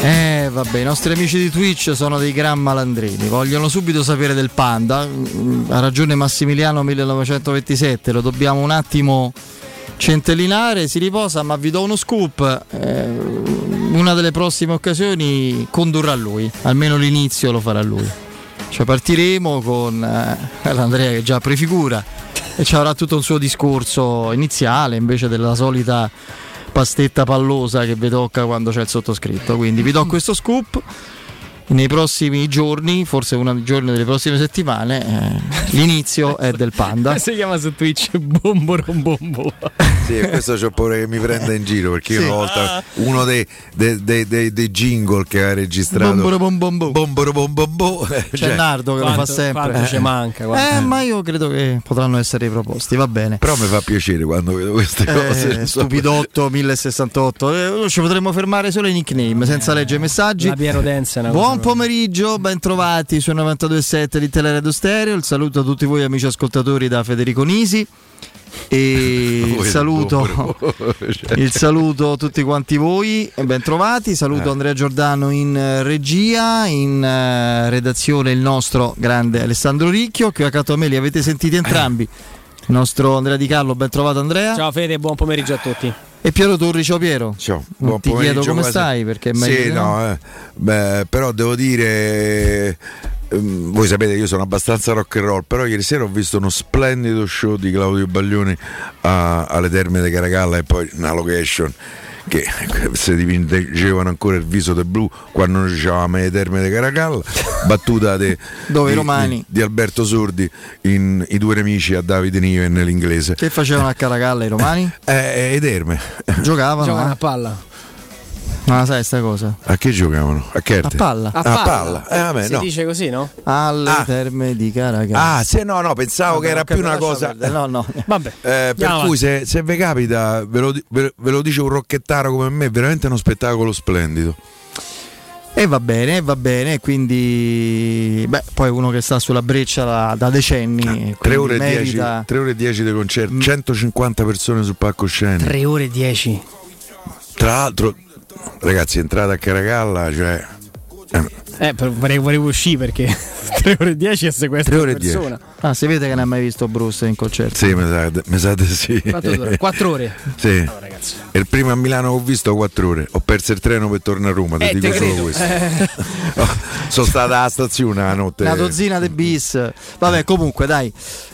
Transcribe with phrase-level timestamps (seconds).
[0.00, 4.50] Eh vabbè, i nostri amici di Twitch sono dei gran malandrini, vogliono subito sapere del
[4.54, 5.04] panda.
[5.04, 9.32] Mm, Ha ragione Massimiliano 1927, lo dobbiamo un attimo
[9.96, 12.64] centellinare, si riposa, ma vi do uno scoop.
[12.70, 18.06] eh, una delle prossime occasioni condurrà lui, almeno l'inizio lo farà lui.
[18.68, 22.04] Cioè partiremo con eh, l'Andrea che già prefigura
[22.54, 26.08] e ci avrà tutto un suo discorso iniziale invece della solita
[26.78, 29.56] pastetta pallosa che vi tocca quando c'è il sottoscritto.
[29.56, 30.80] Quindi vi do questo scoop.
[31.70, 35.04] Nei prossimi giorni, forse uno dei giorni delle prossime settimane,
[35.36, 37.16] eh, l'inizio è del panda.
[37.28, 39.52] Si chiama su Twitch Bombo Rombombo.
[40.06, 42.26] Sì, e questo c'ho paura che mi prenda in giro perché io Sì.
[42.26, 46.76] una volta uno dei, dei- dei- dei- dei jingle che ha registrato Bomboro bom bom
[46.78, 46.92] bom.
[46.92, 49.52] Bomboro bom bom bom, eh, C'è cioè, Nardo che Quanto, lo fa sempre.
[49.70, 50.44] quanto ci manca.
[50.46, 50.78] guarda.
[50.78, 53.36] Eh, ma io credo che potranno essere riproposti, va bene.
[53.36, 55.60] però mi fa piacere quando vedo queste cose.
[55.60, 60.80] Eh, stupidotto 1068 eh, ci potremmo fermare solo ai nickname senza leggere messaggi La Piero
[60.80, 65.16] è una Buon pomeriggio, ben trovati su 92.7 di Teleradio Stereo.
[65.16, 67.84] Il saluto a tutti voi amici ascoltatori da Federico Nisi.
[68.68, 70.24] E il saluto,
[71.10, 71.36] cioè.
[71.36, 74.14] il saluto a tutti quanti voi, e ben trovati.
[74.14, 74.52] Saluto Eh.
[74.52, 80.74] Andrea Giordano in eh, regia, in eh, redazione il nostro grande Alessandro Ricchio, che accanto
[80.74, 82.08] a me li avete sentiti entrambi.
[82.68, 84.54] Il nostro Andrea Di Carlo, ben trovato Andrea.
[84.54, 85.90] Ciao Fede, buon pomeriggio a tutti.
[86.20, 87.34] E Piero Torri, ciao Piero.
[87.38, 88.70] Ciao, buon ti chiedo pomeriggio, come quasi.
[88.70, 89.82] stai, perché è meglio Sì, no.
[89.96, 90.18] no, eh.
[90.54, 92.76] Beh, però devo dire
[93.28, 96.36] ehm, voi sapete che io sono abbastanza rock and roll, però ieri sera ho visto
[96.36, 98.54] uno splendido show di Claudio Baglioni
[99.02, 101.72] a- alle Terme di Caracalla e poi una location
[102.28, 102.44] che
[102.92, 107.20] si dipingevano ancora il viso del blu quando noi dicevamo le Terme di Caracalla,
[107.66, 108.36] battuta de-
[108.68, 109.36] Dove di, romani.
[109.38, 110.48] di- di Alberto Sordi
[110.82, 113.34] in I due nemici a Davide Niven nell'inglese.
[113.34, 114.90] Che facevano a Caracalla i romani?
[115.04, 115.98] Eh, eh, Terme.
[116.42, 116.84] Giocavano.
[116.86, 117.12] Giocano eh?
[117.12, 117.66] a palla.
[118.68, 119.56] Ma sai sta cosa?
[119.64, 120.44] A che giocavano?
[120.52, 120.96] A A Cherte?
[120.96, 121.30] palla.
[121.32, 121.62] A A palla.
[121.62, 122.08] palla.
[122.08, 122.58] Eh, vabbè, si no.
[122.60, 123.28] dice così, no?
[123.44, 124.04] Alle Ah.
[124.04, 125.36] terme di Caracalla.
[125.36, 127.34] Ah, sì, no, no, pensavo che era più una cosa.
[127.38, 127.84] No, no.
[128.06, 128.32] Vabbè.
[128.42, 132.30] Eh, per cui se, se vi capita, ve lo, ve- ve lo dice un rocchettaro
[132.30, 134.36] come me, è veramente uno spettacolo splendido.
[135.54, 136.78] E va bene, va bene.
[136.78, 140.82] Quindi, beh, poi uno che sta sulla breccia da, da decenni.
[141.10, 142.22] e 3 quindi ore, e 10, merita.
[142.26, 143.40] 3 ore e 10 di concerto, Mm.
[143.40, 145.44] 150 persone sul palcoscenico.
[145.48, 146.40] 3 ore e 10.
[147.34, 147.94] Tra l'altro,
[148.60, 150.46] ragazzi, entrate a Caracalla, cioè.
[151.12, 151.26] eh,
[151.60, 153.06] Eh, vorrei, vorrei uscire perché
[153.62, 155.38] 3 ore e 10 è sequestro Tre ore di e persona.
[155.60, 157.56] Ah, si vede che non hai mai visto Bruce in concerto.
[157.56, 159.00] sì, mi sa, mi sa di sì.
[159.02, 159.56] Quanto dura?
[159.56, 160.14] 4 ore.
[160.36, 160.62] Sì.
[160.62, 161.14] No, ragazzi.
[161.32, 163.08] E il primo a Milano che ho visto 4 ore.
[163.12, 165.22] Ho perso il treno per tornare a Roma, ti Eh, dico te solo credo.
[165.22, 165.44] questo.
[166.88, 168.44] Sono stata alla stazione la notte.
[168.44, 169.60] Una dozzina di bis.
[169.98, 170.92] Vabbè, comunque, dai.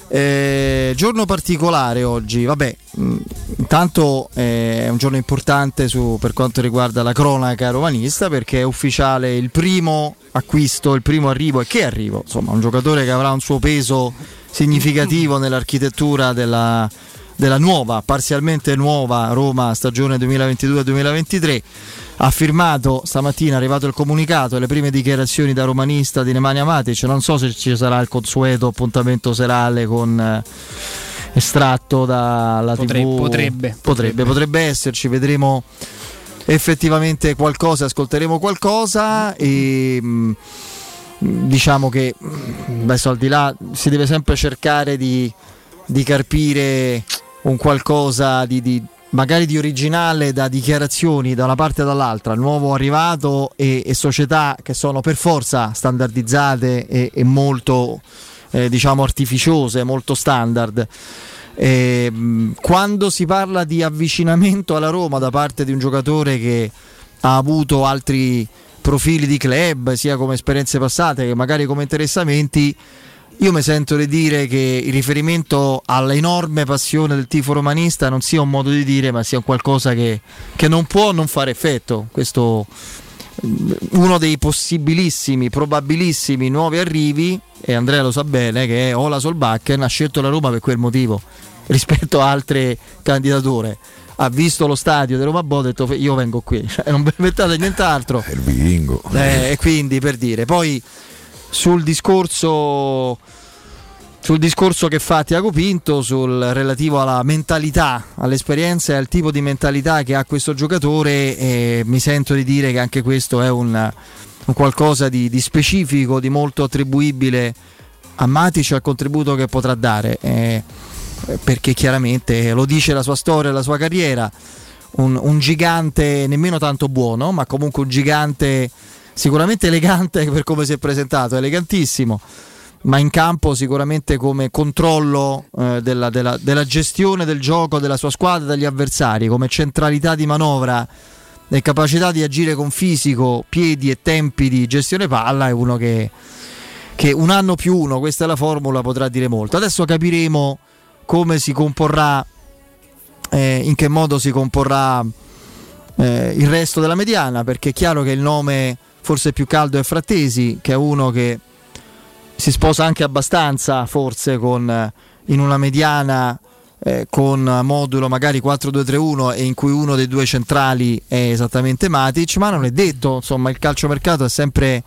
[0.09, 2.45] Eh, giorno particolare oggi.
[2.45, 3.17] Vabbè, mh,
[3.59, 8.63] intanto eh, è un giorno importante su- per quanto riguarda la cronaca romanista perché è
[8.63, 12.23] ufficiale il primo acquisto, il primo arrivo e che arrivo.
[12.25, 14.13] Insomma, un giocatore che avrà un suo peso
[14.51, 16.89] significativo nell'architettura della,
[17.37, 21.63] della nuova, parzialmente nuova Roma stagione 2022-2023
[22.19, 26.65] ha firmato stamattina è arrivato il comunicato e le prime dichiarazioni da romanista di Nemanja
[26.65, 27.03] Matic.
[27.05, 30.43] Non so se ci sarà il consueto appuntamento serale con eh,
[31.33, 34.25] estratto dalla Potre- tv potrebbe, potrebbe.
[34.25, 35.65] potrebbe esserci vedremo
[36.47, 40.33] effettivamente qualcosa ascolteremo qualcosa e mh,
[41.19, 42.15] diciamo che
[42.83, 45.33] adesso al di là si deve sempre cercare di,
[45.87, 47.05] di carpire
[47.43, 52.75] un qualcosa di, di- magari di originale da dichiarazioni da una parte e dall'altra, nuovo
[52.75, 58.01] arrivato e, e società che sono per forza standardizzate e, e molto
[58.51, 60.87] eh, diciamo artificiose, molto standard.
[61.55, 66.71] E, mh, quando si parla di avvicinamento alla Roma da parte di un giocatore che
[67.21, 68.47] ha avuto altri
[68.81, 72.77] profili di club, sia come esperienze passate che magari come interessamenti,
[73.39, 78.41] io mi sento di dire che il riferimento all'enorme passione del tifo romanista non sia
[78.41, 80.21] un modo di dire, ma sia qualcosa che,
[80.55, 82.09] che non può non fare effetto.
[82.13, 82.67] Questo
[83.43, 89.83] uno dei possibilissimi, probabilissimi nuovi arrivi, e Andrea lo sa bene, che è Ola Solbakken,
[89.83, 91.21] ha scelto la Roma per quel motivo
[91.67, 93.77] rispetto a altre candidature.
[94.17, 97.57] Ha visto lo stadio di Roma Bo, ha detto io vengo qui, cioè, non inventate
[97.57, 98.23] nient'altro.
[98.25, 99.03] È il vichingo.
[99.13, 100.81] Eh, e quindi per dire, poi
[101.51, 103.19] sul discorso
[104.25, 109.43] sul discorso che fa Tiago Pinto sul relativo alla mentalità, all'esperienza e al tipo di
[109.43, 113.75] mentalità che ha questo giocatore, eh, mi sento di dire che anche questo è un,
[114.47, 117.53] un qualcosa di, di specifico, di molto attribuibile
[118.15, 120.63] a Matic e al contributo che potrà dare, eh,
[121.45, 124.33] perché chiaramente lo dice la sua storia, la sua carriera.
[124.93, 128.71] Un, un gigante nemmeno tanto buono, ma comunque un gigante
[129.13, 132.19] sicuramente elegante per come si è presentato, elegantissimo,
[132.85, 138.11] ma in campo sicuramente come controllo eh, della, della, della, gestione del gioco della sua
[138.11, 140.87] squadra, dagli avversari, come centralità di manovra
[141.49, 146.11] e capacità di agire con fisico, piedi e tempi di gestione palla, è uno che,
[146.95, 149.57] che un anno più uno, questa è la formula, potrà dire molto.
[149.57, 150.59] Adesso capiremo
[151.07, 152.25] come si comporrà,
[153.31, 155.05] eh, in che modo si comporrà
[155.97, 159.83] eh, il resto della mediana, perché è chiaro che il nome forse più caldo è
[159.83, 161.39] Frattesi, che è uno che
[162.37, 164.93] si sposa anche abbastanza, forse con,
[165.27, 166.39] in una mediana
[166.87, 172.37] eh, con modulo magari 4-2-3-1 e in cui uno dei due centrali è esattamente Matic,
[172.37, 174.83] ma non è detto, insomma il calciomercato è sempre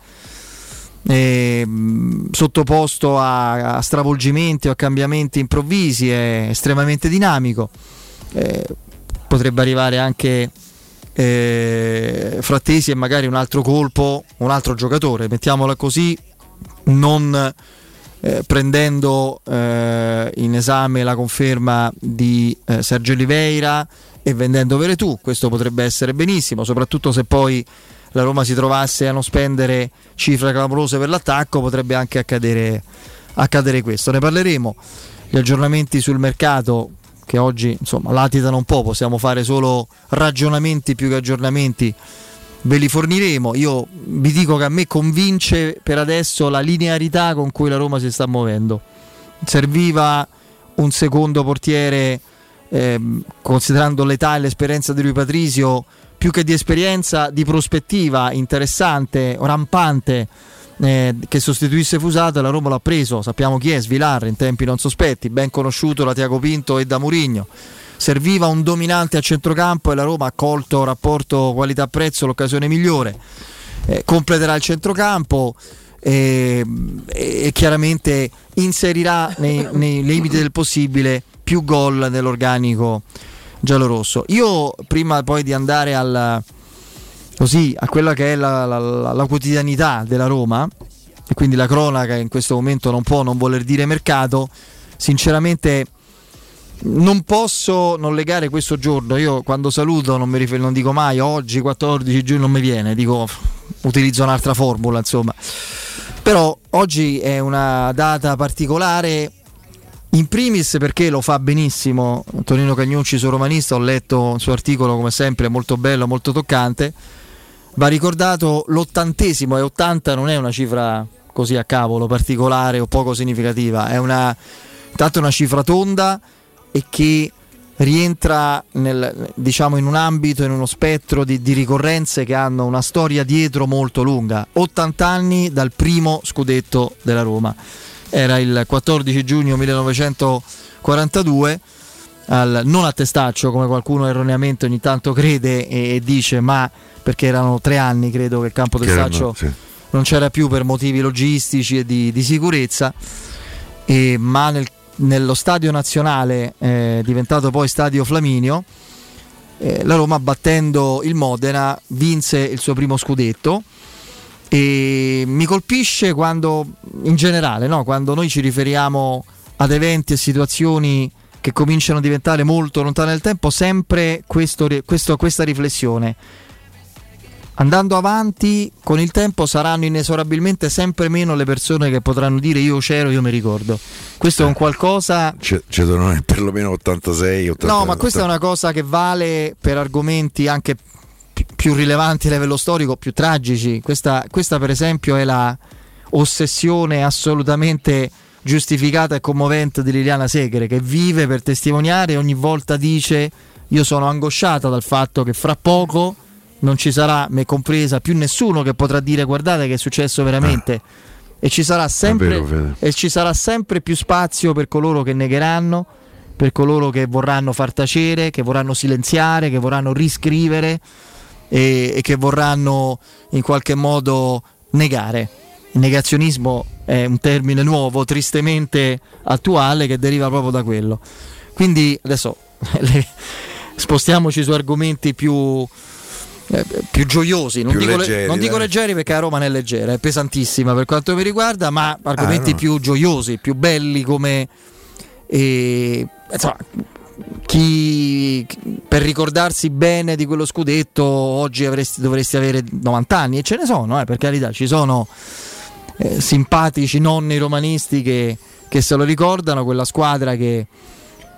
[1.08, 1.66] eh,
[2.30, 7.68] sottoposto a, a, stravolgimenti o a cambiamenti improvvisi, è estremamente dinamico,
[8.32, 8.64] eh,
[9.26, 10.50] potrebbe arrivare anche
[11.14, 16.16] eh, Frattesi e magari un altro colpo, un altro giocatore, mettiamola così,
[16.88, 17.54] non
[18.20, 23.86] eh, prendendo eh, in esame la conferma di eh, Sergio Oliveira
[24.22, 27.64] e vendendo Veretù, questo potrebbe essere benissimo, soprattutto se poi
[28.12, 32.82] la Roma si trovasse a non spendere cifre clamorose per l'attacco, potrebbe anche accadere,
[33.34, 34.10] accadere questo.
[34.10, 34.74] Ne parleremo.
[35.30, 36.90] Gli aggiornamenti sul mercato
[37.26, 41.94] che oggi insomma latitano un po', possiamo fare solo ragionamenti più che aggiornamenti,
[42.62, 43.54] ve li forniremo.
[43.54, 47.98] Io vi dico che a me convince per adesso la linearità con cui la Roma
[47.98, 48.80] si sta muovendo.
[49.44, 50.26] Serviva
[50.76, 52.20] un secondo portiere,
[52.68, 53.00] eh,
[53.42, 55.84] considerando l'età e l'esperienza di lui Patrisio,
[56.16, 60.26] più che di esperienza, di prospettiva interessante, rampante
[60.80, 64.78] eh, che sostituisse Fusato la Roma l'ha preso, sappiamo chi è, Svilar in tempi non
[64.78, 67.46] sospetti, ben conosciuto da Tiago Pinto e da Murigno.
[67.98, 73.18] Serviva un dominante a centrocampo e la Roma ha colto rapporto qualità-prezzo l'occasione migliore.
[73.86, 75.56] Eh, completerà il centrocampo
[75.98, 76.64] e,
[77.06, 83.02] e chiaramente inserirà nei, nei limiti del possibile più gol nell'organico
[83.58, 84.24] giallorosso.
[84.28, 86.40] Io prima poi di andare al,
[87.36, 90.68] così a quella che è la, la, la, la quotidianità della Roma,
[91.30, 94.48] e quindi la cronaca in questo momento non può non voler dire mercato,
[94.96, 95.84] sinceramente
[96.80, 99.16] non posso non legare questo giorno.
[99.16, 102.94] Io quando saluto non, mi rifer- non dico mai oggi 14 giugno non mi viene,
[102.94, 103.26] dico
[103.82, 105.34] utilizzo un'altra formula, insomma.
[106.22, 109.32] Però oggi è una data particolare.
[110.12, 114.96] In primis perché lo fa benissimo Antonino Cagnucci su Romanista, ho letto il suo articolo
[114.96, 116.94] come sempre molto bello, molto toccante
[117.78, 123.14] Va ricordato l'ottantesimo e 80 non è una cifra così a cavolo, particolare o poco
[123.14, 124.36] significativa, è una,
[124.90, 126.20] intanto una cifra tonda
[126.70, 127.32] e che
[127.78, 132.82] rientra nel, diciamo in un ambito, in uno spettro di, di, ricorrenze che hanno una
[132.82, 134.46] storia dietro molto lunga.
[134.52, 137.54] 80 anni dal primo scudetto della Roma.
[138.10, 141.60] Era il 14 giugno 1942,
[142.26, 146.68] al, non a testaccio come qualcuno erroneamente ogni tanto crede e, e dice, ma
[147.02, 149.48] perché erano tre anni credo che il campo del Saccio sì.
[149.90, 152.92] non c'era più per motivi logistici e di, di sicurezza,
[153.84, 154.66] e, ma nel,
[154.98, 158.64] nello stadio nazionale eh, diventato poi stadio Flaminio,
[159.58, 163.62] eh, la Roma battendo il Modena vinse il suo primo scudetto
[164.48, 166.64] e mi colpisce quando
[167.02, 167.84] in generale no?
[167.84, 169.24] quando noi ci riferiamo
[169.56, 175.16] ad eventi e situazioni che cominciano a diventare molto lontane nel tempo sempre questo, questo,
[175.16, 176.16] questa riflessione
[177.60, 182.78] andando avanti con il tempo saranno inesorabilmente sempre meno le persone che potranno dire io
[182.78, 183.78] c'ero, io mi ricordo.
[184.16, 185.34] Questo è un qualcosa...
[185.38, 187.72] Ci sono perlomeno 86, 80.
[187.72, 190.76] No, ma questa è una cosa che vale per argomenti anche
[191.54, 193.80] più rilevanti a livello storico, più tragici.
[193.80, 195.56] Questa, questa per esempio è la
[196.10, 198.10] ossessione assolutamente
[198.40, 203.30] giustificata e commovente di Liliana Segre che vive per testimoniare e ogni volta dice
[203.66, 206.14] io sono angosciata dal fatto che fra poco
[206.60, 210.74] non ci sarà, me compresa, più nessuno che potrà dire guardate che è successo veramente.
[210.74, 211.06] Ah.
[211.40, 215.86] E, ci sempre, vero, e ci sarà sempre più spazio per coloro che negheranno,
[216.34, 220.80] per coloro che vorranno far tacere, che vorranno silenziare, che vorranno riscrivere
[221.48, 222.98] e, e che vorranno
[223.30, 225.28] in qualche modo negare.
[225.72, 231.00] Il negazionismo è un termine nuovo, tristemente attuale, che deriva proprio da quello.
[231.54, 232.36] Quindi adesso
[232.80, 233.06] le,
[233.76, 235.66] spostiamoci su argomenti più,
[236.50, 239.50] eh, più gioiosi, non, più dico, leggeri, non dico, leggeri, perché la Roma non è
[239.50, 242.58] leggera, è pesantissima per quanto mi riguarda, ma argomenti ah, no.
[242.58, 244.48] più gioiosi, più belli come...
[245.26, 246.56] Eh, insomma,
[247.44, 248.46] chi
[248.86, 253.66] per ricordarsi bene di quello scudetto oggi avresti, dovresti avere 90 anni e ce ne
[253.66, 255.06] sono, eh, per carità, ci sono
[255.98, 258.38] eh, simpatici nonni romanisti che,
[258.68, 260.66] che, se lo ricordano, quella squadra che,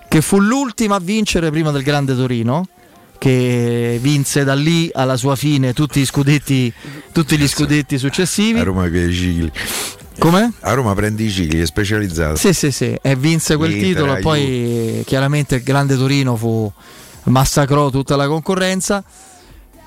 [0.08, 2.68] che fu l'ultima a vincere prima del Grande Torino
[3.20, 6.72] che vinse da lì alla sua fine tutti, scudetti,
[7.12, 8.58] tutti gli scudetti successivi.
[8.58, 9.52] A Roma che cicli.
[10.18, 10.54] Come?
[10.60, 12.36] A Roma prendi i cicli, è specializzato.
[12.36, 16.72] Sì, sì, sì, e vinse quel Inter, titolo e poi chiaramente il Grande Torino fu
[17.24, 19.04] massacrò tutta la concorrenza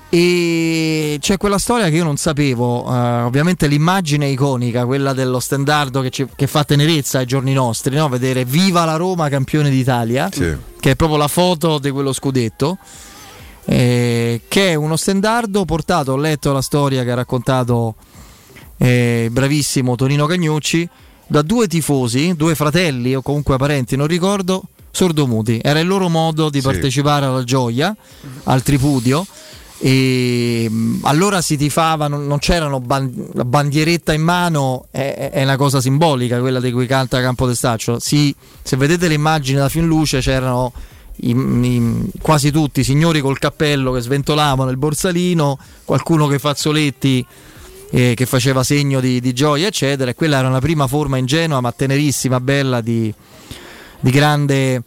[0.08, 6.00] e c'è quella storia che io non sapevo, uh, ovviamente l'immagine iconica, quella dello standardo
[6.02, 8.08] che, ci, che fa tenerezza ai giorni nostri, no?
[8.08, 10.56] vedere Viva la Roma campione d'Italia, sì.
[10.78, 12.78] che è proprio la foto di quello scudetto
[13.66, 17.94] eh, che è uno stendardo portato, ho letto la storia che ha raccontato
[18.76, 20.88] eh, bravissimo Tonino Cagnucci,
[21.26, 25.60] da due tifosi, due fratelli o comunque parenti, non ricordo, sordomuti.
[25.62, 26.66] Era il loro modo di sì.
[26.66, 27.94] partecipare alla gioia,
[28.44, 29.26] al tripudio.
[29.78, 35.42] E mm, allora si tifava, non, non c'erano ban- la bandieretta in mano, è, è,
[35.42, 37.98] una cosa simbolica quella di cui canta Campo Testaccio.
[37.98, 40.72] Si, se vedete le immagini da fin luce c'erano
[41.16, 47.24] i, i, quasi tutti signori col cappello che sventolavano il borsalino, qualcuno che fazzoletti
[47.90, 50.10] eh, che faceva segno di, di, gioia, eccetera.
[50.10, 53.12] E quella era una prima forma ingenua ma tenerissima, bella di,
[54.00, 54.82] di grande,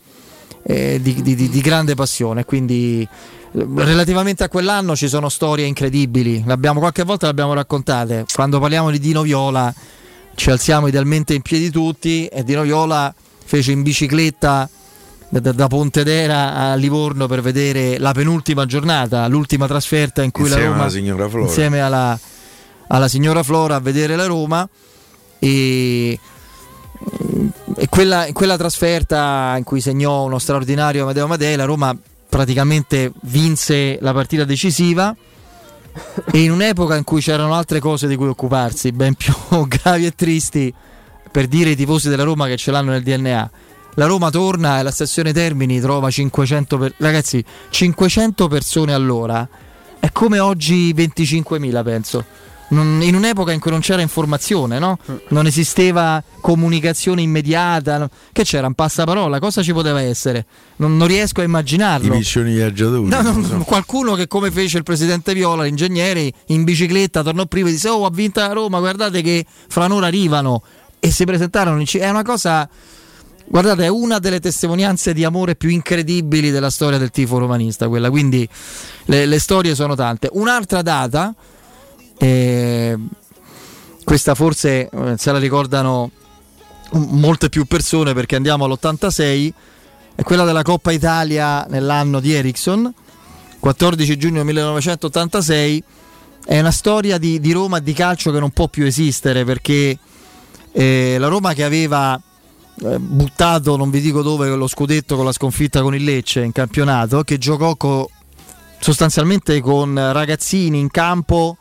[0.64, 2.44] eh, di, grande passione.
[2.44, 3.08] Quindi
[3.52, 8.26] relativamente a quell'anno ci sono storie incredibili, l'abbiamo, qualche volta le abbiamo raccontate.
[8.34, 9.74] Quando parliamo di Dino Viola
[10.36, 13.14] ci alziamo idealmente in piedi tutti e Dino Viola
[13.46, 14.70] fece in bicicletta
[15.30, 20.64] da, da Pontedera a Livorno per vedere la penultima giornata, l'ultima trasferta in cui insieme
[20.64, 21.48] la Roma alla signora Flora.
[21.48, 22.20] insieme alla,
[22.88, 24.68] alla signora Flora a vedere la Roma.
[25.40, 26.20] E,
[27.76, 31.96] e quella, quella, trasferta in cui segnò uno straordinario Amadeo Amadei, la Roma
[32.30, 35.16] praticamente vinse la partita decisiva.
[36.32, 39.34] E in un'epoca in cui c'erano altre cose di cui occuparsi, ben più
[39.68, 40.72] gravi e tristi,
[41.32, 43.50] per dire i tifosi della Roma che ce l'hanno nel DNA
[43.98, 46.94] la Roma torna e la stazione Termini trova 500 per...
[46.98, 49.48] ragazzi 500 persone all'ora
[50.00, 52.26] è come oggi 25.000 penso
[52.70, 55.00] in un'epoca in cui non c'era informazione, no?
[55.30, 60.46] non esisteva comunicazione immediata, che c'era un passaparola, cosa ci poteva essere?
[60.78, 62.14] Non, non riesco a immaginarlo.
[62.14, 63.08] I missioni viaggiatori.
[63.08, 63.64] No, no.
[63.64, 68.06] Qualcuno che come fece il presidente Viola, l'ingegnere, in bicicletta tornò prima e disse oh
[68.06, 70.62] ha vinto la Roma, guardate che fra un'ora arrivano
[71.00, 72.68] e si presentarono, è una cosa
[73.50, 78.10] Guardate, è una delle testimonianze di amore più incredibili della storia del tifo romanista, quella,
[78.10, 78.48] quindi
[79.06, 80.28] le, le storie sono tante.
[80.34, 81.34] Un'altra data,
[82.18, 82.98] eh,
[84.04, 86.12] questa forse eh, se la ricordano
[86.92, 89.52] molte più persone perché andiamo all'86,
[90.16, 92.94] è quella della Coppa Italia nell'anno di Ericsson,
[93.60, 95.84] 14 giugno 1986.
[96.46, 99.98] È una storia di, di Roma di calcio che non può più esistere perché
[100.74, 102.22] eh, la Roma che aveva
[103.00, 107.24] buttato, non vi dico dove, lo scudetto con la sconfitta con il Lecce in campionato,
[107.24, 108.10] che giocò co,
[108.80, 111.58] sostanzialmente con ragazzini in campo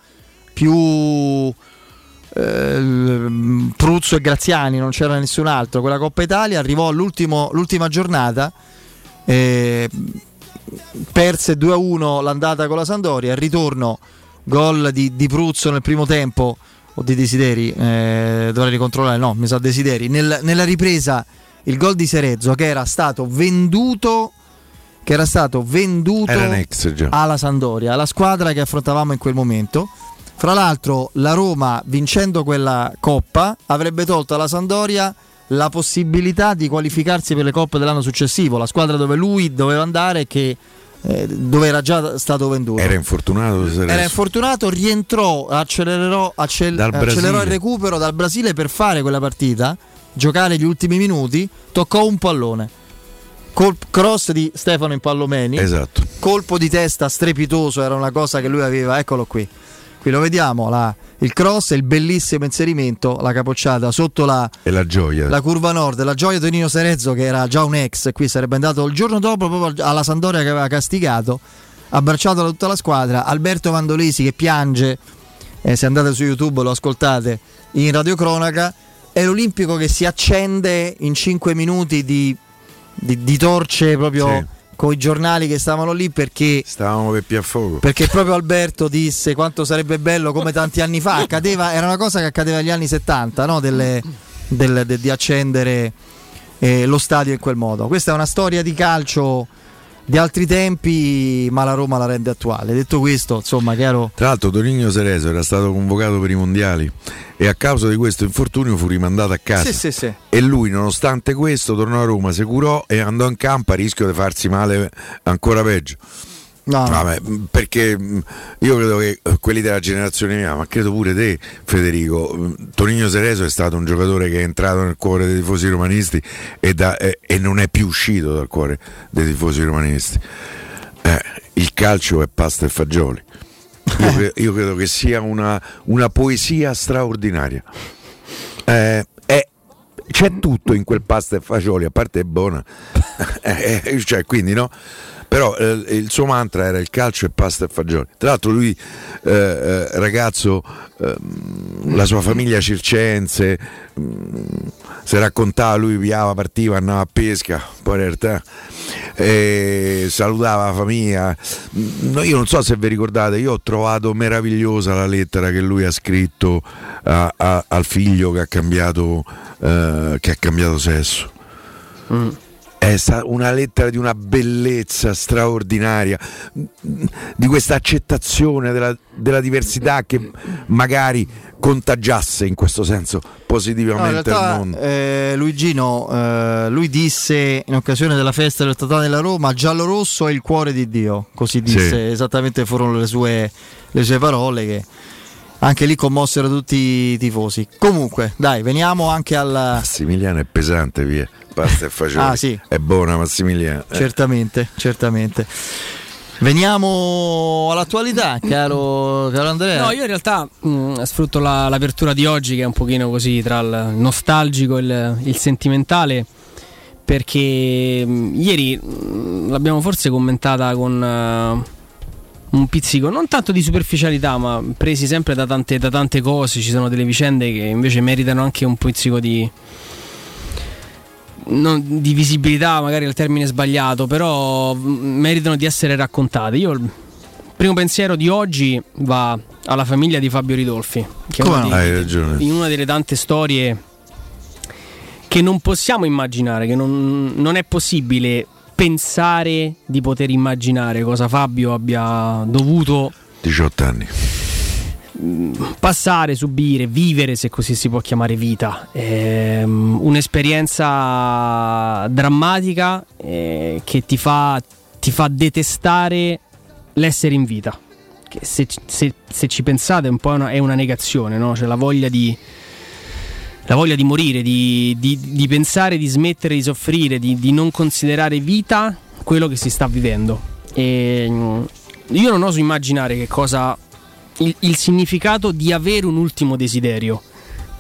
[0.53, 1.53] più
[2.35, 5.81] eh, Pruzzo e Graziani, non c'era nessun altro.
[5.81, 8.53] Quella Coppa Italia arrivò l'ultima giornata.
[9.25, 9.89] Eh,
[11.13, 13.99] perse 2-1 l'andata con la Sandoria, il ritorno
[14.45, 16.57] gol di, di Pruzzo nel primo tempo
[16.99, 21.25] o di Desideri, eh, dovrei ricontrollare, no, mi sa Desideri, Nel, nella ripresa
[21.65, 24.33] il gol di Serezzo che era stato venduto
[25.07, 26.33] che era stato venduto
[27.11, 29.89] alla Sandoria, alla squadra che affrontavamo in quel momento.
[30.35, 35.15] Fra l'altro la Roma vincendo quella coppa avrebbe tolto alla Sandoria
[35.51, 40.27] la possibilità di qualificarsi per le coppe dell'anno successivo, la squadra dove lui doveva andare
[40.27, 40.57] che
[41.03, 42.81] eh, dove era già stato venduto.
[42.83, 43.67] Era infortunato.
[43.83, 49.77] Era infortunato, rientrò, accelerò, accel- accelerò il recupero dal Brasile per fare quella partita,
[50.13, 52.69] giocare gli ultimi minuti, toccò un pallone.
[53.53, 55.59] Col- cross di Stefano Impallomeni.
[55.59, 56.03] Esatto.
[56.19, 59.49] Colpo di testa strepitoso, era una cosa che lui aveva, eccolo qui.
[60.01, 64.87] Qui lo vediamo, la, il cross e il bellissimo inserimento, la capocciata sotto la, la,
[64.87, 65.29] gioia.
[65.29, 68.55] la curva nord, la gioia di Nino Serezzo che era già un ex, qui sarebbe
[68.55, 71.41] andato il giorno dopo proprio alla Sandoria che aveva castigato,
[71.91, 74.99] abbracciato da tutta la squadra, Alberto Mandolesi che piange,
[75.63, 77.41] eh, se andate su YouTube lo ascoltate,
[77.73, 78.73] in radiocronaca,
[79.13, 82.37] è l'Olimpico che si accende in 5 minuti di,
[82.95, 84.29] di, di torce proprio...
[84.29, 88.35] Sì con i giornali che stavano lì perché stavamo per più a fuoco perché proprio
[88.35, 92.59] Alberto disse quanto sarebbe bello come tanti anni fa accadeva, era una cosa che accadeva
[92.59, 93.61] negli anni 70 no?
[93.61, 94.03] Delle,
[94.49, 95.93] del, de, di accendere
[96.59, 97.87] eh, lo stadio in quel modo.
[97.87, 99.47] Questa è una storia di calcio
[100.07, 102.73] di altri tempi, ma la Roma la rende attuale.
[102.73, 104.13] Detto questo, insomma, chiaro.
[104.15, 106.91] Tra l'altro, Torino Sereso era stato convocato per i mondiali
[107.37, 109.65] e a causa di questo infortunio fu rimandato a casa.
[109.65, 110.13] Sì, sì, sì.
[110.29, 114.07] E lui, nonostante questo, tornò a Roma, si curò e andò in campo a rischio
[114.07, 114.91] di farsi male
[115.25, 115.97] ancora peggio.
[116.69, 116.85] No.
[116.85, 117.97] Vabbè, perché
[118.59, 123.09] io credo che eh, quelli della generazione mia, ma credo pure te, Federico, mh, Tonino
[123.09, 126.21] Sereso è stato un giocatore che è entrato nel cuore dei tifosi romanisti
[126.59, 128.81] e, da- e- e non è più uscito dal cuore
[129.11, 130.19] dei tifosi romanisti.
[131.03, 133.23] Eh, il calcio è pasta e fagioli.
[134.01, 137.63] Io, cre- io credo che sia una, una poesia straordinaria.
[138.65, 139.07] Eh,
[140.09, 142.63] c'è tutto in quel pasta e fagioli, a parte è buona.
[143.41, 144.69] Eh, eh, cioè, quindi no?
[145.29, 148.07] Però eh, il suo mantra era il calcio e pasta e fagioli.
[148.17, 148.77] Tra l'altro lui,
[149.25, 150.63] eh, eh, ragazzo,
[150.99, 153.59] ehm, la sua famiglia circense,
[153.95, 154.41] mh,
[155.05, 158.43] si raccontava, lui viava, partiva, andava a pesca, poi in realtà
[159.17, 161.37] eh, salutava la famiglia.
[162.01, 165.85] No, io non so se vi ricordate, io ho trovato meravigliosa la lettera che lui
[165.85, 166.63] ha scritto
[167.05, 169.25] a- a- al figlio che ha cambiato,
[169.61, 171.31] eh, che ha cambiato sesso.
[172.87, 176.17] È sta- una lettera di una bellezza straordinaria,
[176.53, 180.31] di questa accettazione della, della diversità che
[180.67, 181.27] magari
[181.59, 184.79] contagiasse in questo senso No, positivamente il realtà mondo.
[184.79, 190.33] eh, Luigino, eh, lui disse in occasione della festa del Statale della Roma, giallo-rosso è
[190.33, 191.97] il cuore di Dio, così disse, Sì.
[192.13, 193.51] esattamente furono le sue,
[193.91, 194.85] le sue parole che
[195.59, 197.67] anche lì commossero tutti i tifosi.
[197.79, 199.51] Comunque, dai, veniamo anche al...
[199.51, 201.29] Massimiliano è pesante, via.
[201.55, 202.27] Pasta e fagioli.
[202.27, 202.59] Ah, sì.
[202.69, 203.85] È buona Massimiliano.
[203.89, 203.95] Eh.
[203.95, 205.47] Certamente, certamente.
[206.41, 209.83] Veniamo all'attualità, caro, caro Andrea.
[209.83, 213.41] No, io in realtà mh, sfrutto la- l'apertura di oggi che è un pochino così
[213.43, 216.27] tra il nostalgico e il, il sentimentale
[217.03, 221.71] perché mh, ieri mh, l'abbiamo forse commentata con eh,
[222.51, 226.71] un pizzico, non tanto di superficialità, ma presi sempre da tante, da tante cose, ci
[226.71, 229.49] sono delle vicende che invece meritano anche un pizzico di...
[231.49, 234.89] non- di visibilità, magari è il termine sbagliato, però mh,
[235.21, 236.57] meritano di essere raccontate.
[236.57, 236.89] Io il
[237.57, 242.43] primo pensiero di oggi va alla famiglia di Fabio Ridolfi, che Come di- Hai ragione.
[242.43, 243.77] in una delle tante storie
[245.29, 251.73] che non possiamo immaginare, che non, non è possibile pensare di poter immaginare cosa Fabio
[251.73, 253.11] abbia dovuto
[253.41, 254.07] 18 anni.
[255.81, 258.89] passare, subire, vivere, se così si può chiamare vita.
[258.93, 264.63] Ehm, un'esperienza drammatica eh, che ti fa,
[265.01, 266.39] ti fa detestare
[266.93, 267.77] l'essere in vita.
[268.29, 271.57] Che se, se- se ci pensate un po' è una, è una negazione, no?
[271.57, 272.37] Cioè la voglia di,
[273.67, 277.71] la voglia di morire, di, di- di pensare di smettere di soffrire, di, di non
[277.71, 280.41] considerare vita quello che si sta vivendo.
[280.73, 281.63] E, mm,
[282.13, 283.77] io non oso immaginare che cosa
[284.39, 287.21] il, il significato di avere un ultimo desiderio.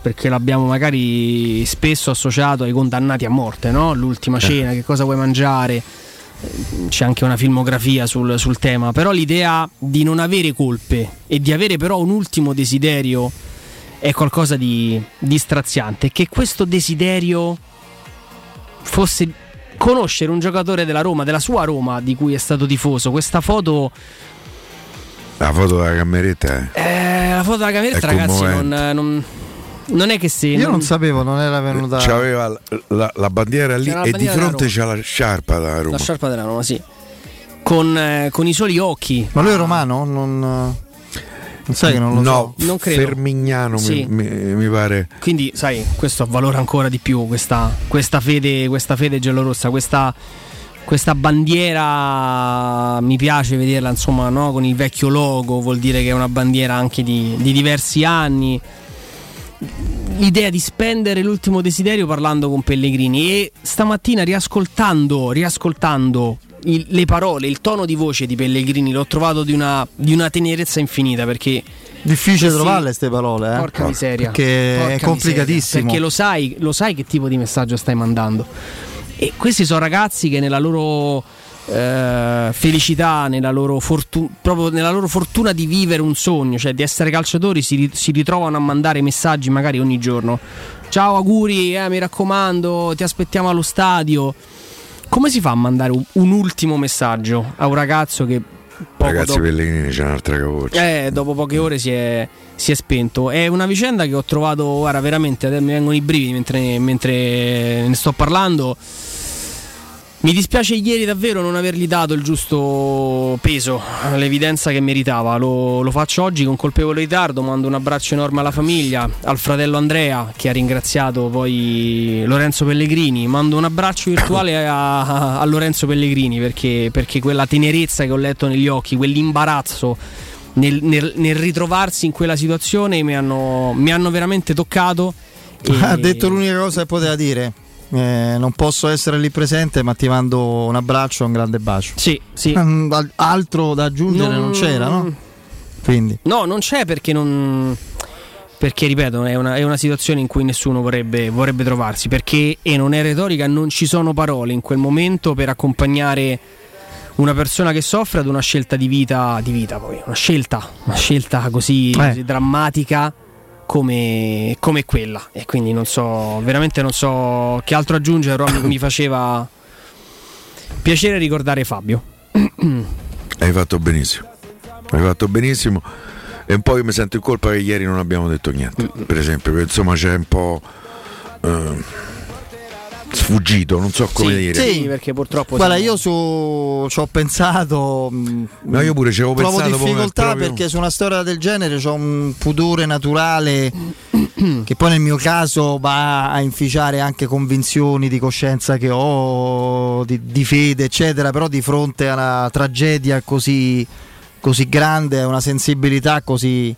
[0.02, 3.92] Perché l'abbiamo magari spesso associato ai condannati a morte, no?
[3.92, 5.74] L'ultima cena, che cosa vuoi mangiare?
[6.40, 8.92] Eh, C'è anche una filmografia sul, sul tema.
[8.92, 13.30] Però l'idea di non avere colpe e di avere però un ultimo desiderio
[13.98, 16.10] è qualcosa di, di straziante.
[16.10, 17.56] Che questo desiderio
[18.82, 19.28] fosse
[19.76, 23.10] conoscere un giocatore della Roma, della sua Roma, di cui è stato tifoso.
[23.10, 23.90] Questa foto
[25.38, 26.80] La foto della cameretta è.
[27.30, 29.24] eh, la foto della cameretta, ragazzi, non, non-
[29.88, 30.48] non è che se.
[30.48, 31.98] Io non sapevo, non era venuta...
[31.98, 35.58] C'aveva la, la- la bandiera lì la e di bandiera della fronte c'è la sciarpa
[35.58, 35.90] da Roma.
[35.90, 36.80] La sciarpa della Roma, sì.
[37.62, 39.28] Con, eh, con i soli occhi.
[39.32, 40.04] Ma lui è romano?
[40.04, 40.76] Non, non
[41.72, 42.64] sai che non lo no, so.
[42.66, 43.02] Non credo.
[43.02, 44.06] Fermignano Sì.
[44.08, 45.08] mi, mi- mi pare.
[45.20, 50.14] Quindi, sai, questo avvalora ancora di più questa, questa fede, questa fede giallorossa, questa,
[50.84, 54.52] questa bandiera mi piace vederla, insomma, no?
[54.52, 58.60] con il vecchio logo, vuol dire che è una bandiera anche di, di diversi anni.
[60.18, 67.46] L'idea di spendere l'ultimo desiderio parlando con Pellegrini e stamattina riascoltando, riascoltando il- le parole,
[67.48, 71.62] il tono di voce di Pellegrini l'ho trovato di una, di una tenerezza infinita perché
[72.02, 72.54] Difficile Sì.
[72.56, 73.58] trovarle queste parole, eh?
[73.58, 74.26] Porca miseria.
[74.30, 75.82] Perché Porca è complicatissimo.
[75.84, 78.46] Perché lo sai, lo sai che tipo di messaggio stai mandando.
[79.16, 81.24] E questi sono ragazzi che nella loro
[81.68, 86.82] eh, felicità, nella loro, fortu- proprio nella loro fortuna di vivere un sogno, cioè di
[86.84, 90.38] essere calciatori, si, si ritrovano a mandare messaggi magari ogni giorno.
[90.88, 94.32] Ciao auguri, eh, mi raccomando, ti aspettiamo allo stadio.
[95.08, 98.40] Come si fa a mandare un, un ultimo messaggio a un ragazzo che
[98.98, 101.06] Ragazzi dopo, Pellegrini c'è un'altra voce.
[101.06, 103.30] eh, dopo poche ore si è, si è spento.
[103.30, 107.94] È una vicenda che ho trovato, guarda, veramente, mi vengono i brividi mentre, mentre ne
[107.94, 108.76] sto parlando.
[110.26, 113.80] Mi dispiace ieri davvero non avergli dato il giusto peso,
[114.16, 115.36] l'evidenza che meritava.
[115.36, 117.42] Lo, lo, faccio oggi con colpevole ritardo.
[117.42, 123.28] Mando un abbraccio enorme alla famiglia, al fratello Andrea che ha ringraziato poi Lorenzo Pellegrini.
[123.28, 128.16] Mando un abbraccio virtuale a, a, a Lorenzo Pellegrini perché, perché, quella tenerezza che ho
[128.16, 129.96] letto negli occhi, quell'imbarazzo
[130.54, 135.14] nel, nel, nel ritrovarsi in quella situazione mi hanno, mi hanno veramente toccato.
[135.82, 137.52] Ha detto l'unica cosa che poteva dire.
[137.90, 141.94] Eh, non posso essere lì presente, ma ti mando un abbraccio e un grande bacio.
[141.96, 142.54] Sì, sì.
[142.66, 145.14] Mm, altro da aggiungere non, non c'era, no?
[145.84, 146.18] Quindi.
[146.22, 147.76] No, non c'è perché non.
[148.58, 152.08] Perché ripeto, è una, è una situazione in cui nessuno vorrebbe, vorrebbe, trovarsi.
[152.08, 156.38] Perché, e non è retorica, non ci sono parole in quel momento per accompagnare
[157.16, 160.96] una persona che soffre ad una scelta di vita, di vita poi, una scelta, una
[160.96, 161.96] scelta così, eh.
[161.96, 163.12] così drammatica
[163.66, 165.28] come, come, quella.
[165.32, 169.46] E quindi non so, veramente non so che altro aggiungere, però mi faceva
[170.80, 172.02] piacere ricordare Fabio.
[173.38, 174.28] Hai fatto benissimo.
[174.90, 175.82] Hai fatto benissimo.
[176.46, 178.88] E un po' che mi sento in colpa che ieri non abbiamo detto niente.
[179.04, 180.62] Per esempio, insomma c'è un po'.
[181.42, 181.82] Uh,
[183.16, 184.72] sfuggito, non so come sì, dire.
[184.72, 185.56] Sì, perché purtroppo.
[185.56, 185.90] Guarda, siamo...
[185.90, 188.10] io su, ci ho pensato.
[188.12, 189.82] No, io pure ci avevo provo pensato.
[189.82, 190.48] difficoltà proprio...
[190.48, 193.72] perché su una storia del genere ho un pudore naturale
[194.64, 200.20] che poi nel mio caso va a inficiare anche convinzioni di coscienza che ho, di,
[200.24, 201.30] di fede, eccetera.
[201.30, 203.86] Però di fronte a una tragedia così,
[204.38, 206.74] così grande, a una sensibilità così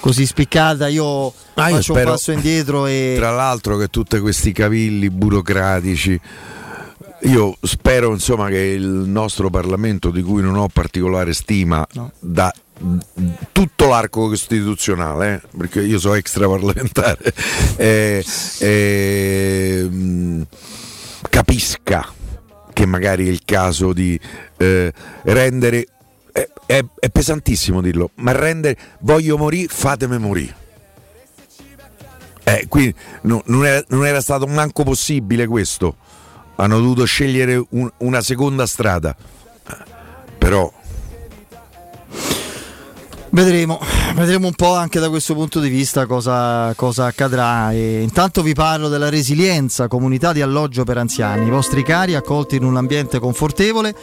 [0.00, 4.52] così spiccata io ah, faccio io un passo indietro e tra l'altro che tutti questi
[4.52, 6.20] cavilli burocratici
[7.22, 12.12] io spero insomma che il nostro Parlamento di cui non ho particolare stima no.
[12.18, 12.52] da
[13.52, 17.32] tutto l'arco costituzionale eh, perché io sono extraparlamentare
[17.76, 18.24] eh,
[18.58, 19.90] eh,
[21.30, 22.12] capisca
[22.72, 24.20] che magari è il caso di
[24.58, 25.86] eh, rendere
[26.36, 30.64] è, è, è pesantissimo dirlo, ma rendere voglio morire, fatemi morire.
[32.44, 35.96] Eh, quindi no, non, era, non, era, stato manco possibile questo.
[36.56, 39.16] Hanno dovuto scegliere un, una seconda strada.
[40.38, 40.72] Però
[43.30, 43.78] Vedremo,
[44.14, 47.70] vedremo un po' anche da questo punto di vista cosa, cosa, accadrà.
[47.72, 52.56] E intanto vi parlo della resilienza, comunità di alloggio per anziani, i vostri cari accolti
[52.56, 53.94] in un ambiente confortevole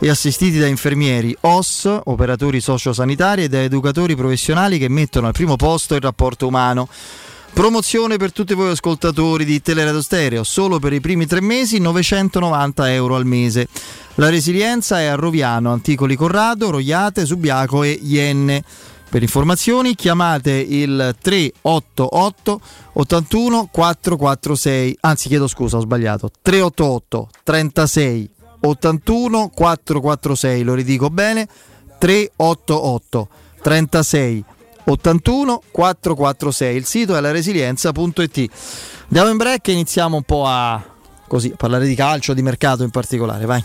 [0.00, 5.56] e assistiti da infermieri, OS, operatori sociosanitari e da educatori professionali che mettono al primo
[5.56, 6.88] posto il rapporto umano.
[7.52, 12.92] Promozione per tutti voi ascoltatori di Teleradio Stereo, solo per i primi tre mesi 990
[12.92, 13.68] euro al mese.
[14.16, 18.64] La resilienza è a Roviano, Anticoli Corrado, Roiate, Subiaco e Ienne.
[19.08, 22.60] Per informazioni chiamate il 388
[22.94, 28.30] 81 446, anzi chiedo scusa, ho sbagliato, 388 36
[28.64, 31.46] 81 446, lo ridico bene,
[31.98, 33.28] 388
[33.62, 34.44] 36
[34.84, 36.76] 81 446.
[36.76, 38.50] Il sito è la resilienza.it.
[39.04, 40.82] Andiamo in break e iniziamo un po' a
[41.26, 43.64] così, parlare di calcio, di mercato in particolare, vai.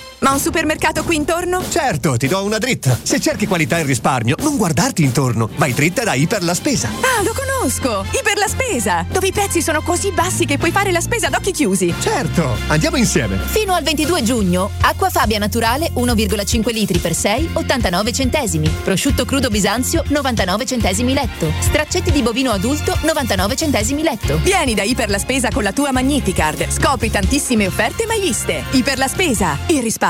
[0.21, 1.63] Ma un supermercato qui intorno?
[1.67, 2.95] Certo, ti do una dritta.
[3.01, 5.49] Se cerchi qualità e risparmio, non guardarti intorno.
[5.55, 6.89] Vai dritta da Iper la Spesa.
[6.89, 8.05] Ah, lo conosco!
[8.11, 9.03] Iper la Spesa!
[9.11, 11.91] Dove i prezzi sono così bassi che puoi fare la spesa ad occhi chiusi.
[11.99, 13.35] Certo, andiamo insieme.
[13.37, 18.69] Fino al 22 giugno, acqua Fabia naturale 1,5 litri per 6, 89 centesimi.
[18.83, 21.51] Prosciutto crudo Bisanzio 99 centesimi letto.
[21.61, 24.37] Straccetti di bovino adulto 99 centesimi letto.
[24.43, 26.69] Vieni da Iper la Spesa con la tua Magnificard.
[26.69, 28.65] Scopri tantissime offerte mai viste.
[28.69, 29.57] Iper la Spesa.
[29.65, 30.09] Il risparmio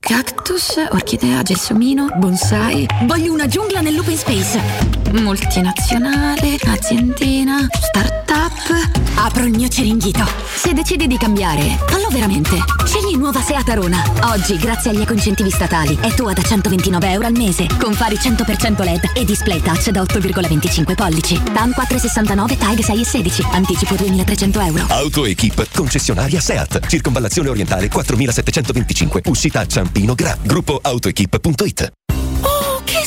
[0.00, 2.86] Cactus, orchidea, gelsomino, bonsai.
[3.02, 4.60] Voglio una giungla nell'open space.
[5.12, 9.06] Multinazionale, aziendina, startup.
[9.16, 10.24] Apro il mio ceringhito.
[10.54, 12.56] Se decidi di cambiare, fallo veramente.
[12.86, 14.02] Scegli nuova Seat Arona.
[14.32, 17.66] Oggi, grazie agli ecoincentivi statali, è tua da 129 euro al mese.
[17.78, 21.42] Con fari 100% LED e display touch da 8,25 pollici.
[21.42, 23.46] TAN 469 TAG 6 e 16.
[23.52, 24.84] Anticipo 2300 euro.
[24.88, 26.86] AutoEquip, concessionaria Seat.
[26.86, 29.22] Circonvallazione orientale 4725.
[29.26, 30.36] Uscita a Ciampino Gra.
[30.42, 31.92] Gruppo AutoEquip.it.
[32.42, 33.06] Oh, che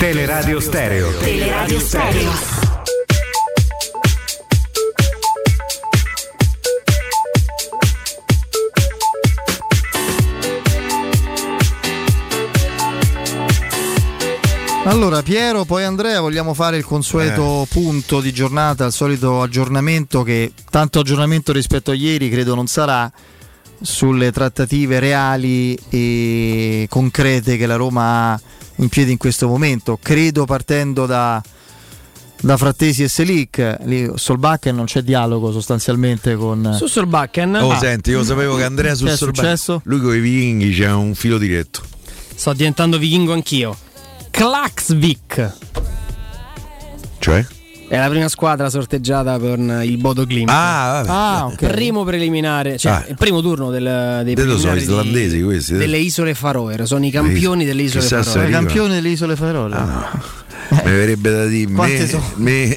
[0.00, 1.10] Teleradio Stereo.
[1.18, 2.30] Teleradio Stereo.
[14.84, 20.22] Allora Allora, Piero, poi Andrea, vogliamo fare il consueto punto di giornata, il solito aggiornamento
[20.22, 23.12] che tanto aggiornamento rispetto a ieri credo non sarà
[23.82, 28.40] sulle trattative reali e concrete che la Roma ha
[28.80, 29.98] in piedi in questo momento.
[30.02, 31.42] Credo partendo da,
[32.40, 36.74] da Frattesi e Selic, lì Solbakken non c'è dialogo sostanzialmente con...
[36.76, 37.54] Su Solbakken?
[37.56, 37.78] Oh, Ah.
[37.78, 39.16] senti, io sapevo che Andrea sorbato.
[39.24, 39.80] successo?
[39.84, 41.82] Lui con i vichinghi c'è un filo diretto.
[42.34, 43.76] Sto diventando vichingo anch'io.
[44.30, 45.52] Klaxvik
[47.18, 47.44] Cioè?
[47.92, 50.48] È la prima squadra sorteggiata per il Bodo Glimt.
[50.48, 51.08] Ah, vabbè.
[51.10, 51.66] Ah, ok.
[51.72, 53.04] Primo preliminare, cioè Ah.
[53.08, 55.76] il primo turno del, dei Te lo so, preliminari islandesi di- questi, eh.
[55.78, 56.86] delle isole Faroe.
[56.86, 58.46] Sono i campioni delle isole Chissà Faroe.
[58.48, 59.68] I campioni delle isole Faroe.
[59.70, 62.24] Mi verrebbe da dire Quante me, sono?
[62.36, 62.76] me-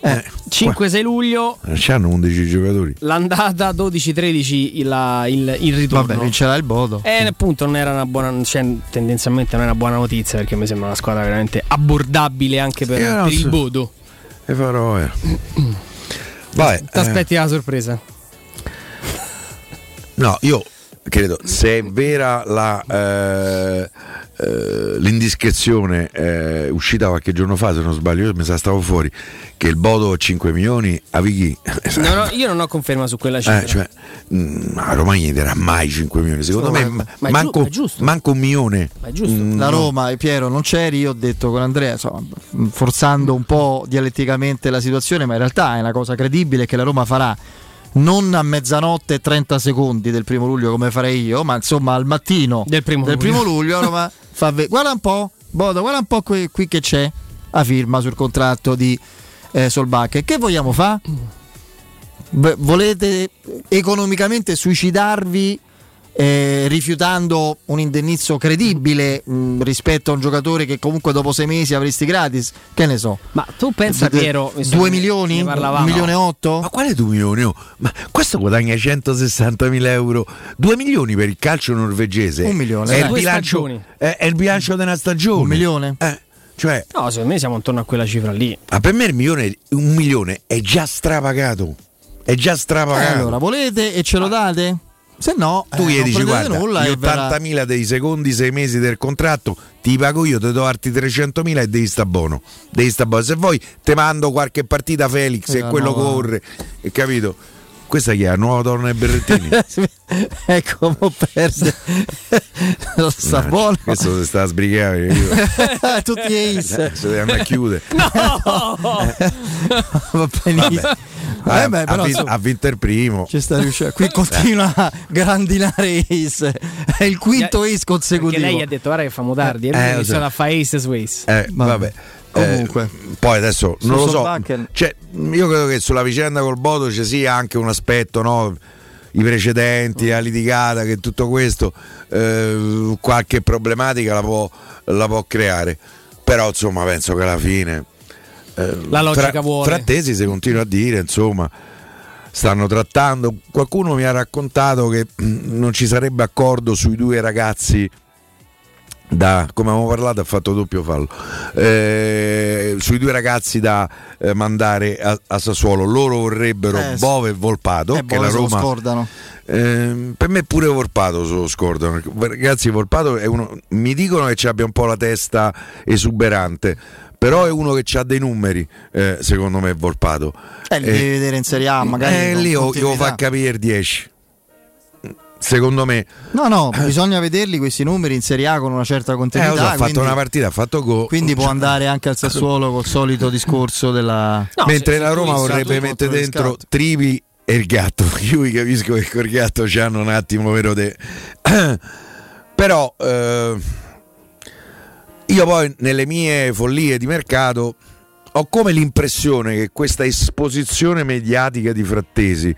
[0.00, 2.94] eh, 5-6 luglio, non c'hanno 11 giocatori.
[3.00, 6.06] l'andata 12-13 il, il, il ritorno.
[6.06, 7.00] Vabbè, vincerà il Bodo.
[7.02, 10.68] E appunto non era una buona, cioè, tendenzialmente non è una buona notizia perché mi
[10.68, 13.48] sembra una squadra veramente abbordabile anche per, Eh, no, per il sì.
[13.48, 13.92] Bodo.
[14.46, 15.10] E farò, eh.
[16.54, 17.98] Vabbè, Ti aspetti la sorpresa?
[20.14, 20.62] No, io
[21.02, 23.90] credo, se è vera la, eh,
[24.38, 29.10] eh, l'indiscrezione eh, uscita qualche giorno fa, se non sbaglio, io mi sa stavo fuori,
[29.56, 31.56] che il Bodo a 5 milioni a Vichi.
[31.96, 33.62] No, no, io non ho conferma su quella cifra.
[33.62, 33.88] Eh, cioè,
[34.34, 36.42] mm, a Roma gli darà mai 5 milioni.
[36.42, 38.04] Secondo Ma- me, ma è manco, giusto.
[38.04, 38.90] manco un milione.
[39.00, 39.34] Ma è giusto.
[39.34, 39.68] Mm, La.
[39.68, 42.22] Roma e Piero non c'eri, io ho detto con Andrea, insomma,
[42.70, 46.82] forzando un po' dialetticamente la situazione, ma in realtà è una cosa credibile che la
[46.82, 47.36] Roma farà
[47.92, 52.04] non a mezzanotte e 30 secondi del primo luglio come farei io, ma insomma al
[52.04, 53.16] mattino Del primo luglio.
[53.16, 56.80] primo luglio Roma fa ve- guarda un po', Bodo, guarda un po' qui, qui che
[56.80, 57.10] c'è,
[57.50, 58.98] la firma sul contratto di
[59.52, 60.24] eh, Solbacche.
[60.24, 61.00] Che vogliamo fare?
[62.30, 63.30] Volete
[63.68, 65.58] economicamente suicidarvi
[66.18, 71.74] eh, rifiutando un indennizzo credibile mh, rispetto a un giocatore che comunque dopo sei mesi
[71.74, 72.52] avresti gratis?
[72.72, 73.18] Che ne so.
[73.32, 75.34] Ma tu pensa, Due- Piero, visto due che milioni?
[75.36, 75.84] ne Un parlavamo.
[75.84, 76.60] milione e otto?
[76.60, 77.42] Ma quale 2 milioni?
[77.44, 80.26] Oh, Ma questo guadagna 160.000 euro.
[80.56, 82.44] 2 milioni per il calcio norvegese.
[82.44, 83.66] Un milione, È, il bilancio,
[83.98, 85.42] è, è il bilancio di una stagione.
[85.42, 85.94] Un milione?
[85.98, 86.20] Eh,
[86.56, 88.56] cioè, No, secondo me siamo intorno a quella cifra lì.
[88.70, 91.74] ma per me il milione, un milione è già strapagato.
[92.24, 93.18] È già Eh, strapagato.
[93.18, 94.76] allora, volete e ce lo date?
[95.18, 98.32] Se no, tu eh, gli non dici guarda nulla gli e verrà- 80.000 dei secondi
[98.32, 102.42] sei mesi del contratto ti pago io ti do altri 300.000 e devi sta buono
[102.70, 106.42] devi sta buono se vuoi te mando qualche partita Felix Eh, e quello no, corre
[106.92, 107.34] capito
[107.86, 109.48] questa chi è la nuova donna e berrettini
[110.46, 111.74] ecco, mo perde.
[112.96, 113.76] lo sta No, buono.
[113.82, 115.08] questo si sta a sbrigare.
[116.04, 116.72] Tutti e is.
[116.72, 117.82] Eh, si deve andare a chiudere
[120.12, 120.90] Va benissimo.
[121.48, 123.92] Eh, Eh beh, però, ha, vin- insomma, ha vinto il primo ci sta riuscendo.
[123.94, 126.52] Qui continua a grandinare Ace.
[126.98, 128.40] È il quinto Ace Perché consecutivo.
[128.40, 129.68] lei ha detto guarda che famo tardi.
[129.68, 130.26] E Eh, lui ha lo iniziato so.
[130.26, 131.22] a fare Ace Sways.
[131.26, 131.92] Eh, vabbè.
[132.44, 132.82] Comunque.
[132.84, 134.42] Eh, poi adesso non lo so.
[134.72, 138.56] Cioè, io credo che sulla vicenda col Bodo ci sia anche un aspetto, no?
[139.12, 141.72] I precedenti, la litigata, che tutto questo,
[142.08, 144.50] eh, qualche problematica la può,
[144.84, 145.78] la può creare.
[146.22, 147.84] Però insomma penso che alla fine.
[148.56, 149.70] eh, La logica fra- vuole.
[149.70, 151.48] Frattesi si continua a dire, insomma,
[152.30, 153.34] stanno trattando.
[153.50, 157.88] Qualcuno mi ha raccontato che mm, non ci sarebbe accordo sui due ragazzi
[159.08, 161.06] da, come avevamo parlato ha fatto doppio fallo
[161.54, 163.88] Eh, sui due ragazzi da
[164.18, 166.96] eh, mandare a, a Sassuolo loro vorrebbero Eh.
[166.98, 169.06] Bove e Volpato Eh, che boh, la Roma scordano.
[169.44, 174.34] eh, per me pure Volpato se lo scordano ragazzi Volpato è uno mi dicono che
[174.34, 176.76] ci abbia un po' la testa esuberante
[177.18, 180.32] però è uno che ha dei numeri eh, secondo me Volpato
[180.68, 182.14] Eh, li devi vedere in Serie A, magari.
[182.14, 184.10] eh, lì io, io fa capire il 10
[185.38, 189.16] secondo me No, no, bisogna vederli questi numeri in Serie A con una certa eh,
[189.16, 189.52] continuità.
[189.52, 192.16] lo so, ha fatto quindi, una partita ha fatto gol quindi può andare anche al
[192.16, 194.48] Sassuolo col solito discorso della.
[194.54, 196.56] No, mentre se- la Roma vorrebbe mettere dentro.
[196.68, 200.96] Trivi e il gatto io vi capisco che col gatto c'hanno un attimo vero te
[202.54, 203.56] però eh,
[205.26, 207.76] io poi nelle mie follie di mercato
[208.32, 212.54] ho come l'impressione che questa esposizione mediatica di Frattesi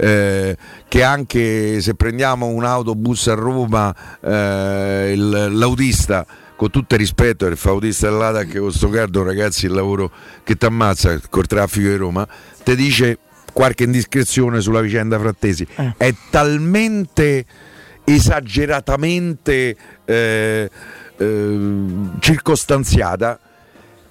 [0.00, 0.56] eh,
[0.88, 7.44] che anche se prendiamo un autobus a Roma eh, il- l'autista con tutto il rispetto
[7.44, 10.10] del fautista dell'ADA che con sto cardo ragazzi il lavoro
[10.42, 12.26] che ti ammazza col traffico di Roma
[12.64, 13.18] ti dice
[13.52, 15.66] qualche indiscrezione sulla vicenda Frattesi.
[15.96, 17.44] È talmente
[18.04, 20.70] esageratamente eh,
[21.16, 21.58] eh,
[22.20, 23.38] circostanziata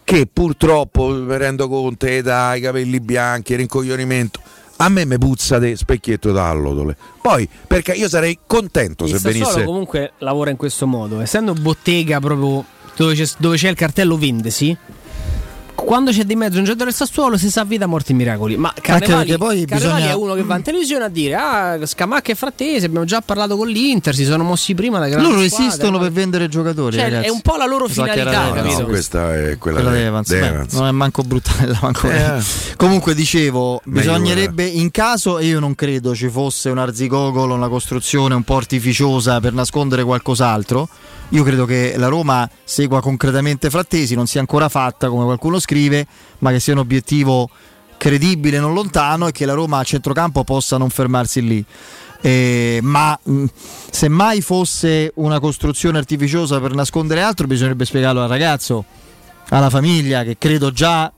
[0.04, 4.40] che purtroppo mi rendo conto età, i capelli bianchi, il rincoglionimento
[4.82, 9.18] a me mi puzza di specchietto da allodole poi perché io sarei contento Il se
[9.18, 12.66] Sassuolo venisse comunque lavora in questo modo, essendo bottega proprio
[12.96, 14.76] dove c'è, dove c'è il cartello vendesi.
[15.86, 18.58] Quando c'è di mezzo un giocatore del Sassuolo si sa vita morti e miracoli.
[18.58, 22.32] Ma Carnevali, poi Carnevali bisogna- è uno che va in televisione a dire: Ah, Scamacca
[22.32, 25.68] e Frattesi, abbiamo già parlato con l'Inter, si sono mossi prima da grande Loro squadra,
[25.68, 26.00] esistono no?
[26.04, 26.96] per vendere giocatori.
[26.96, 27.28] Cioè, ragazzi.
[27.28, 28.80] è un po' la loro che era finalità, capito?
[28.82, 30.30] No, questa è quella, Quella di Evans,
[30.74, 32.42] non è manco bruttarella manco Eh.
[32.76, 37.68] comunque dicevo Meglio bisognerebbe in caso e io non credo ci fosse un arzigogolo una
[37.68, 40.88] costruzione un po' artificiosa per nascondere qualcos'altro
[41.30, 46.08] io credo che la Roma segua concretamente Frattesi non sia ancora fatta come qualcuno scrive
[46.40, 47.50] ma che sia un obiettivo
[48.00, 51.64] credibile non lontano e che la Roma a centrocampo possa non fermarsi lì.
[52.22, 53.46] Eh, ma mh,
[53.92, 58.84] se mai fosse una costruzione artificiosa per nascondere altro bisognerebbe spiegarlo al ragazzo
[59.50, 61.12] alla famiglia che credo già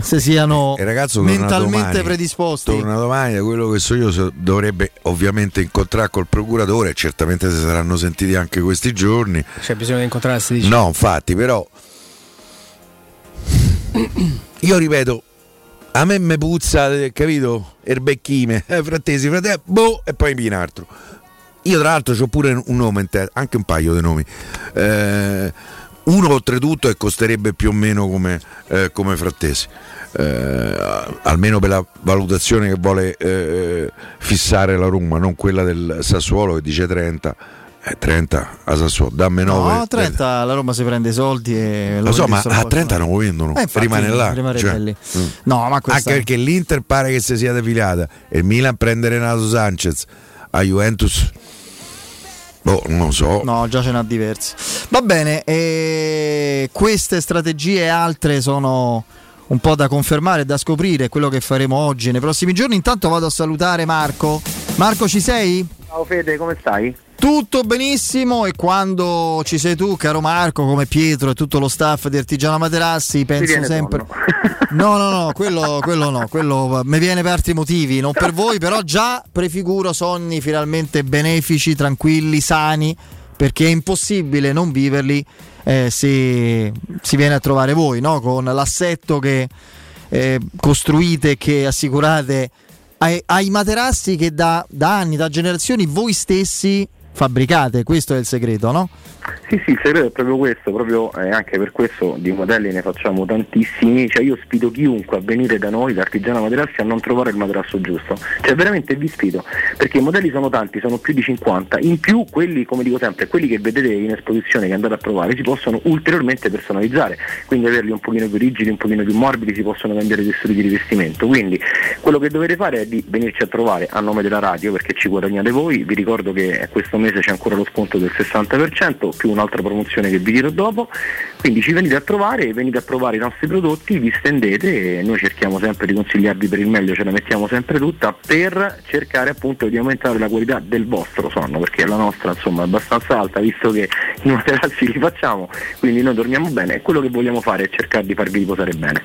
[0.00, 2.02] se siano torna mentalmente domani.
[2.02, 2.70] predisposti.
[2.70, 6.92] Torna domani, da quello che so io, dovrebbe ovviamente incontrare col procuratore.
[6.94, 9.44] Certamente si saranno sentiti anche questi giorni.
[9.60, 10.68] C'è bisogno di incontrare la 16.
[10.68, 11.66] No, infatti, però.
[14.60, 15.22] Io ripeto,
[15.92, 17.76] a me me puzza, eh, capito?
[17.82, 20.86] Erbecchime, eh, frattesi, fratelli, boh, e poi Pinartro.
[21.62, 24.24] Io tra l'altro ho pure un nome in testa, anche un paio di nomi.
[24.74, 25.52] Eh,
[26.06, 29.66] uno oltretutto e costerebbe più o meno come, eh, come Frattesi.
[30.18, 36.54] Eh, almeno per la valutazione che vuole eh, fissare la Roma, non quella del Sassuolo
[36.54, 37.36] che dice 30.
[37.88, 39.72] Eh, 30 a Sassuolo, dammi 9.
[39.74, 42.42] No, a 30 la Roma si prende i soldi e Lo so, vende ma a
[42.42, 42.68] qualcosa.
[42.68, 44.32] 30 non lo vendono, Eh, infatti, rimane là.
[44.32, 45.26] rimarrebbe cioè, mm.
[45.44, 49.08] No, ma questa- Anche perché l'Inter pare che si sia defilata e il Milan prende
[49.08, 50.04] Renato Sanchez
[50.50, 51.30] a Juventus.
[52.66, 53.42] Boh, non lo so.
[53.44, 54.52] No, già ce n'ha diversi.
[54.88, 59.04] Va bene, e queste strategie e altre sono
[59.46, 62.74] un po' da confermare e da scoprire, quello che faremo oggi nei prossimi giorni.
[62.74, 64.42] Intanto vado a salutare Marco.
[64.78, 65.64] Marco, ci sei?
[65.86, 66.92] Ciao Fede, come stai?
[67.18, 72.08] Tutto benissimo e quando ci sei tu, caro Marco, come Pietro e tutto lo staff
[72.08, 74.04] di Artigiano Materassi, penso sempre...
[74.70, 78.58] No, no, no, quello, quello no, quello mi viene per altri motivi, non per voi,
[78.58, 82.94] però già prefiguro sogni finalmente benefici, tranquilli, sani,
[83.36, 85.24] perché è impossibile non viverli
[85.64, 88.20] eh, se si viene a trovare voi, no?
[88.20, 89.48] con l'assetto che
[90.08, 92.50] eh, costruite che assicurate
[92.98, 96.86] ai, ai materassi che da, da anni, da generazioni voi stessi
[97.16, 98.90] fabbricate, questo è il segreto, no?
[99.48, 102.82] Sì, sì, il segreto è proprio questo, proprio eh, anche per questo di modelli ne
[102.82, 107.00] facciamo tantissimi, cioè io sfido chiunque a venire da noi, da Artigiano Materassi, a non
[107.00, 109.44] trovare il materasso giusto, cioè veramente vi sfido,
[109.78, 113.28] perché i modelli sono tanti, sono più di 50, in più quelli, come dico sempre,
[113.28, 117.92] quelli che vedete in esposizione, che andate a provare, si possono ulteriormente personalizzare, quindi averli
[117.92, 121.26] un pochino più rigidi, un pochino più morbidi, si possono cambiare i tessuti di rivestimento,
[121.26, 121.58] quindi
[122.00, 125.08] quello che dovete fare è di venirci a trovare a nome della radio, perché ci
[125.08, 129.62] guadagnate voi, vi ricordo che questo mese c'è ancora lo sconto del 60%, più un'altra
[129.62, 130.88] promozione che vi dirò dopo,
[131.38, 135.18] quindi ci venite a trovare, venite a provare i nostri prodotti, vi stendete e noi
[135.18, 139.68] cerchiamo sempre di consigliarvi per il meglio, ce la mettiamo sempre tutta per cercare appunto
[139.68, 143.70] di aumentare la qualità del vostro sonno, perché la nostra insomma è abbastanza alta visto
[143.70, 143.88] che
[144.22, 145.48] i materassi li facciamo,
[145.78, 149.02] quindi noi dormiamo bene e quello che vogliamo fare è cercare di farvi riposare bene.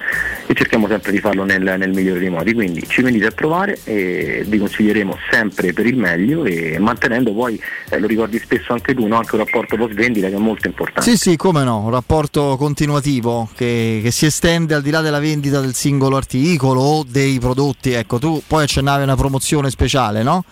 [0.47, 3.77] E cerchiamo sempre di farlo nel, nel migliore dei modi, quindi ci venite a provare
[3.83, 7.61] e vi consiglieremo sempre per il meglio e mantenendo poi,
[7.91, 9.17] eh, lo ricordi spesso anche tu, no?
[9.17, 11.09] anche un rapporto post vendita che è molto importante.
[11.09, 15.19] Sì, sì, come no, un rapporto continuativo che, che si estende al di là della
[15.19, 17.91] vendita del singolo articolo o dei prodotti.
[17.91, 20.45] Ecco, tu poi accennavi una promozione speciale, no?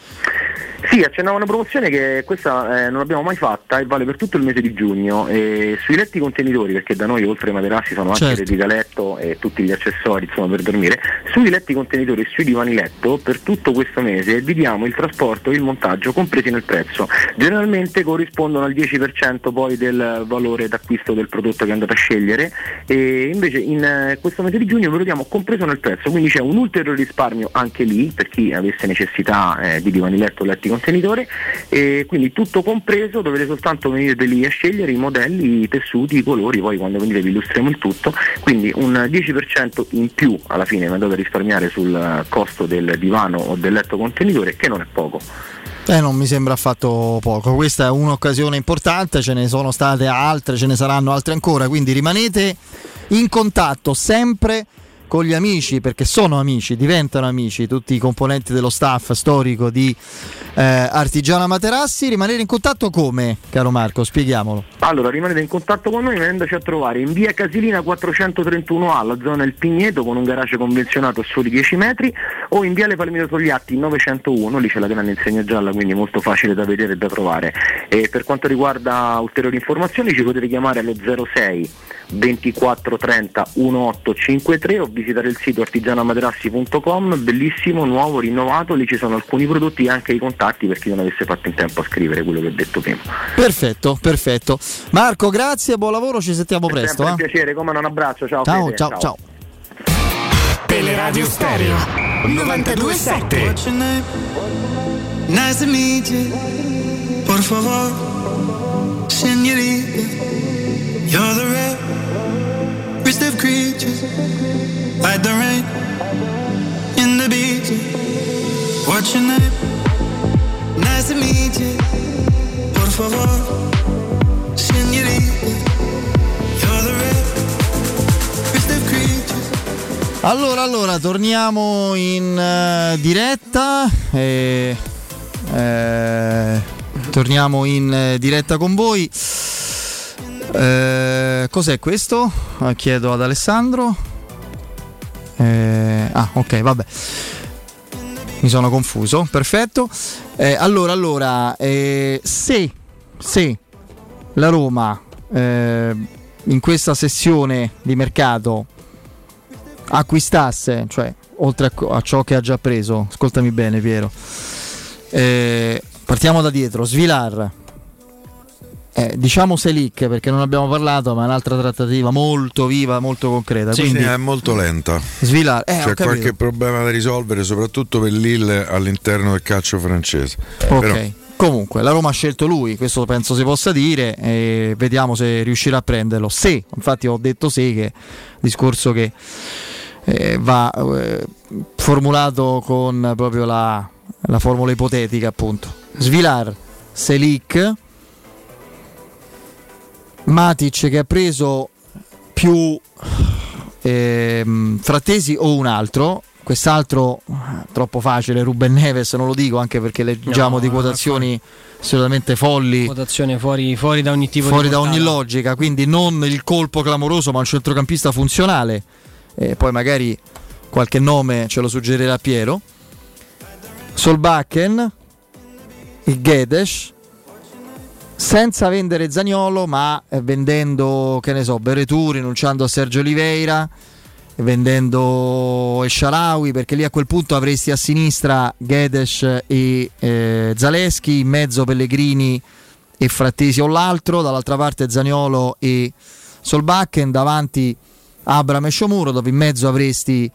[0.87, 4.37] Sì, accennavo una promozione che questa eh, non l'abbiamo mai fatta e vale per tutto
[4.37, 5.27] il mese di giugno.
[5.27, 8.39] E sui letti contenitori, perché da noi oltre ai materassi sono anche Certo.
[8.39, 10.99] reti da letto e tutti gli accessori insomma, per dormire,
[11.31, 15.51] sui letti contenitori e sui divani letto per tutto questo mese vi diamo il trasporto
[15.51, 17.07] e il montaggio compresi nel prezzo.
[17.35, 22.51] Generalmente corrispondono al 10% poi del valore d'acquisto del prodotto che andate a scegliere
[22.87, 26.29] e invece in eh, questo mese di giugno ve lo diamo compreso nel prezzo, quindi
[26.29, 30.45] c'è un ulteriore risparmio anche lì per chi avesse necessità eh, di divani letto o
[30.45, 31.27] letti contenitore
[31.67, 36.23] e quindi tutto compreso dovete soltanto venire lì a scegliere i modelli, i tessuti, i
[36.23, 40.87] colori, poi quando venite vi illustriamo il tutto, quindi un 10% in più alla fine
[40.87, 45.19] andate a risparmiare sul costo del divano o del letto contenitore che non è poco.
[45.87, 47.55] Eh, non mi sembra affatto poco.
[47.55, 51.93] Questa è un'occasione importante, ce ne sono state altre, ce ne saranno altre ancora, quindi
[51.93, 52.55] rimanete
[53.09, 54.67] in contatto sempre
[55.09, 59.93] con gli amici, perché sono amici, diventano amici, tutti i componenti dello staff storico di
[60.53, 62.07] eh, Artigiana Materassi.
[62.07, 64.05] Rimanere in contatto come, caro Marco?
[64.05, 64.63] Spieghiamolo.
[64.79, 69.43] Allora, rimanete in contatto con noi venendoci a trovare in via Casilina 431A, la zona
[69.43, 72.13] del Pigneto, con un garage convenzionato a soli 10 metri,
[72.49, 76.53] o in viale Palmiro Togliatti 901, lì c'è la grande insegna gialla, quindi molto facile
[76.53, 77.51] da vedere e da trovare.
[77.89, 81.69] E per quanto riguarda ulteriori informazioni ci potete chiamare allo 06
[82.11, 89.47] 24 30 1853 o visitare il sito artigianamaterassi.com, bellissimo, nuovo, rinnovato, lì ci sono alcuni
[89.47, 92.41] prodotti e anche i contatti per chi non avesse fatto in tempo a scrivere quello
[92.41, 92.99] che ho detto prima.
[93.35, 94.59] Perfetto, perfetto.
[94.91, 97.03] Marco, grazie, buon lavoro, ci sentiamo presto.
[97.03, 97.09] Sempre eh.
[97.09, 98.43] un piacere, come non un abbraccio, ciao.
[98.43, 99.17] Ciao, Fede, ciao, ciao.
[100.65, 101.75] Teleradio Stereo
[102.25, 103.53] 927.
[105.29, 106.31] Nice to meet you.
[107.25, 107.91] Por favor,
[109.07, 109.99] señorita.
[111.05, 111.45] You're the
[113.03, 114.78] rarest of creatures.
[115.01, 115.63] Like the rain
[116.97, 117.69] in the beach.
[118.85, 119.51] What's your name?
[120.77, 121.79] Nice to meet.
[130.21, 133.89] Allora, allora, torniamo in eh, diretta.
[134.11, 134.75] e,
[135.53, 136.61] eh,
[137.09, 139.09] torniamo in eh, diretta con voi.
[140.51, 142.29] Eh, cos'è questo?
[142.57, 143.95] Ah, chiedo ad Alessandro.
[145.39, 146.85] Eh, ah, ok, vabbè.
[148.41, 149.89] Mi sono confuso, perfetto.
[150.35, 152.71] Eh, allora, allora, eh, se,
[153.17, 153.57] se
[154.33, 155.01] la Roma
[155.33, 155.95] eh,
[156.43, 158.65] in questa sessione di mercato
[159.89, 164.11] acquistasse, cioè oltre a, a ciò che ha già preso, ascoltami bene Piero,
[165.09, 167.51] eh, partiamo da dietro, Svilar,
[168.93, 173.73] eh, diciamo Selic perché non abbiamo parlato, ma è un'altra trattativa molto viva, molto concreta.
[173.73, 174.99] Sì, quindi è molto lenta.
[175.19, 180.37] Svilar, eh, C'è qualche problema da risolvere, soprattutto per Lille all'interno del calcio francese.
[180.67, 180.79] Ok.
[180.79, 185.41] Però- Comunque, la Roma ha scelto lui, questo penso si possa dire, e vediamo se
[185.41, 186.27] riuscirà a prenderlo.
[186.27, 187.93] Se, infatti ho detto se, che
[188.41, 189.13] discorso che
[190.03, 191.25] eh, va eh,
[191.77, 193.89] formulato con proprio la,
[194.23, 195.73] la formula ipotetica, appunto.
[195.97, 196.53] Svilar,
[196.91, 197.73] Selic,
[200.25, 201.69] Matic che ha preso
[202.33, 202.79] più
[203.81, 206.23] ehm, Frattesi o un altro.
[206.43, 207.21] Quest'altro
[207.71, 211.39] troppo facile, Ruben Neves, non lo dico anche perché leggiamo No, di quotazioni
[211.79, 216.43] assolutamente folli Quotazione fuori, fuori da ogni tipo fuori da ogni logica, quindi non il
[216.43, 218.83] colpo clamoroso, ma un centrocampista funzionale.
[219.35, 220.17] E poi magari
[220.69, 222.61] qualche nome ce lo suggerirà Piero.
[223.93, 224.91] Solbakken,
[226.05, 226.93] il Gedes,
[228.19, 233.67] senza vendere Zagnolo, ma eh, vendendo, che ne so, Beretu, rinunciando a Sergio Oliveira,
[234.35, 241.29] vendendo Esharawi, perché lì a quel punto avresti a sinistra Gedes e eh, Zaleschi, in
[241.29, 242.39] mezzo Pellegrini
[242.97, 245.91] e Frattesi o l'altro, dall'altra parte Zaniolo e
[246.41, 247.75] Solbakken, davanti
[248.23, 250.29] Abram e Sciomuro, dove in mezzo avresti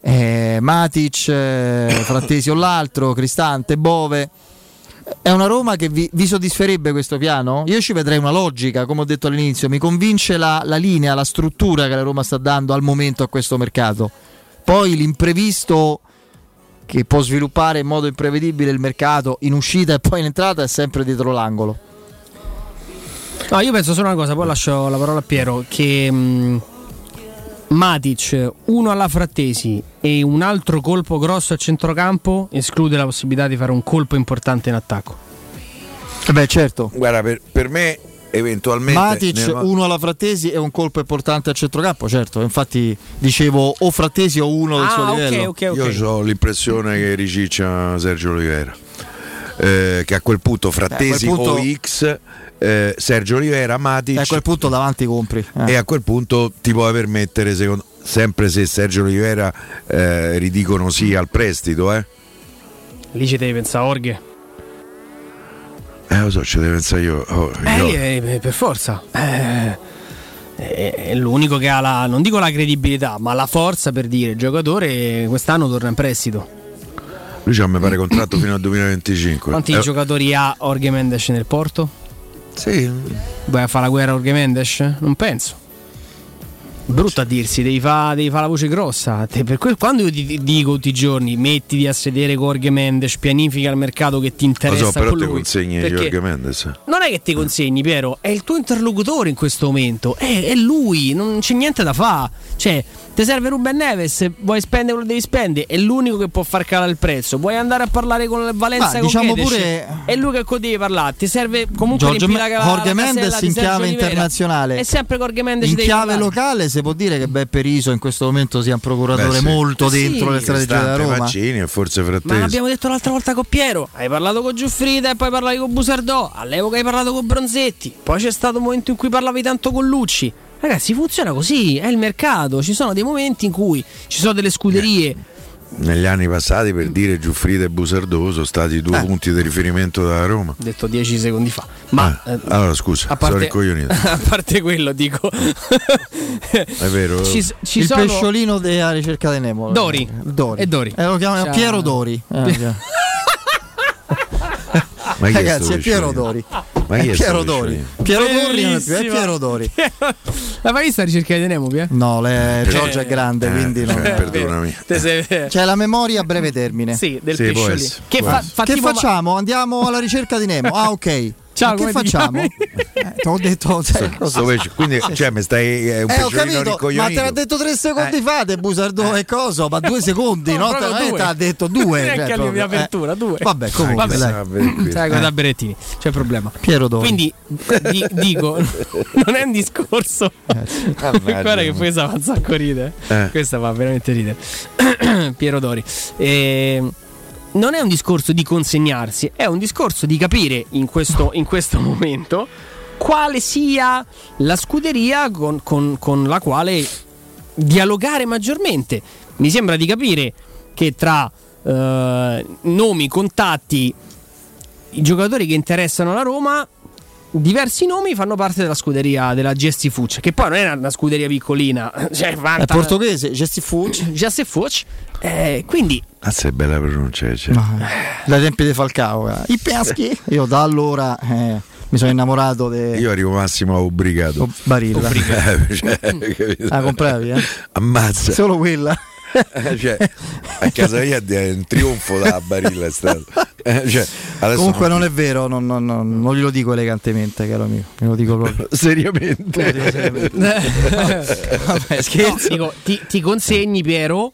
[0.00, 4.28] eh, Matic, eh, Frattesi o l'altro, Cristante, Bove.
[5.22, 7.64] È una Roma che vi, vi soddisferebbe questo piano?
[7.66, 11.24] Io ci vedrei una logica, come ho detto all'inizio, mi convince la, la linea, la
[11.24, 14.10] struttura che la Roma sta dando al momento a questo mercato.
[14.64, 16.00] Poi l'imprevisto
[16.86, 20.66] che può sviluppare in modo imprevedibile il mercato in uscita e poi in entrata è
[20.66, 21.76] sempre dietro l'angolo.
[23.50, 26.62] No, io penso solo una cosa, poi lascio la parola a Piero, che mh,
[27.68, 33.56] Matic, uno alla Frattesi e un altro colpo grosso a centrocampo esclude la possibilità di
[33.56, 35.16] fare un colpo importante in attacco.
[36.30, 36.90] Beh, certo.
[36.94, 37.98] Guarda, per, per me
[38.30, 39.00] eventualmente...
[39.00, 42.40] Matic, nel- uno alla Frattesi e un colpo importante a centrocampo, certo.
[42.42, 45.48] Infatti dicevo o Frattesi o uno del Ah, suo ok, livello.
[45.48, 45.94] ok, ok.
[45.94, 48.74] Io ho l'impressione che riciccia Sergio Oliveira.
[49.60, 52.18] Eh, che a quel punto Frattesi Beh, quel punto- o X,
[52.58, 55.44] eh, Sergio Oliveira, Matic E a quel punto davanti compri.
[55.66, 55.72] eh.
[55.72, 59.52] e a quel punto ti puoi permettere, secondo, sempre se Sergio Oliveira
[59.86, 62.04] eh, ridicono sì al prestito, eh?
[63.12, 64.20] Lì ci devi pensare Orghe.
[66.08, 67.24] Eh, lo so, ci devo pensare io.
[67.28, 69.02] Oh, Eh, io- eh, per forza.
[69.12, 69.78] Eh,
[70.56, 74.32] è, è l'unico che ha la, non dico la credibilità, ma la forza per dire
[74.32, 76.48] il giocatore quest'anno torna in prestito.
[77.44, 79.50] Lui c'ha mi pare contratto fino al 2025.
[79.50, 81.88] Quanti Eh, giocatori ha Orge Mendes nel porto?
[82.54, 82.90] Sì.
[83.46, 84.80] Vai a fare la guerra a Orge Mendes?
[85.00, 85.54] Non penso.
[86.90, 89.26] Brutto a dirsi, devi fare fa la voce grossa.
[89.26, 92.46] Te- per quel- quando io ti ti dico tutti i giorni, mettiti a sedere con
[92.48, 94.86] Orge Mendes, pianifica il mercato che ti interessa.
[94.86, 96.64] so, però ti consegni Jorge Mendes.
[96.86, 100.16] Non è che ti consegni, Piero, è il tuo interlocutore in questo momento.
[100.16, 102.30] È, è lui, non c'è niente da fare.
[102.56, 102.82] Cioè,
[103.18, 106.64] Ti serve Ruben Neves, vuoi spendere quello che devi spendere, è l'unico che può far
[106.64, 107.36] calare il prezzo.
[107.38, 110.60] Vuoi andare a parlare con Valenza Ma con diciamo Kedesh, pure- è lui che con
[110.60, 111.16] devi parlare.
[111.16, 114.04] Ti serve comunque Giorgio riempire la, Jorge la Mendes in chiave Oliveira.
[114.06, 114.76] internazionale.
[114.76, 116.22] È sempre Jorge Mendes In devi chiave parlare.
[116.22, 119.44] locale si può dire che Beppe Riso in questo momento sia un procuratore Beh, sì.
[119.46, 121.16] molto Sì, dentro le strategie della Roma.
[121.16, 122.38] Mancini e forse Ma Frattesi.
[122.38, 123.88] l'abbiamo detto l'altra volta con Piero.
[123.94, 126.30] Hai parlato con Giuffrida e poi parlavi con Busardò.
[126.32, 127.92] All'epoca hai parlato con Bronzetti.
[128.00, 130.32] Poi c'è stato un momento in cui parlavi tanto con Lucci.
[130.60, 132.62] Ragazzi, funziona così, è il mercato.
[132.62, 135.14] Ci sono dei momenti in cui ci sono delle scuderie.
[135.70, 139.04] Negli anni passati, per dire Giuffrida e Busardò, sono stati i due Eh.
[139.04, 140.54] punti di riferimento della Roma.
[140.56, 141.66] Detto 10 secondi fa.
[141.90, 143.48] Ma Ah, eh, allora scusa, a sono parte,
[143.92, 145.28] a parte quello, dico.
[146.50, 147.22] È vero.
[147.22, 149.70] Ci, ci il sono pesciolino della ricerca di Nemo.
[149.70, 150.08] Dori.
[150.22, 150.62] Dori.
[150.62, 150.92] E Dori.
[150.96, 151.50] Eh, lo chiamano.
[151.50, 152.20] Piero Dori.
[152.32, 152.74] Eh,
[155.18, 156.12] Ma Ragazzi, è Piero?
[156.12, 156.44] Dori.
[156.48, 157.84] Ma chi è è Piero Dori.
[158.02, 159.12] Piero Dori non è più, è Bellissima.
[159.14, 159.70] Piero Dori.
[160.62, 161.68] L'hai mai vista la ricerca di Nemo?
[161.90, 163.94] No, le, Eh, Giorgia è grande, eh, quindi non.
[163.96, 164.76] cioè, perdonami.
[164.86, 166.96] Te sei- C'è la memoria a breve termine.
[166.96, 167.88] Sì, del Sì, pesciolino.
[168.08, 169.36] Che, fa, che tipo- facciamo?
[169.36, 170.68] Andiamo alla ricerca di Nemo.
[170.70, 171.32] Ah, ok.
[171.58, 172.40] Ciao, che ti facciamo?
[172.40, 172.48] Eh,
[172.92, 173.68] te l'ho detto.
[173.68, 175.88] cosa- Sto pesci- Quindi, cioè, mi stai.
[175.88, 179.24] È un Eh, ho capito, ma te l'ha detto tre secondi fa De Busardò e
[179.24, 180.78] coso, ma due secondi, No, no?
[180.78, 182.02] Te l'ha detto due.
[182.14, 182.64] Neanche cioè, proprio, eh.
[182.64, 183.38] apertura, due.
[183.40, 184.72] Vabbè, comunque, Vabbè, dai.
[184.74, 184.92] Qui.
[184.92, 186.52] Sai cosa da Berettini, c'è problema.
[186.60, 187.06] Piero Dori.
[187.06, 187.32] Quindi
[187.90, 188.56] di- dico,
[189.26, 190.30] non è un discorso.
[190.96, 192.92] Guarda che questa fa un sacco ridere.
[193.08, 193.28] Eh.
[193.30, 194.36] Questa fa veramente ridere.
[195.36, 195.82] Piero Dori.
[196.18, 196.82] Eh,
[197.52, 201.80] non è un discorso di consegnarsi, è un discorso di capire in questo, in questo
[201.80, 202.46] momento
[202.98, 204.04] quale sia
[204.38, 206.86] la scuderia con, con- con la quale
[207.54, 209.00] dialogare maggiormente.
[209.36, 210.32] Mi sembra di capire
[210.74, 211.30] che tra
[211.62, 213.94] eh, nomi, contatti,
[214.90, 216.66] i giocatori che interessano la Roma,
[217.30, 221.28] diversi nomi fanno parte della scuderia della Gesti Fucci, che poi non è una scuderia
[221.28, 224.12] piccolina, cioè È vanta- portoghese, Gesti Fucci.
[224.12, 224.84] Gesti Fucci.
[225.20, 227.34] Eh, quindi Cazzo, è bella pronuncia.
[227.34, 227.54] Cioè.
[228.26, 229.28] Dai tempi di Falcao.
[229.30, 229.40] eh.
[229.48, 230.18] I peschi.
[230.30, 231.60] Io da allora eh,
[231.90, 234.48] mi sono innamorato di Io arrivo massimo a Ubrigato.
[234.64, 235.08] Barilla.
[235.70, 235.98] Eh, cioè,
[236.36, 236.66] capito?
[236.74, 237.42] Ah, compravi, eh?
[237.72, 238.32] Ammazza.
[238.32, 238.96] Solo quella.
[239.52, 239.96] Eh, cioè,
[240.60, 243.24] a casa mia è un trionfo da Barilla è stato.
[243.62, 244.06] Eh, cioè,
[244.54, 247.88] Comunque non è vero, non, non- non- non glielo dico elegantemente, caro amico.
[248.00, 248.68] Me lo dico proprio.
[248.72, 249.64] seriamente.
[249.64, 251.58] Lo dico seriamente.
[251.64, 252.48] Vabbè, scherzo.
[252.48, 254.32] No, dico, ti, ti consegni Piero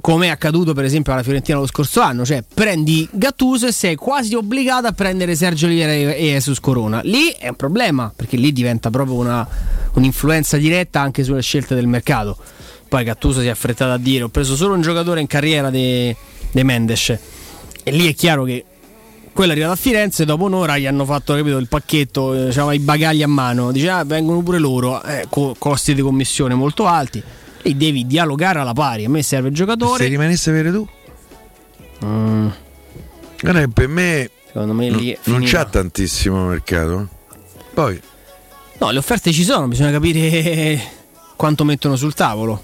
[0.00, 3.96] come è accaduto per esempio alla Fiorentina lo scorso anno, cioè prendi Gattuso e sei
[3.96, 7.00] quasi obbligato a prendere Sergio Oliveira e Jesus Corona.
[7.04, 9.46] Lì è un problema, perché lì diventa proprio una,
[9.94, 12.36] un'influenza diretta anche sulle scelte del mercato.
[12.88, 16.16] Poi Gattuso si è affrettato a dire: Ho preso solo un giocatore in carriera de
[16.52, 17.18] Mendes.
[17.82, 18.64] E lì è chiaro che
[19.32, 22.78] quello è arrivato a Firenze, dopo un'ora gli hanno fatto capito, il pacchetto, diciamo, i
[22.78, 27.22] bagagli a mano, dice ah, vengono pure loro, eh, co- costi di commissione molto alti,
[27.62, 30.02] e devi dialogare alla pari, a me serve il giocatore.
[30.04, 30.88] Se rimanesse vero tu?
[32.04, 32.48] Mm,
[33.40, 37.08] Guarda che per me secondo me lì è non c'ha tantissimo mercato.
[37.74, 38.00] Poi
[38.78, 40.80] No, le offerte ci sono, bisogna capire
[41.36, 42.62] quanto mettono sul tavolo.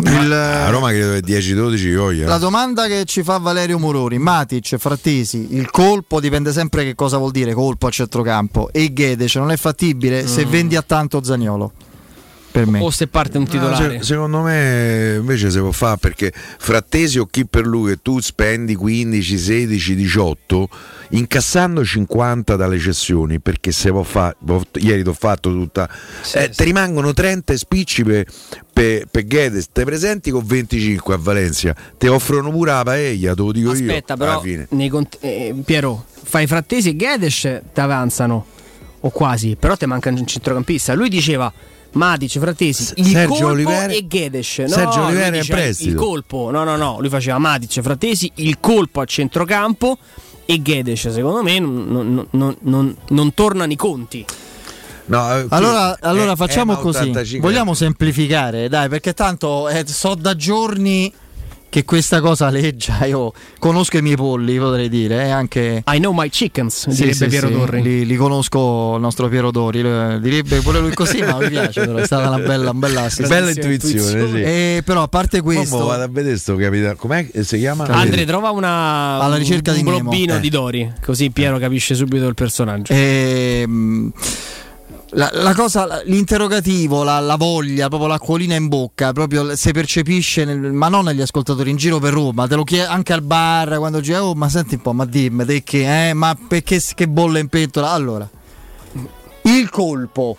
[0.00, 2.28] Il- a Roma credo che 10-12 voglia.
[2.28, 7.16] La domanda che ci fa Valerio Murori, Matic, Frattesi, il colpo dipende sempre che cosa
[7.18, 10.50] vuol dire colpo a centrocampo e Guedes non è fattibile se Mm.
[10.50, 11.72] vendi a tanto Zagnolo.
[12.50, 12.80] Per me.
[12.80, 13.98] O se parte un No, titolare.
[13.98, 18.20] se- secondo me invece si può fare perché frattesi o chi per lui che tu
[18.20, 20.68] spendi 15, 16, 18
[21.10, 24.36] incassando 50 dalle cessioni perché se può fare
[24.74, 25.88] ieri ti ho fatto tutta
[26.34, 28.26] eh, ti rimangono 30 spicci per
[28.72, 33.40] per per Guedes te presenti con 25 a Valencia ti offrono pure la paella te
[33.42, 34.66] lo dico io Aspetta, alla però, fine.
[34.70, 37.40] nei cont- eh, Piero, fai Frattesi e Guedes
[37.72, 38.44] ti avanzano,
[39.00, 40.92] o quasi, però ti manca un centrocampista.
[40.94, 41.50] Lui diceva
[41.98, 44.58] Matic, Frattesi, il Sergio colpo Oliveira- e Guedes.
[44.58, 45.90] No, Sergio lui Oliveira in prestito.
[45.90, 49.98] Il colpo, no, no, no, lui faceva Matic, Frattesi, il colpo a centrocampo
[50.46, 51.08] e Guedes.
[51.10, 54.24] Secondo me non, non- non- non- non tornano i conti.
[55.06, 56.98] No, eh, Allora, allora facciamo così.
[56.98, 57.48] 85.
[57.48, 61.12] Vogliamo semplificare, dai, perché tanto eh, so da giorni
[61.70, 63.04] che questa cosa aleggia.
[63.06, 65.26] Io conosco i miei polli, potrei dire.
[65.26, 65.82] eh, anche...
[65.86, 67.82] I know my chickens, Sì, direbbe sì, Piero sì, Torri.
[67.82, 71.80] Li, li conosco il nostro Piero Dori, eh, direbbe pure lui così, ma mi piace,
[71.84, 73.08] però è stata una bella, un bella.
[73.26, 74.40] Bella intuizione, sì.
[74.42, 76.96] Eh, però a parte questo, vado a vedere sto capitano.
[76.96, 77.84] Com'è che si chiama?
[77.86, 80.08] Andre, trova una, Alla ricerca un, di un Nemo.
[80.10, 80.40] blobbino Eh.
[80.40, 82.92] di Dori, così Piero capisce subito il personaggio.
[82.92, 84.12] Ehm,
[85.12, 90.72] la, la cosa, l'interrogativo, la, la voglia, proprio l'acquolina in bocca, proprio si percepisce, nel-
[90.72, 94.00] ma non negli ascoltatori, in giro per Roma, te lo chiede anche al bar quando
[94.00, 97.40] dici, oh ma senti un po', ma dimmi, te che, eh, ma perché che bolle
[97.40, 97.90] in pentola?
[97.90, 98.28] Allora,
[99.42, 100.36] il colpo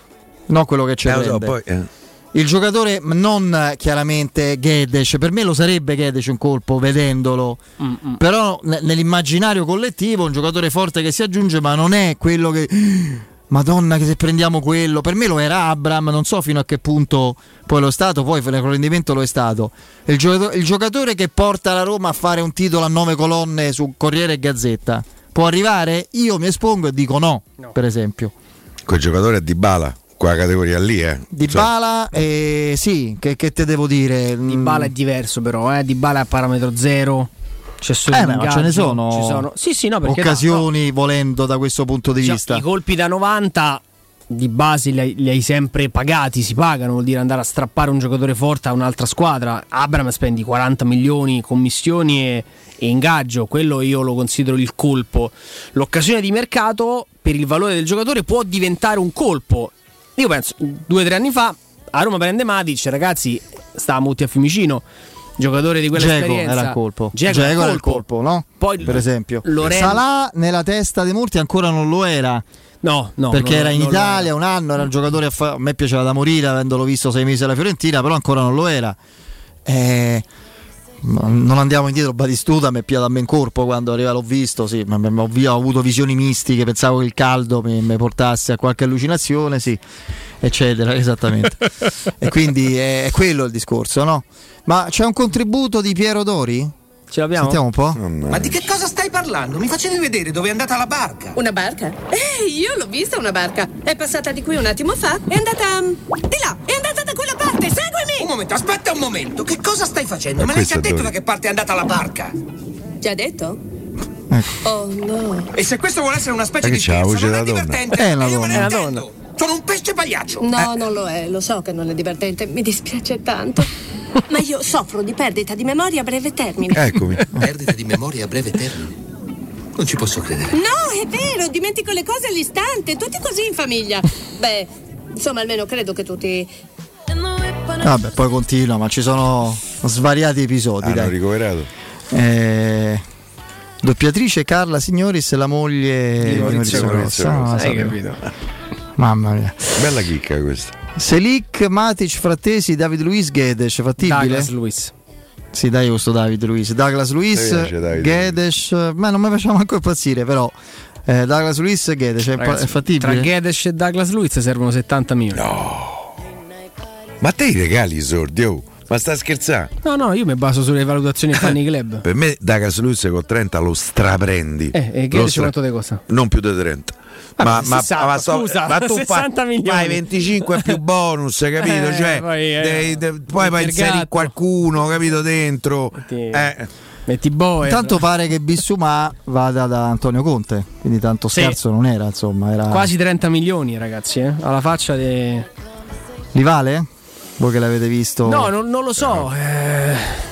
[0.48, 1.98] non quello che ci Eh, so, poi, eh.
[2.34, 7.58] Il giocatore, non chiaramente Gedes, per me lo sarebbe Gedes un colpo vedendolo,
[8.20, 12.70] però ne- nell'immaginario collettivo un giocatore forte che si aggiunge, ma non è quello che...
[13.50, 16.78] Madonna che se prendiamo quello, per me lo era Abram, non so fino a che
[16.78, 17.36] punto
[17.66, 19.72] poi lo è stato, poi con il rendimento lo è stato.
[20.06, 23.72] Il giocatore, il giocatore che porta la Roma a fare un titolo a nove colonne
[23.72, 26.08] su Corriere e Gazzetta, può arrivare?
[26.12, 27.42] Io mi espongo e dico no,
[27.74, 28.32] per esempio.
[28.86, 31.20] Quel giocatore è di Bala, quella categoria lì, eh.
[31.28, 34.38] Di Bala, eh, sì, che, che te devo dire?
[34.38, 35.84] Di Bala è diverso però, eh?
[35.84, 37.30] Di Bala è a parametro zero.
[37.80, 41.46] C'è solo Eh, ma ce ne sono, ci sono- Sì, sì, no, perché occasioni volendo
[41.46, 42.56] da questo punto di vista.
[42.58, 43.82] I colpi da 90
[44.32, 47.90] di base li hai, li hai sempre pagati, si pagano, vuol dire andare a strappare
[47.90, 49.64] un giocatore forte a un'altra squadra.
[49.70, 52.44] Abram spendi 40 milioni commissioni e,
[52.78, 55.32] e ingaggio, quello io lo considero il colpo.
[55.72, 59.72] L'occasione di mercato per il valore del giocatore può diventare un colpo.
[60.16, 61.56] Io penso, due o tre anni fa
[61.92, 63.42] a Roma prende Matic, ragazzi,
[63.74, 64.84] stava Mutti a Fiumicino.
[65.40, 67.12] Giocatore di quella Dzeko esperienza era il colpo.
[67.14, 68.44] Dzeko era era il colpo, no?
[68.58, 69.42] Poi per esempio.
[69.46, 72.44] Lorenzo- Salà nella testa di molti ancora non lo era.
[72.82, 73.30] No, no.
[73.30, 76.02] perché non- era in Italia un anno, era un giocatore a, fa- a me piaceva
[76.04, 78.96] da morire avendolo visto sei mesi alla Fiorentina, però ancora non lo era.
[79.64, 80.24] Eh,
[81.02, 84.68] non andiamo indietro, Batistuta mi è piato a me in corpo quando arriva l'ho visto,
[84.68, 88.58] sì, ma, ma- ho avuto visioni mistiche, pensavo che il caldo mi, mi portasse a
[88.58, 89.78] qualche allucinazione, sì,
[90.40, 91.56] eccetera, esattamente.
[92.18, 94.24] e quindi è, è quello il discorso, no?
[94.70, 96.70] Ma c'è un contributo di Piero Dori?
[97.10, 97.50] Ce l'abbiamo?
[97.50, 98.28] Sentiamo un po'.
[98.30, 99.58] Ma di che cosa stai parlando?
[99.58, 101.32] Mi facevi vedere dove è andata la barca.
[101.34, 101.88] Una barca?
[101.88, 103.68] Eh, io l'ho vista una barca.
[103.84, 105.18] È passata di qui un attimo fa.
[105.28, 105.82] È andata.
[105.82, 107.62] mm, di là, è andata da quella parte.
[107.68, 108.22] Seguimi!
[108.22, 109.44] Un momento, aspetta un momento.
[109.44, 110.42] Che cosa stai facendo?
[110.42, 111.10] Ma Me l'hai questo già è detto dove?
[111.10, 112.32] da che parte è andata la barca?
[113.00, 113.58] Già detto?
[114.30, 114.70] Ecco.
[114.70, 115.48] Oh no.
[115.56, 117.62] E se questo vuole essere una specie Ma che di scherzo, voce non è donna?
[117.62, 117.98] divertente.
[117.98, 119.04] È una io me ne donna.
[119.40, 120.42] Sono un pesce pagliaccio.
[120.44, 121.30] No, non lo è.
[121.30, 122.46] Lo so che non è divertente.
[122.46, 123.64] Mi dispiace tanto.
[124.30, 126.74] Ma io soffro di perdita di memoria a breve termine.
[126.76, 127.16] Eccomi.
[127.40, 129.08] Perdita di memoria a breve termine.
[129.78, 130.52] Non ci posso credere.
[130.52, 132.98] No, è vero, dimentico le cose all'istante.
[132.98, 134.02] Tutti così in famiglia.
[134.40, 134.68] Beh,
[135.14, 136.46] insomma, almeno credo che tutti.
[137.82, 140.88] Vabbè, poi continua, ma ci sono svariati episodi.
[140.88, 141.10] Hanno dai.
[141.10, 141.66] ricoverato.
[142.10, 143.00] Eh,
[143.80, 147.38] doppiatrice Carla Signoris e la moglie Di Maurizio Maurizio Maurizio Rossa.
[147.38, 147.66] Rossa.
[147.66, 148.16] Ah, Hai capito?
[149.00, 149.54] Mamma mia.
[149.80, 150.78] Bella chicca questa.
[150.98, 154.20] Selic, Matic, Frattesi, David Luiz, Gedes, fattibile?
[154.20, 154.94] Douglas Luiz.
[155.52, 156.74] Sì, dai, questo David Luiz.
[156.74, 160.52] Douglas Luiz, David Gedes, ma non mi facciamo manco impazzire, però.
[161.06, 163.14] Eh, Douglas Luiz, Gedes, è, Ragazzi, è fattibile?
[163.14, 165.50] Tra Gedes e Douglas Luiz servono 70 milioni.
[167.20, 168.62] Ma te i regali i sordi, oh.
[168.90, 169.76] Ma sta scherzando?
[169.84, 172.02] No, no, io mi baso sulle valutazioni che fanno i club.
[172.02, 174.72] Per me Dagas Luz con 30 lo straprendi.
[174.72, 176.02] Eh, e Gedes stra- quanto te costa?
[176.08, 176.94] Non più di 30.
[177.44, 179.78] Ma, ma, 60, ma sto- scusa, ma tu 60 fai, milioni.
[179.80, 181.88] fai 25 più bonus, capito?
[181.90, 184.08] Eh, cioè, poi, eh, dei- de- poi vai a il inserire gatto.
[184.08, 185.22] qualcuno, capito?
[185.22, 185.92] Dentro.
[186.10, 186.68] Eh.
[187.06, 187.70] Metti Boer.
[187.70, 191.42] Intanto pare che Bissumà vada da Antonio Conte, quindi tanto Sì.
[191.42, 192.52] scherzo non era, insomma.
[192.52, 192.66] Era...
[192.66, 194.34] Quasi 30 milioni, ragazzi, eh?
[194.42, 195.42] alla faccia di.
[196.34, 196.86] Li vale?
[197.38, 198.28] Voi che l'avete visto?
[198.28, 199.32] No, non, non lo so.
[199.34, 200.28] eh.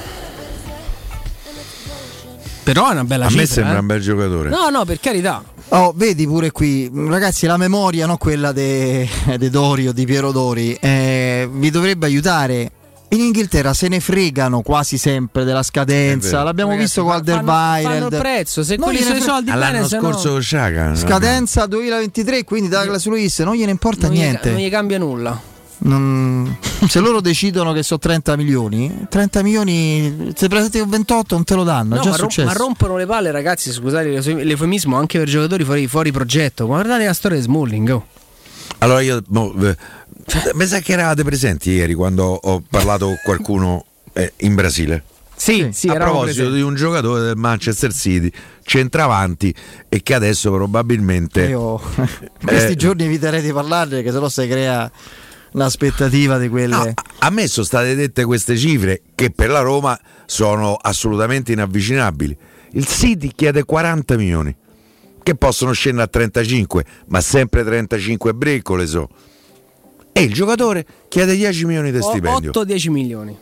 [2.63, 3.41] Però è una bella A cifra.
[3.41, 3.79] me sembra eh.
[3.79, 4.49] un bel giocatore.
[4.49, 5.41] No, no, per carità.
[5.69, 9.07] Oh, vedi pure qui, ragazzi, la memoria, no quella de,
[9.37, 12.71] de Dori o di Piero Dori, eh, vi dovrebbe aiutare.
[13.09, 16.29] In Inghilterra se ne fregano quasi sempre della scadenza.
[16.31, 16.43] vero.
[16.43, 17.93] L'abbiamo Ragazzi, visto con Alderweireld.
[17.93, 20.93] fanno il prezzo, se Non quelli sono i soldi bene, se no- scorso Sciaga.
[20.95, 24.51] Scadenza 2023, quindi Douglas Luiz non gliene importa non gli, niente.
[24.51, 25.39] non gli cambia nulla.
[25.79, 26.57] Non-
[26.87, 31.53] Se loro decidono che sono 30 milioni, 30 milioni, se presenti con 28 non te
[31.55, 32.47] lo danno, è No, già ma, rom- successo.
[32.47, 33.71] ma rompono le palle, ragazzi.
[33.71, 36.65] Scusate l'eufem- l'eufemismo anche per giocatori fuori, fuori progetto.
[36.65, 37.89] Guardate la storia di Smalling.
[37.89, 38.05] oh.
[38.79, 39.75] Allora io mo, eh,
[40.53, 45.03] mi sa che eravate presenti ieri quando ho parlato con qualcuno eh, in Brasile.
[45.35, 46.55] Sì, sì, a proposito presenti.
[46.55, 48.31] di un giocatore del Manchester City,
[48.63, 49.53] centravanti
[49.87, 52.07] e che adesso probabilmente Io in
[52.43, 52.75] questi Eh.
[52.75, 54.89] giorni eviterei di parlarne, che sennò si crea
[55.57, 56.75] un'aspettativa di quelle.
[56.75, 62.37] No, a- me sono state dette queste cifre che per la Roma sono assolutamente inavvicinabili.
[62.71, 64.55] Il City chiede 40 milioni,
[65.23, 69.09] che possono scendere a 35, ma sempre 35 breccole so.
[70.11, 72.51] E il giocatore chiede 10 milioni di stipendio.
[72.51, 73.37] 8-10 milioni.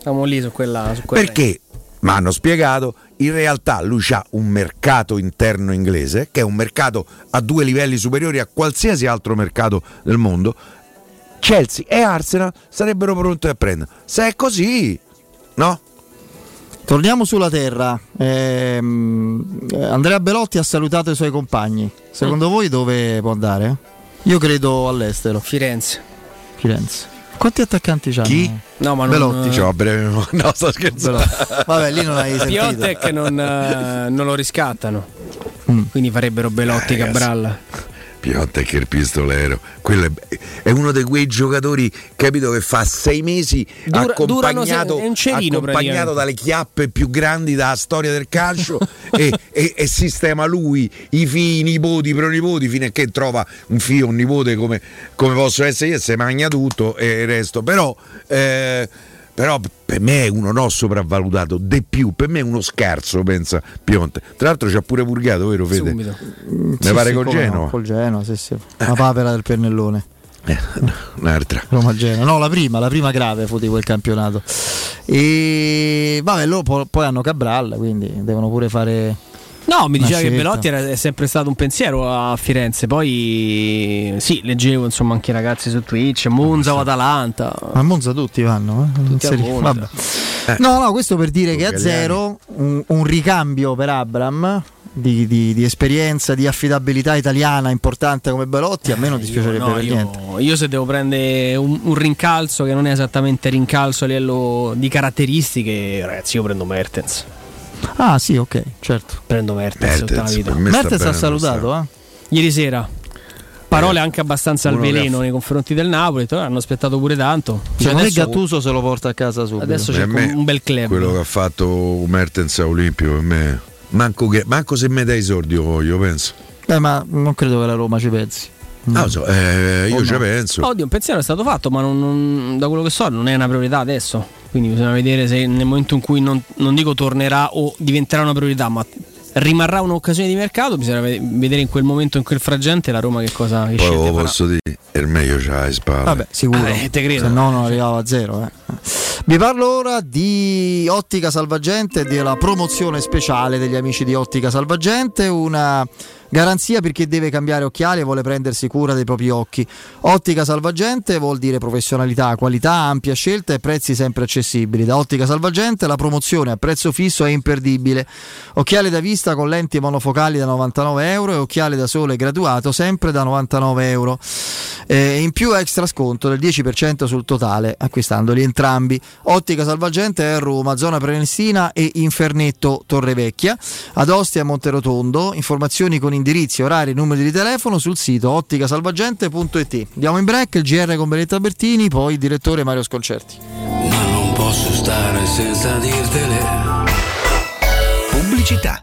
[0.00, 0.92] Siamo lì su quella.
[0.94, 1.60] Su quella Perché?
[2.00, 7.06] Mi hanno spiegato, in realtà lui ha un mercato interno inglese, che è un mercato
[7.30, 10.54] a due livelli superiori a qualsiasi altro mercato del mondo.
[11.44, 13.90] Chelsea e Arsenal sarebbero pronti a prendere.
[14.06, 14.98] Se è così,
[15.56, 15.78] no?
[16.86, 18.00] Torniamo sulla terra.
[18.16, 21.90] Eh, Andrea Belotti ha salutato i suoi compagni.
[22.10, 23.76] Secondo voi dove può andare?
[24.22, 25.38] Io credo all'estero.
[25.38, 26.00] Firenze.
[26.56, 27.12] Firenze.
[27.36, 28.26] Quanti attaccanti c'hanno?
[28.26, 28.50] Chi?
[28.78, 29.52] No, ma non- Belotti.
[29.52, 31.22] Cioè, a breve- no, sto scherzando.
[31.66, 32.60] Vabbè, lì non hai sentito.
[32.68, 35.06] Piontek non, eh, non lo riscattano.
[35.70, 35.82] Mm.
[35.90, 37.58] Quindi farebbero Belotti Eh, ragazzi.
[38.24, 38.48] Cabral.
[38.48, 43.66] Piontek il pistolero, quello è, è uno di quei giocatori, capito, che fa sei mesi
[43.84, 48.78] Dura- accompagnato, se- cerino accompagnato dalle chiappe più grandi della storia del calcio
[49.12, 53.46] e, e- e sistema lui i figli, i nipoti, i pronipoti fino a che trova
[53.68, 54.80] un figlio, un nipote come,
[55.14, 57.62] come posso essere io, e se magna tutto e il resto.
[57.62, 57.94] Però,
[58.26, 58.88] eh,
[59.34, 63.60] però per me è uno no sopravvalutato, de più, per me è uno scarso, pensa
[63.82, 64.22] Pionte.
[64.36, 65.90] Tra l'altro ci ha pure purgato, vero Fede?
[65.90, 66.16] Subito.
[66.46, 68.56] Mi Sì, pare sì, col come no, col Genoa, sì, sì.
[68.76, 70.04] La papera del pennellone.
[70.46, 70.58] Eh,
[71.20, 71.62] un'altra.
[71.70, 72.24] Roma Genoa.
[72.24, 74.42] No, la prima, la prima grave fu di quel campionato.
[75.06, 79.16] E vabbè, loro po- poi hanno Cabral, quindi devono pure fare.
[79.66, 80.30] No, mi diceva che.
[80.30, 82.86] Belotti era, è sempre stato un pensiero a Firenze.
[82.86, 87.54] Poi sì, leggevo insomma anche i ragazzi su Twitch, Monza o Atalanta.
[87.72, 89.00] A Monza tutti vanno, eh?
[89.00, 89.34] Monza.
[89.36, 89.86] vabbè.
[90.58, 94.62] No, no, questo per dire che a zero un, un ricambio per Abram
[94.92, 99.72] di, di- di esperienza, di affidabilità italiana importante come Belotti, a me non dispiacerebbe No,
[99.72, 100.18] per io, niente.
[100.38, 104.88] io se devo prendere un, un rincalzo che non è esattamente rincalzo a livello di
[104.88, 107.24] caratteristiche, ragazzi, io prendo Mertens.
[107.96, 109.14] Ah, sì, ok, certo.
[109.26, 110.50] Prendo Mertens, Mertens, vita.
[110.52, 111.82] per me sta Mertens ha salutato, eh?
[112.30, 112.88] Ieri sera.
[113.68, 117.60] Parole anche abbastanza al veleno ha- nei confronti del Napoli, "Eh, hanno aspettato pure tanto.
[117.76, 119.64] Secondo me adesso, Gattuso se lo porta a casa subito.
[119.64, 120.86] adesso c'è me, un bel club.
[120.86, 123.60] Quello che ha fatto Mertens a Olimpio per me.
[123.90, 126.34] Manco, che- manco se mi dai i soldi io voglio, penso.
[126.66, 128.48] Eh, ma non credo che la Roma ci pensi.
[128.92, 130.18] Ah, lo so, eh, io Oh, ci no.
[130.18, 130.66] penso.
[130.66, 133.34] Oddio, un pensiero è stato fatto, ma non- non- da quello che so non è
[133.34, 134.26] una priorità adesso.
[134.50, 138.34] Quindi bisogna vedere se nel momento in cui non, non dico tornerà o diventerà una
[138.34, 138.84] priorità, ma
[139.36, 143.20] rimarrà un'occasione di mercato, bisogna ve- vedere in quel momento, in quel frangente, la Roma
[143.20, 144.22] che cosa che Poi scelte lo farà.
[144.26, 144.60] posso dire,
[144.92, 146.04] il meglio c'ha le spalle.
[146.04, 146.64] Vabbè, sicuro.
[146.66, 147.24] Eh, te credo.
[147.24, 148.42] Se no non arrivava a zero.
[148.44, 148.74] eh.
[149.26, 155.26] Vi parlo ora di Ottica Salvagente e della promozione speciale degli amici di Ottica Salvagente,
[155.26, 155.84] una
[156.34, 159.64] garanzia per chi deve cambiare occhiali e vuole prendersi cura dei propri occhi.
[160.00, 164.84] Ottica Salvagente vuol dire professionalità, qualità, ampia scelta e prezzi sempre accessibili.
[164.84, 168.04] Da Ottica Salvagente la promozione a prezzo fisso è imperdibile.
[168.54, 173.12] Occhiali da vista con lenti monofocali da 99 euro e occhiali da sole graduato sempre
[173.12, 174.18] da 99 euro.
[174.86, 179.00] Eh, in più extra sconto del 10% sul totale acquistandoli entrambi.
[179.22, 183.56] Ottica Salvagente è a Roma, zona Prenestina e Infernetto Torrevecchia,
[183.92, 185.32] ad Ostia Monterotondo.
[185.32, 189.86] Informazioni con indirizzi, orari e numeri di telefono sul sito otticasalvagente.it.
[189.94, 193.36] Andiamo in break, il GR con Benetta Bertini, poi il direttore Mario Sconcerti.
[193.90, 196.42] Ma non posso stare senza dirtele.
[198.10, 198.82] Pubblicità.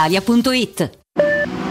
[0.09, 1.70] brispalitalia.it.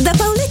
[0.00, 0.31] Da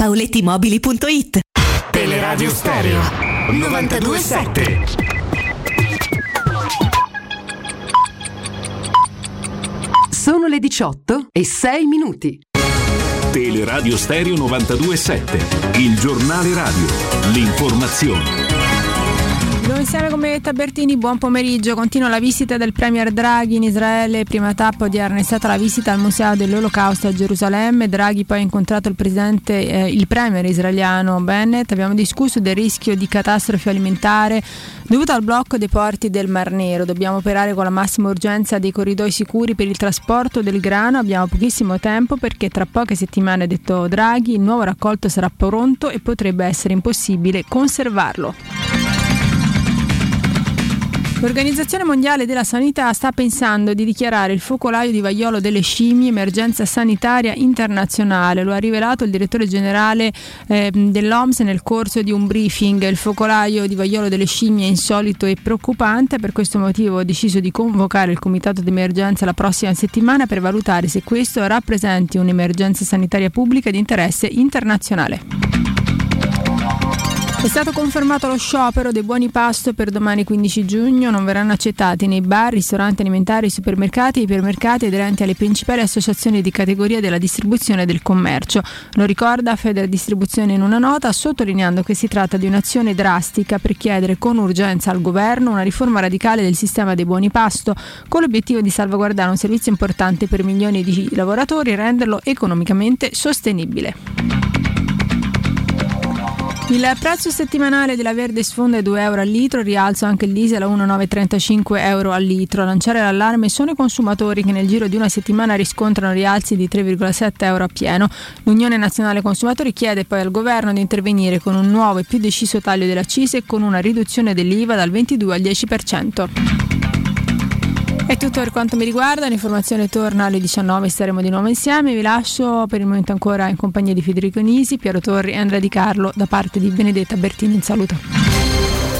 [0.00, 1.40] paolettimobili.it.
[1.90, 3.02] Teleradio Stereo
[3.50, 4.84] 927.
[10.08, 12.40] Sono le 18 e 6 minuti.
[13.30, 16.86] Teleradio Stereo 927, il giornale radio,
[17.34, 18.59] l'informazione.
[19.70, 21.76] Siamo insieme con Benedetta Bertini, buon pomeriggio.
[21.76, 24.24] Continua la visita del Premier Draghi in Israele.
[24.24, 27.88] Prima tappa odierna è stata la visita al Museo dell'Olocausto a Gerusalemme.
[27.88, 28.96] Draghi poi ha incontrato il,
[29.46, 31.70] eh, il Premier israeliano Bennett.
[31.70, 34.42] Abbiamo discusso del rischio di catastrofe alimentare
[34.88, 36.84] dovuta al blocco dei porti del Mar Nero.
[36.84, 40.98] Dobbiamo operare con la massima urgenza dei corridoi sicuri per il trasporto del grano.
[40.98, 45.90] Abbiamo pochissimo tempo perché tra poche settimane, ha detto Draghi, il nuovo raccolto sarà pronto
[45.90, 48.34] e potrebbe essere impossibile conservarlo.
[51.20, 56.64] L'Organizzazione Mondiale della Sanità sta pensando di dichiarare il focolaio di vaiolo delle scimmie emergenza
[56.64, 58.42] sanitaria internazionale.
[58.42, 60.10] Lo ha rivelato il direttore generale
[60.48, 62.82] eh, dell'OMS nel corso di un briefing.
[62.88, 66.18] Il focolaio di vaiolo delle scimmie è insolito e preoccupante.
[66.18, 70.88] Per questo motivo ho deciso di convocare il comitato d'emergenza la prossima settimana per valutare
[70.88, 75.20] se questo rappresenti un'emergenza sanitaria pubblica di interesse internazionale.
[77.42, 81.10] È stato confermato lo sciopero dei buoni pasto per domani 15 giugno.
[81.10, 86.50] Non verranno accettati nei bar, ristoranti alimentari, supermercati e ipermercati aderenti alle principali associazioni di
[86.50, 88.60] categoria della distribuzione e del commercio.
[88.92, 93.74] Lo ricorda Feder Distribuzione in una nota, sottolineando che si tratta di un'azione drastica per
[93.74, 97.74] chiedere con urgenza al governo una riforma radicale del sistema dei buoni pasto,
[98.08, 104.50] con l'obiettivo di salvaguardare un servizio importante per milioni di lavoratori e renderlo economicamente sostenibile.
[106.70, 110.62] Il prezzo settimanale della verde sfonda è 2 euro al litro, rialzo anche il diesel
[110.62, 112.62] a 1,935 euro al litro.
[112.62, 116.68] A lanciare l'allarme sono i consumatori che nel giro di una settimana riscontrano rialzi di
[116.70, 118.08] 3,7 euro a pieno.
[118.44, 122.60] L'Unione Nazionale Consumatori chiede poi al governo di intervenire con un nuovo e più deciso
[122.60, 126.79] taglio delle accise e con una riduzione dell'IVA dal 22 al 10%.
[128.06, 131.94] È tutto per quanto mi riguarda, l'informazione torna alle 19, staremo di nuovo insieme.
[131.94, 135.60] Vi lascio per il momento ancora in compagnia di Federico Nisi, Piero Torri e Andrea
[135.60, 137.54] Di Carlo da parte di Benedetta Bertini.
[137.54, 137.94] Un saluto.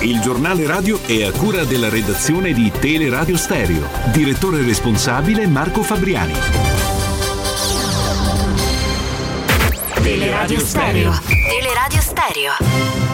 [0.01, 3.87] Il giornale radio è a cura della redazione di Teleradio Stereo.
[4.13, 6.33] Direttore responsabile Marco Fabriani.
[10.03, 11.13] Teleradio Stereo.
[11.27, 12.53] Teleradio Stereo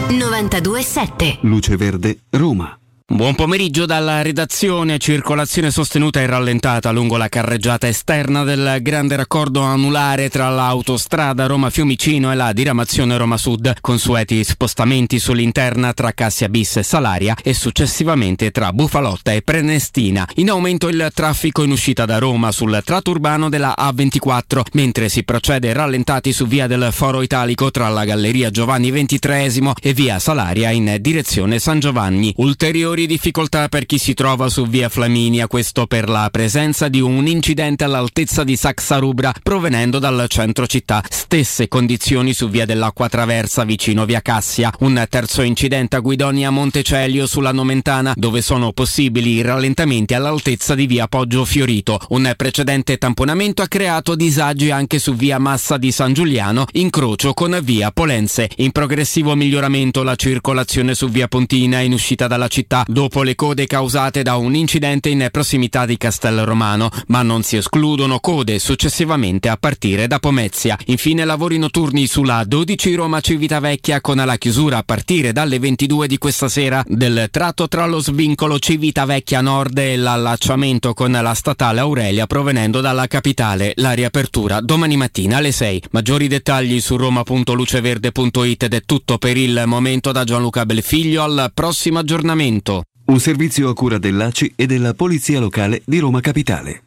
[0.08, 1.38] 927.
[1.40, 2.78] Luce Verde, Roma.
[3.08, 4.98] Buon pomeriggio dalla redazione.
[4.98, 12.32] Circolazione sostenuta e rallentata lungo la carreggiata esterna del grande raccordo anulare tra l'autostrada Roma-Fiumicino
[12.32, 13.74] e la diramazione Roma Sud.
[13.80, 20.28] Consueti spostamenti sull'interna tra Cassia Bis e Salaria e successivamente tra Bufalotta e Prenestina.
[20.34, 25.22] In aumento il traffico in uscita da Roma sul tratto urbano della A24, mentre si
[25.22, 30.70] procede rallentati su via del Foro Italico tra la Galleria Giovanni XXIII e via Salaria
[30.70, 32.34] in direzione San Giovanni.
[32.38, 37.26] Ulteriori difficoltà per chi si trova su via Flaminia, questo per la presenza di un
[37.26, 41.04] incidente all'altezza di Saxarubra provenendo dal centro città.
[41.06, 44.72] Stesse condizioni su via dell'Acqua Traversa vicino via Cassia.
[44.78, 51.06] Un terzo incidente a Guidonia Montecelio sulla Nomentana dove sono possibili rallentamenti all'altezza di via
[51.08, 51.98] Poggio Fiorito.
[52.10, 57.58] Un precedente tamponamento ha creato disagi anche su via Massa di San Giuliano, incrocio con
[57.62, 58.48] via Polenze.
[58.58, 63.66] In progressivo miglioramento la circolazione su via Pontina in uscita dalla città dopo le code
[63.66, 69.48] causate da un incidente in prossimità di Castel Romano, ma non si escludono code successivamente
[69.48, 70.78] a partire da Pomezia.
[70.86, 76.18] Infine lavori notturni sulla 12 Roma Civitavecchia con la chiusura a partire dalle 22 di
[76.18, 82.26] questa sera del tratto tra lo svincolo Civitavecchia Nord e l'allacciamento con la statale Aurelia
[82.26, 83.72] provenendo dalla capitale.
[83.76, 85.82] La riapertura domani mattina alle 6.
[85.90, 91.98] Maggiori dettagli su roma.luceverde.it ed è tutto per il momento da Gianluca Belfiglio al prossimo
[91.98, 92.75] aggiornamento.
[93.06, 96.82] Un servizio a cura dell'ACI e della Polizia Locale di Roma Capitale.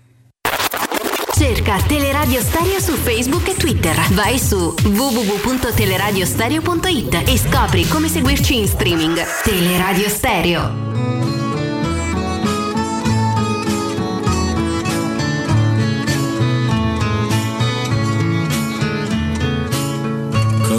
[1.33, 3.95] Cerca Teleradio Stereo su Facebook e Twitter.
[4.11, 9.17] Vai su www.teleradiostereo.it e scopri come seguirci in streaming.
[9.43, 11.38] Teleradio Stereo.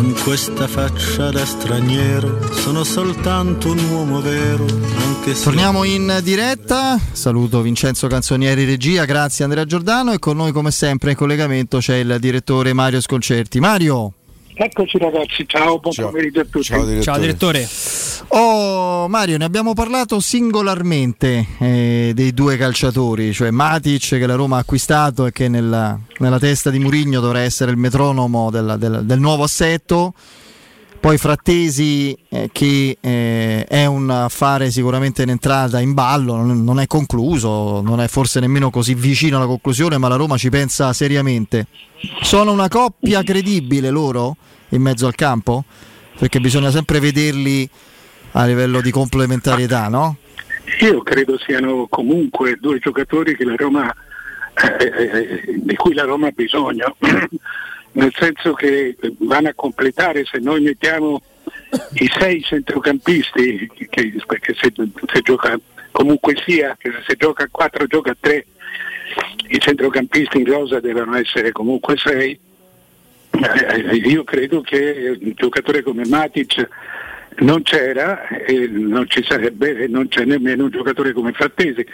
[0.00, 4.64] Con questa faccia da straniero sono soltanto un uomo vero.
[4.64, 10.52] Anche se Torniamo in diretta, saluto Vincenzo Canzonieri regia, grazie Andrea Giordano e con noi
[10.52, 13.60] come sempre in collegamento c'è il direttore Mario Sconcerti.
[13.60, 14.14] Mario.
[14.62, 17.00] Eccoci ragazzi, ciao, buon pomeriggio a tutti.
[17.00, 17.66] Ciao direttore.
[18.28, 24.56] Oh Mario, ne abbiamo parlato singolarmente eh, dei due calciatori, cioè Matic che la Roma
[24.56, 29.00] ha acquistato e che nella, nella testa di Murigno dovrà essere il metronomo del, del,
[29.04, 30.12] del nuovo assetto.
[31.00, 36.80] Poi Frattesi eh, che eh, è un affare sicuramente in entrata in ballo, non, non
[36.80, 40.92] è concluso, non è forse nemmeno così vicino alla conclusione, ma la Roma ci pensa
[40.92, 41.66] seriamente.
[42.20, 44.36] Sono una coppia credibile loro
[44.70, 45.64] in mezzo al campo?
[46.18, 47.68] Perché bisogna sempre vederli
[48.32, 50.16] a livello di complementarietà, no?
[50.80, 53.92] Io credo siano comunque due giocatori Roma,
[54.78, 56.96] eh, eh, di cui la Roma ha bisogno,
[57.92, 61.20] nel senso che vanno a completare se noi mettiamo
[61.94, 64.72] i sei centrocampisti, che, perché se,
[65.12, 65.58] se gioca
[65.90, 68.46] comunque sia, se gioca a 4 gioca a 3,
[69.48, 72.38] i centrocampisti in rosa devono essere comunque sei.
[73.30, 76.68] Eh, io credo che un giocatore come Matic
[77.38, 81.86] non c'era e non ci sarebbe e non c'è nemmeno un giocatore come Frattesi.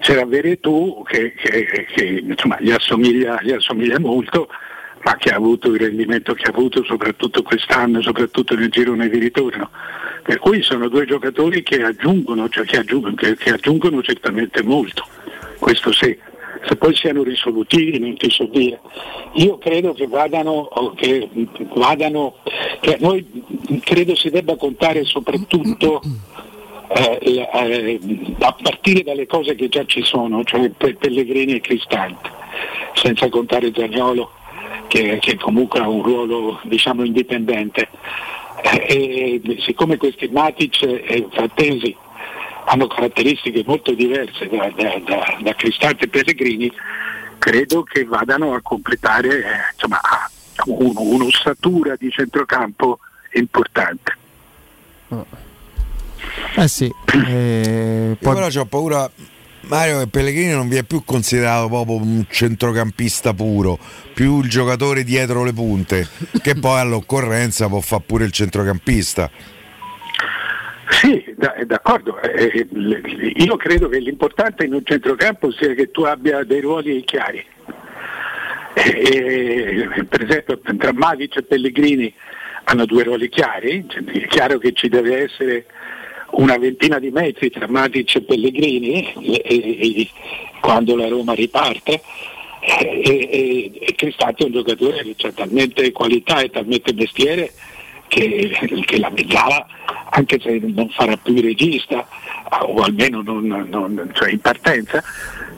[0.00, 4.48] C'era Veretù che, che, che insomma, gli, assomiglia, gli assomiglia molto,
[5.02, 9.18] ma che ha avuto il rendimento che ha avuto soprattutto quest'anno, soprattutto nel girone di
[9.18, 9.70] ritorno.
[10.22, 15.06] Per cui sono due giocatori che aggiungono, cioè che aggiungono, che aggiungono certamente molto,
[15.58, 16.16] questo sì.
[16.66, 18.80] Se poi siano risolutivi non ti so dire.
[19.34, 21.28] Io credo che vadano, che
[21.74, 22.36] vadano
[22.80, 23.26] che noi
[23.82, 26.00] credo si debba contare soprattutto
[26.88, 32.30] eh, eh, a partire dalle cose che già ci sono, cioè Pellegrini e Cristante,
[32.94, 34.30] senza contare Zagnolo
[34.86, 37.88] che, che comunque ha un ruolo diciamo indipendente.
[38.62, 41.94] Eh, e siccome questi Matic e Frattesi
[42.66, 46.72] hanno caratteristiche molto diverse da, da, da, da Cristante e Pellegrini,
[47.38, 50.00] credo che vadano a completare eh, insomma,
[50.66, 52.98] un, un'ossatura di centrocampo
[53.34, 54.16] importante.
[56.56, 56.90] Eh sì,
[57.26, 59.10] eh, Io però ho paura.
[59.66, 63.78] Mario che Pellegrini non vi è più considerato proprio un centrocampista puro,
[64.12, 66.06] più il giocatore dietro le punte,
[66.42, 69.30] che poi all'occorrenza può fare pure il centrocampista.
[71.00, 72.20] Sì, da- d'accordo.
[72.20, 77.02] Eh, l- io credo che l'importante in un centrocampo sia che tu abbia dei ruoli
[77.04, 77.44] chiari.
[78.74, 82.12] Eh, eh, per esempio tra Mavic e Pellegrini
[82.64, 85.66] hanno due ruoli chiari, cioè, è chiaro che ci deve essere
[86.32, 90.10] una ventina di metri tra Matic e Pellegrini e, e- e-
[90.60, 92.00] quando la Roma riparte
[92.60, 97.52] e, e, e Cristante è un giocatore che ha talmente qualità e talmente mestiere
[98.14, 99.66] che, che la mezzala,
[100.10, 102.06] anche se non farà più regista,
[102.60, 105.02] o almeno non, non- cioè in partenza,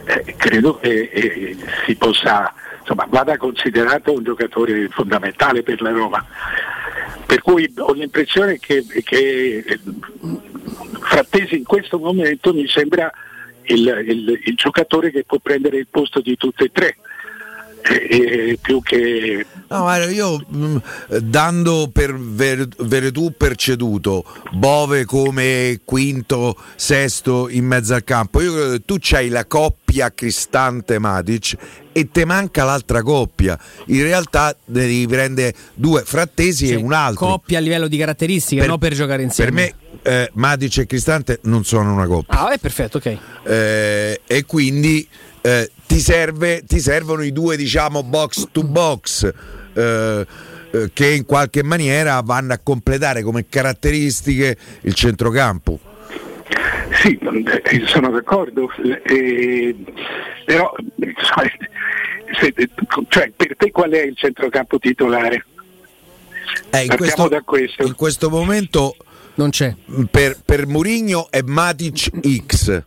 [0.06, 6.24] eh, credo che eh, si possa, insomma, vada considerato un giocatore fondamentale per la Roma.
[7.26, 9.80] Per cui ho l'impressione che, che eh,
[11.00, 13.10] Frattesi in questo momento mi sembra
[13.64, 16.96] il, il- il giocatore che può prendere il posto di tutti e tre.
[17.88, 20.76] Eh, più che No, Mario, io mh,
[21.22, 28.52] dando per Ver- Veretù per ceduto Bove come quinto, sesto in mezzo al campo, io
[28.52, 31.56] credo che tu c'hai la coppia Cristante Matic
[31.92, 33.58] e te manca l'altra coppia.
[33.86, 37.26] In realtà ne devi prendere due frattesi e un altro.
[37.26, 39.50] Coppia a livello di caratteristiche, Per- non per giocare insieme.
[39.50, 42.38] Per me eh, Matic e Cristante non sono una coppia.
[42.38, 43.18] Ah, è perfetto, ok.
[43.44, 45.08] Eh, e quindi
[45.46, 49.32] eh, ti, serve, ti servono i due diciamo box to box
[49.74, 50.26] eh,
[50.72, 55.78] eh, che in qualche maniera vanno a completare come caratteristiche il centrocampo.
[57.00, 58.68] Sì, eh, sono d'accordo,
[59.04, 59.76] eh,
[60.44, 60.74] però
[62.40, 62.54] se-
[63.08, 65.44] cioè, per te qual è il centrocampo titolare?
[66.70, 67.86] Eh, in, Partiamo questo, da questo.
[67.86, 68.96] in questo momento
[69.34, 69.72] non c'è.
[70.10, 72.10] Per, per Murigno è Matic
[72.46, 72.82] X.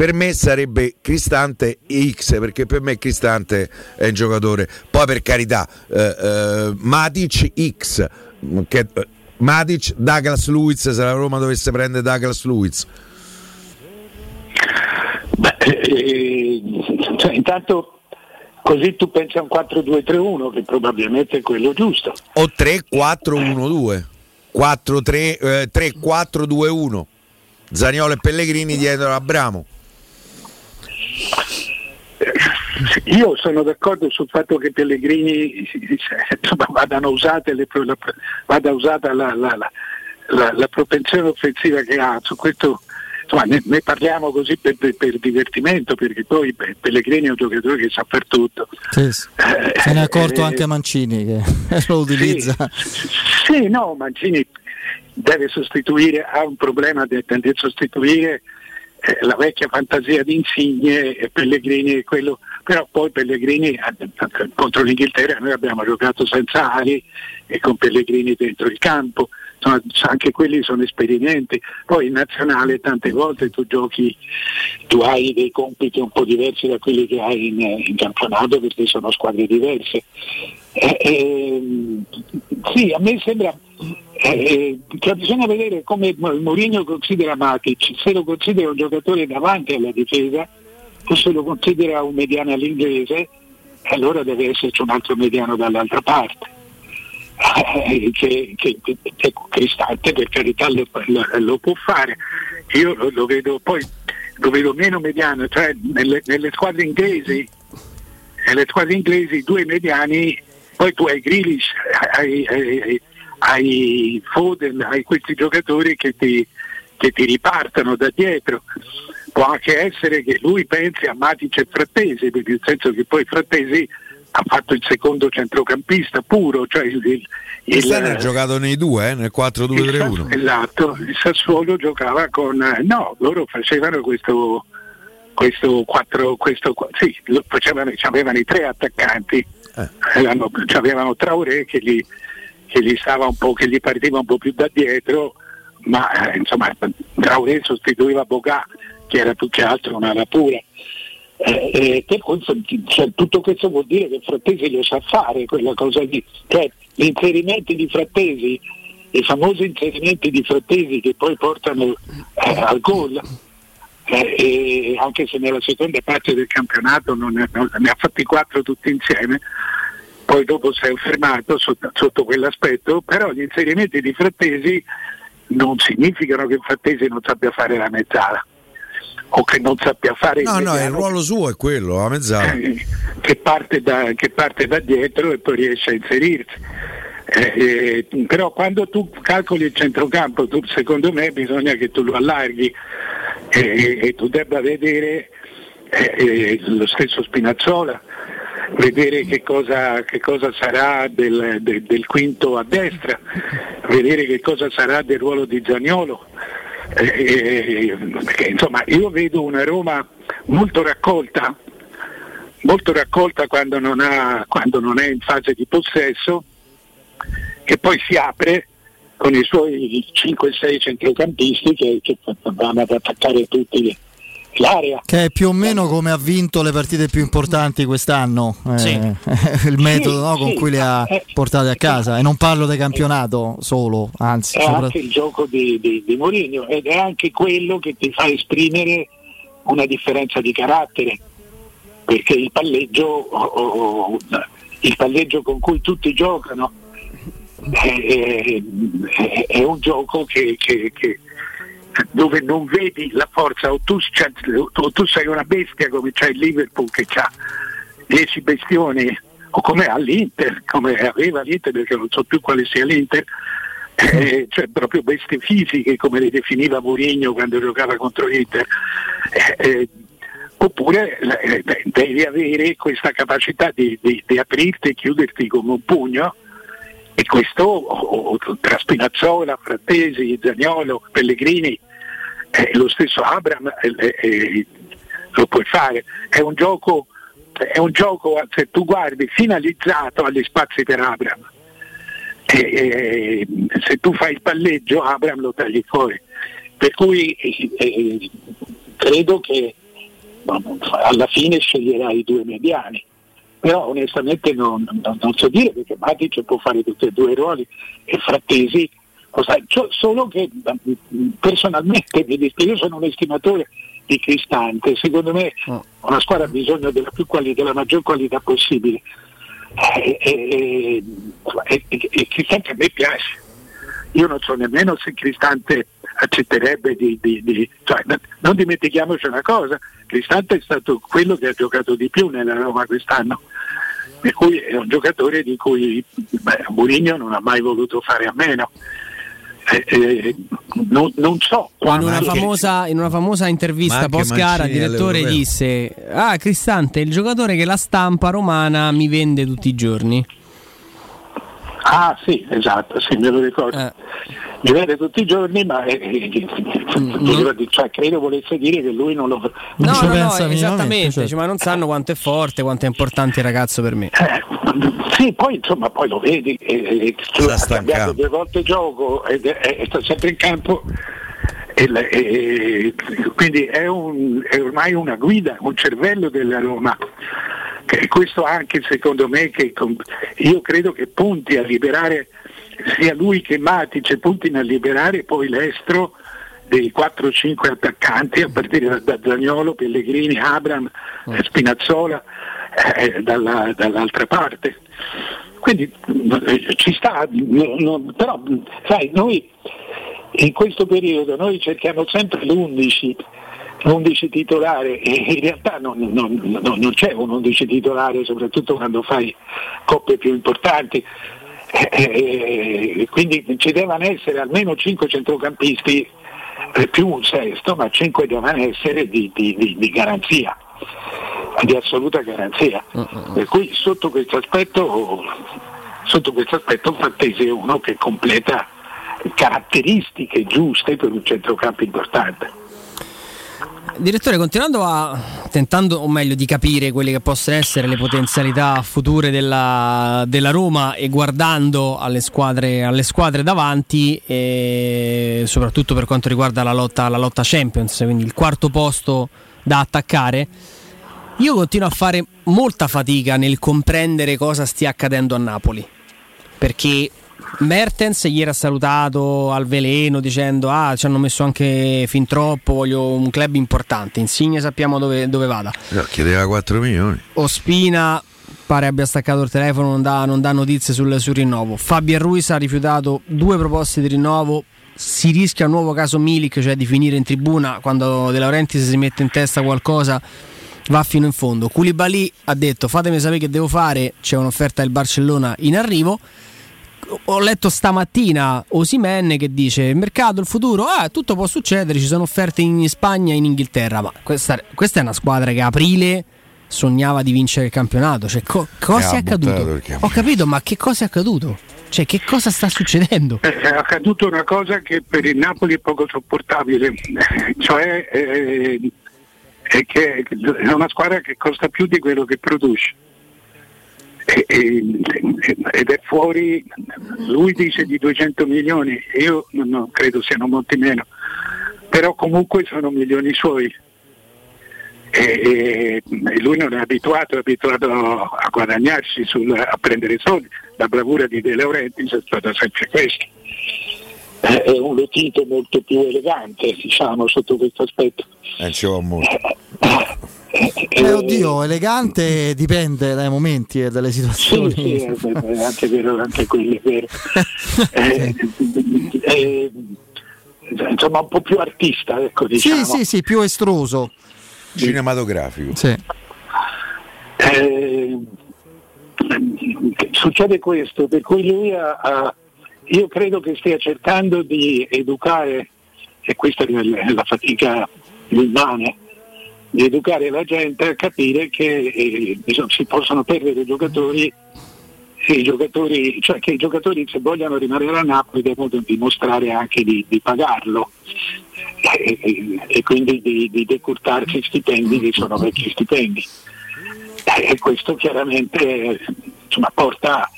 [0.00, 4.66] Per me sarebbe Cristante X perché per me Cristante è un giocatore.
[4.90, 8.06] Poi per carità, eh, eh, Matic X.
[8.66, 9.06] Che, eh,
[9.36, 12.86] Matic, Douglas Luiz, se la Roma dovesse prendere Douglas Luiz.
[15.66, 16.62] Eh,
[17.18, 18.00] cioè, intanto
[18.62, 22.14] così tu pensi a un 4-2-3-1 che probabilmente è quello giusto.
[22.32, 24.04] O 3-4-1-2.
[24.50, 27.06] 4-3, eh, 3-4-2-1.
[27.70, 29.66] Zaniolo e Pellegrini dietro Abramo.
[33.04, 35.68] Io sono d'accordo sul fatto che Pellegrini
[36.40, 37.96] insomma, vadano usate le, la,
[38.46, 39.72] vada usata la, la- la-
[40.68, 42.80] propensione offensiva che ha, su questo
[43.22, 47.36] insomma, ne, ne parliamo così per, per- per divertimento perché poi beh, Pellegrini è un
[47.36, 48.68] giocatore che sa fare tutto.
[48.90, 49.28] Sì, sì.
[49.76, 51.40] Se ne è accorto eh, anche Mancini che
[51.88, 52.54] lo utilizza.
[53.46, 54.46] Sì, no, Mancini
[55.12, 57.22] deve sostituire, ha un problema di
[57.54, 58.42] sostituire
[59.00, 64.10] eh, la vecchia fantasia di Insigne e Pellegrini è quello, però poi Pellegrini eh,
[64.54, 67.02] contro l'Inghilterra noi abbiamo giocato senza ali
[67.46, 69.28] e con Pellegrini dentro il campo,
[69.62, 74.16] Insomma, anche quelli sono esperimenti, poi in nazionale tante volte tu giochi,
[74.86, 78.86] tu hai dei compiti un po' diversi da quelli che hai in, in campionato perché
[78.86, 80.02] sono squadre diverse.
[80.72, 82.04] Eh, ehm,
[82.74, 83.54] sì, a me sembra
[84.12, 89.92] eh, che bisogna vedere come Mourinho considera Matic, se lo considera un giocatore davanti alla
[89.92, 90.46] difesa
[91.06, 93.28] o se lo considera un mediano all'inglese,
[93.84, 96.58] allora deve esserci un altro mediano dall'altra parte.
[97.86, 102.16] Eh, che, che, che- Cristante per carità lo, lo- lo può fare
[102.74, 103.80] io lo, lo vedo poi
[104.36, 107.48] lo vedo meno mediano cioè nelle, nelle squadre inglesi
[108.46, 110.38] nelle squadre inglesi due mediani
[110.76, 111.72] poi tu hai Grealish
[112.12, 113.00] hai, hai, hai
[114.32, 116.46] Foden hai questi giocatori che ti,
[116.96, 118.62] che ti ripartano da dietro
[119.32, 123.88] può anche essere che lui pensi a Matic e Frattesi nel senso che poi Frattesi
[124.32, 127.26] ha fatto il secondo centrocampista puro cioè il, il,
[127.64, 130.36] Quest'anno ha giocato nei due, eh, nel 4-2-3-1.
[130.36, 132.60] Esatto, il Sassuolo giocava con...
[132.60, 134.64] eh, No, loro facevano questo...
[135.32, 139.46] Questo 4, questo, sì, facevano, avevano i tre attaccanti,
[139.76, 139.88] Eh.
[140.74, 142.04] Avevano Traoré che li,
[142.70, 145.34] che gli, che gli partiva un po' più da dietro,
[145.84, 146.74] ma eh, insomma
[147.14, 148.64] Traoré sostituiva Bocà
[149.08, 150.58] che era più che altro una rapura.
[151.42, 152.18] Eh, eh,
[152.86, 157.06] cioè, tutto questo vuol dire che Frattesi lo sa fare quella cosa lì, cioè gli
[157.06, 158.60] inserimenti di Frattesi,
[159.12, 161.94] i famosi inserimenti di Frattesi che poi portano
[162.34, 163.20] eh, al gol,
[164.04, 168.62] eh, anche se nella seconda parte del campionato non ne, non, ne ha fatti quattro
[168.62, 169.40] tutti insieme,
[170.30, 174.82] poi dopo si è fermato sotto, sotto, quell'aspetto, però gli inserimenti di Frattesi
[175.48, 178.46] non significano che Frattesi non sappia fare la mezzala
[179.30, 182.52] o che non sappia fare no, il no, il ruolo suo è quello, la mezzala.
[182.52, 182.86] Eh,
[183.20, 186.54] che, parte da, che, parte da, dietro e poi riesce a inserirsi.
[187.24, 192.12] Eh, eh, però quando tu calcoli il centrocampo, tu, secondo me bisogna che tu lo
[192.12, 192.72] allarghi
[193.48, 195.30] e tu debba vedere
[195.90, 198.00] eh, eh, lo stesso Spinazzola,
[198.76, 203.18] vedere che cosa, che cosa sarà del, del, del, quinto a destra,
[203.88, 206.26] vedere che cosa sarà del ruolo di Zagnolo.
[206.96, 210.06] Eh, perché, insomma, io vedo una Roma
[210.46, 211.56] molto raccolta,
[212.62, 216.44] molto raccolta quando non, ha, quando non è in fase di possesso,
[217.64, 218.66] che poi si apre
[219.16, 223.96] con i suoi 5-6 centrocampisti che, che vanno ad attaccare tutti
[224.54, 225.00] l'area.
[225.04, 228.88] Che è più o meno come ha vinto le partite più importanti quest'anno, eh, Sì.
[229.68, 232.18] il metodo Sì, no, con sì, cui le ha eh, portate a casa.
[232.18, 236.16] E non parlo del campionato solo, anzi, è sopra- anche il gioco di, di, di
[236.16, 239.08] Mourinho ed è anche quello che ti fa esprimere
[239.64, 241.18] una differenza di carattere
[242.04, 244.16] perché il palleggio, o- o-
[244.80, 246.72] il palleggio con cui tutti giocano
[247.70, 251.20] è, è- è un gioco che, che- che-
[252.10, 254.30] dove non vedi la forza o tu, cioè,
[254.72, 257.30] o tu sei una bestia come c'è il Liverpool che ha
[258.06, 259.18] 10 bestioni
[259.50, 263.24] o come ha l'Inter, come aveva l'Inter perché non so più quale sia l'Inter,
[263.96, 268.66] eh, cioè proprio bestie fisiche come le definiva Mourinho quando giocava contro l'Inter.
[269.32, 269.88] Eh, eh,
[270.58, 276.34] oppure eh, devi avere questa capacità di, di- di aprirti e chiuderti come un pugno
[277.14, 281.78] e questo o- o- tra Spinazzola, Frattesi, Zagnolo, Pellegrini,
[282.50, 284.66] eh, lo stesso Abram eh, eh,
[285.32, 286.04] lo puoi fare.
[286.28, 287.06] È un gioco,
[287.52, 291.48] è un gioco, se tu guardi, finalizzato agli spazi per Abram.
[292.46, 293.46] E,
[293.86, 296.20] se tu fai il palleggio Abram lo tagli fuori.
[296.76, 298.30] Per cui eh, eh,
[298.96, 299.74] credo che
[300.44, 303.04] alla fine sceglierai i due mediani.
[303.60, 307.34] Però onestamente non, non- non so dire perché Matic può fare tutti e due i
[307.34, 307.66] ruoli
[308.06, 308.88] e Frattesi
[309.90, 310.48] solo che
[311.38, 312.24] personalmente
[312.56, 313.68] io sono un estimatore
[314.06, 315.52] di Cristante, secondo me
[316.00, 319.00] una squadra ha bisogno della, più quali- della maggior qualità possibile.
[320.02, 321.02] E, e-
[321.68, 323.38] e- e- e Cristante a me piace.
[324.12, 325.86] Io non so nemmeno se Cristante
[326.22, 328.02] accetterebbe di, di- di- cioè,
[328.40, 332.84] non dimentichiamoci una cosa, Cristante è stato quello che ha giocato di più nella Roma
[332.86, 333.40] quest'anno,
[334.20, 338.32] per cui è un giocatore di cui beh, Mourinho non ha mai voluto fare a
[338.34, 338.70] meno.
[339.72, 340.34] Eh, eh,
[340.88, 345.94] non, non so In una, famosa, in una famosa intervista post gara, il direttore disse:
[346.10, 350.24] Ah, Cristante è il giocatore che la stampa romana mi vende tutti i giorni.
[351.82, 353.78] Ah sì, esatto, sì, me lo ricordo.
[353.78, 353.92] Eh.
[354.62, 355.98] Mi vede tutti i giorni, ma eh,
[356.32, 356.46] eh,
[357.18, 359.38] voleva dire- cioè, credo volesse dire che lui non lo...
[359.38, 361.20] No, no, no, pensa minimamente, esattamente.
[361.22, 364.10] dice, ma non sanno quanto è forte, quanto è importante il ragazzo per me.
[364.10, 364.42] Eh,
[365.12, 370.00] sì, poi insomma poi lo vedi, eh, eh, ha cambiato due volte gioco è- sta
[370.02, 370.82] sempre in campo
[371.84, 372.94] e, e-
[373.34, 376.96] quindi è, un- è ormai una guida, un cervello della Roma.
[377.84, 379.72] Che questo anche secondo me che
[380.36, 382.28] io credo che punti a liberare
[382.98, 386.12] sia lui che Matic puntino a liberare poi l'estro
[386.68, 390.88] dei 4-5 attaccanti a partire da, da Zagnolo, Pellegrini, Abram,
[391.26, 392.22] eh, Spinazzola
[392.96, 394.76] eh, dalla- dall'altra parte.
[395.58, 395.92] Quindi
[396.46, 398.40] eh, ci sta, no- no- però
[398.86, 399.50] sai, noi
[400.32, 403.16] in questo periodo noi cerchiamo sempre l'11,
[403.82, 409.02] l'11 titolare e in realtà non, non- non- non c'è un 11 titolare, soprattutto quando
[409.02, 409.34] fai
[409.84, 411.04] coppe più importanti.
[411.72, 416.06] Eh, eh, quindi ci devono essere almeno 5 centrocampisti
[416.74, 420.56] eh, più un sesto, ma 5 devono essere di, di- di- di garanzia,
[421.62, 422.84] di assoluta garanzia.
[423.34, 425.22] Per cui sotto questo aspetto,
[426.04, 428.66] sotto questo aspetto Frattesi è uno che completa
[429.34, 432.58] caratteristiche giuste per un centrocampo importante.
[433.96, 435.18] Direttore, continuando a
[435.50, 440.94] tentando, o meglio, di capire quelle che possono essere le potenzialità future della, della Roma
[440.94, 444.18] e guardando alle squadre, alle squadre davanti,
[445.44, 449.28] soprattutto per quanto riguarda la lotta, la lotta Champions, quindi il quarto posto
[449.62, 450.48] da attaccare.
[451.38, 455.86] Io continuo a fare molta fatica nel comprendere cosa stia accadendo a Napoli.
[456.56, 457.10] Perché
[457.58, 463.12] Mertens ieri ha salutato al veleno dicendo ah ci hanno messo anche fin troppo, voglio
[463.12, 465.72] un club importante, Insigne sappiamo dove, dove vada.
[465.90, 467.20] No, chiedeva 4 milioni.
[467.34, 468.22] Ospina
[468.66, 471.76] pare abbia staccato il telefono, non dà, non dà notizie sul, sul rinnovo.
[471.76, 474.64] Fabio Ruiz ha rifiutato due proposte di rinnovo,
[474.94, 478.96] si rischia un nuovo caso Milik, cioè di finire in tribuna quando De Laurentiis si
[478.96, 480.22] mette in testa qualcosa
[480.88, 481.68] va fino in fondo.
[481.68, 486.18] Koulibaly ha detto fatemi sapere che devo fare, c'è un'offerta del Barcellona in arrivo.
[487.24, 492.06] Ho letto stamattina Osimen che dice il mercato, il futuro, ah, tutto può succedere, ci
[492.06, 495.66] sono offerte in Spagna e in Inghilterra, ma questa, questa, è una squadra che a
[495.66, 496.24] aprile
[496.66, 499.80] sognava di vincere il campionato, cioè co- cosa è accaduto?
[500.00, 501.58] Ho capito, ma che cosa è accaduto?
[501.88, 503.40] Cioè, che cosa sta succedendo?
[503.42, 506.94] È accaduto una cosa che per il Napoli è poco sopportabile,
[507.58, 508.80] cioè eh,
[509.62, 512.94] è che è una squadra che costa più di quello che produce.
[514.32, 514.84] E,
[515.72, 516.64] ed è fuori,
[517.26, 521.04] lui dice di 200 milioni, io non credo siano molti meno,
[521.88, 523.74] però comunque sono milioni suoi.
[525.12, 530.48] E, e lui non è abituato, è abituato a guadagnarsi, sul, a prendere soldi.
[530.76, 533.26] La bravura di De Laurentiis è stata sempre questa.
[534.40, 538.24] È un lotito molto più elegante, diciamo, sotto questo aspetto.
[538.58, 539.36] Eh, ci va molto.
[540.52, 544.72] Eh, oddio, elegante dipende dai momenti e dalle situazioni.
[544.72, 547.06] Sì, sì, è anche vero, anche quello è vero.
[547.92, 548.34] eh,
[549.22, 549.72] eh,
[550.90, 552.84] insomma, un po' più artista, ecco, diciamo.
[552.84, 554.10] Sì, sì, sì, più estroso.
[554.74, 555.74] Cinematografico.
[555.76, 555.94] Sì.
[557.36, 558.18] Eh,
[560.10, 562.34] succede questo, per cui lui ha, ha,
[562.92, 565.68] io credo che stia cercando di educare,
[566.22, 567.88] e questa è la fatica
[568.28, 568.96] immane,
[569.70, 572.38] di educare la gente a capire che eh,
[572.68, 574.32] si possono perdere giocatori,
[575.28, 580.04] i giocatori, cioè che i giocatori se vogliono rimanere a Napoli devono dimostrare anche di,
[580.08, 580.90] di pagarlo
[581.98, 586.26] e, e, e, quindi di, di decurtarsi stipendi che sono vecchi stipendi.
[587.22, 588.98] E questo chiaramente
[589.44, 590.28] insomma, porta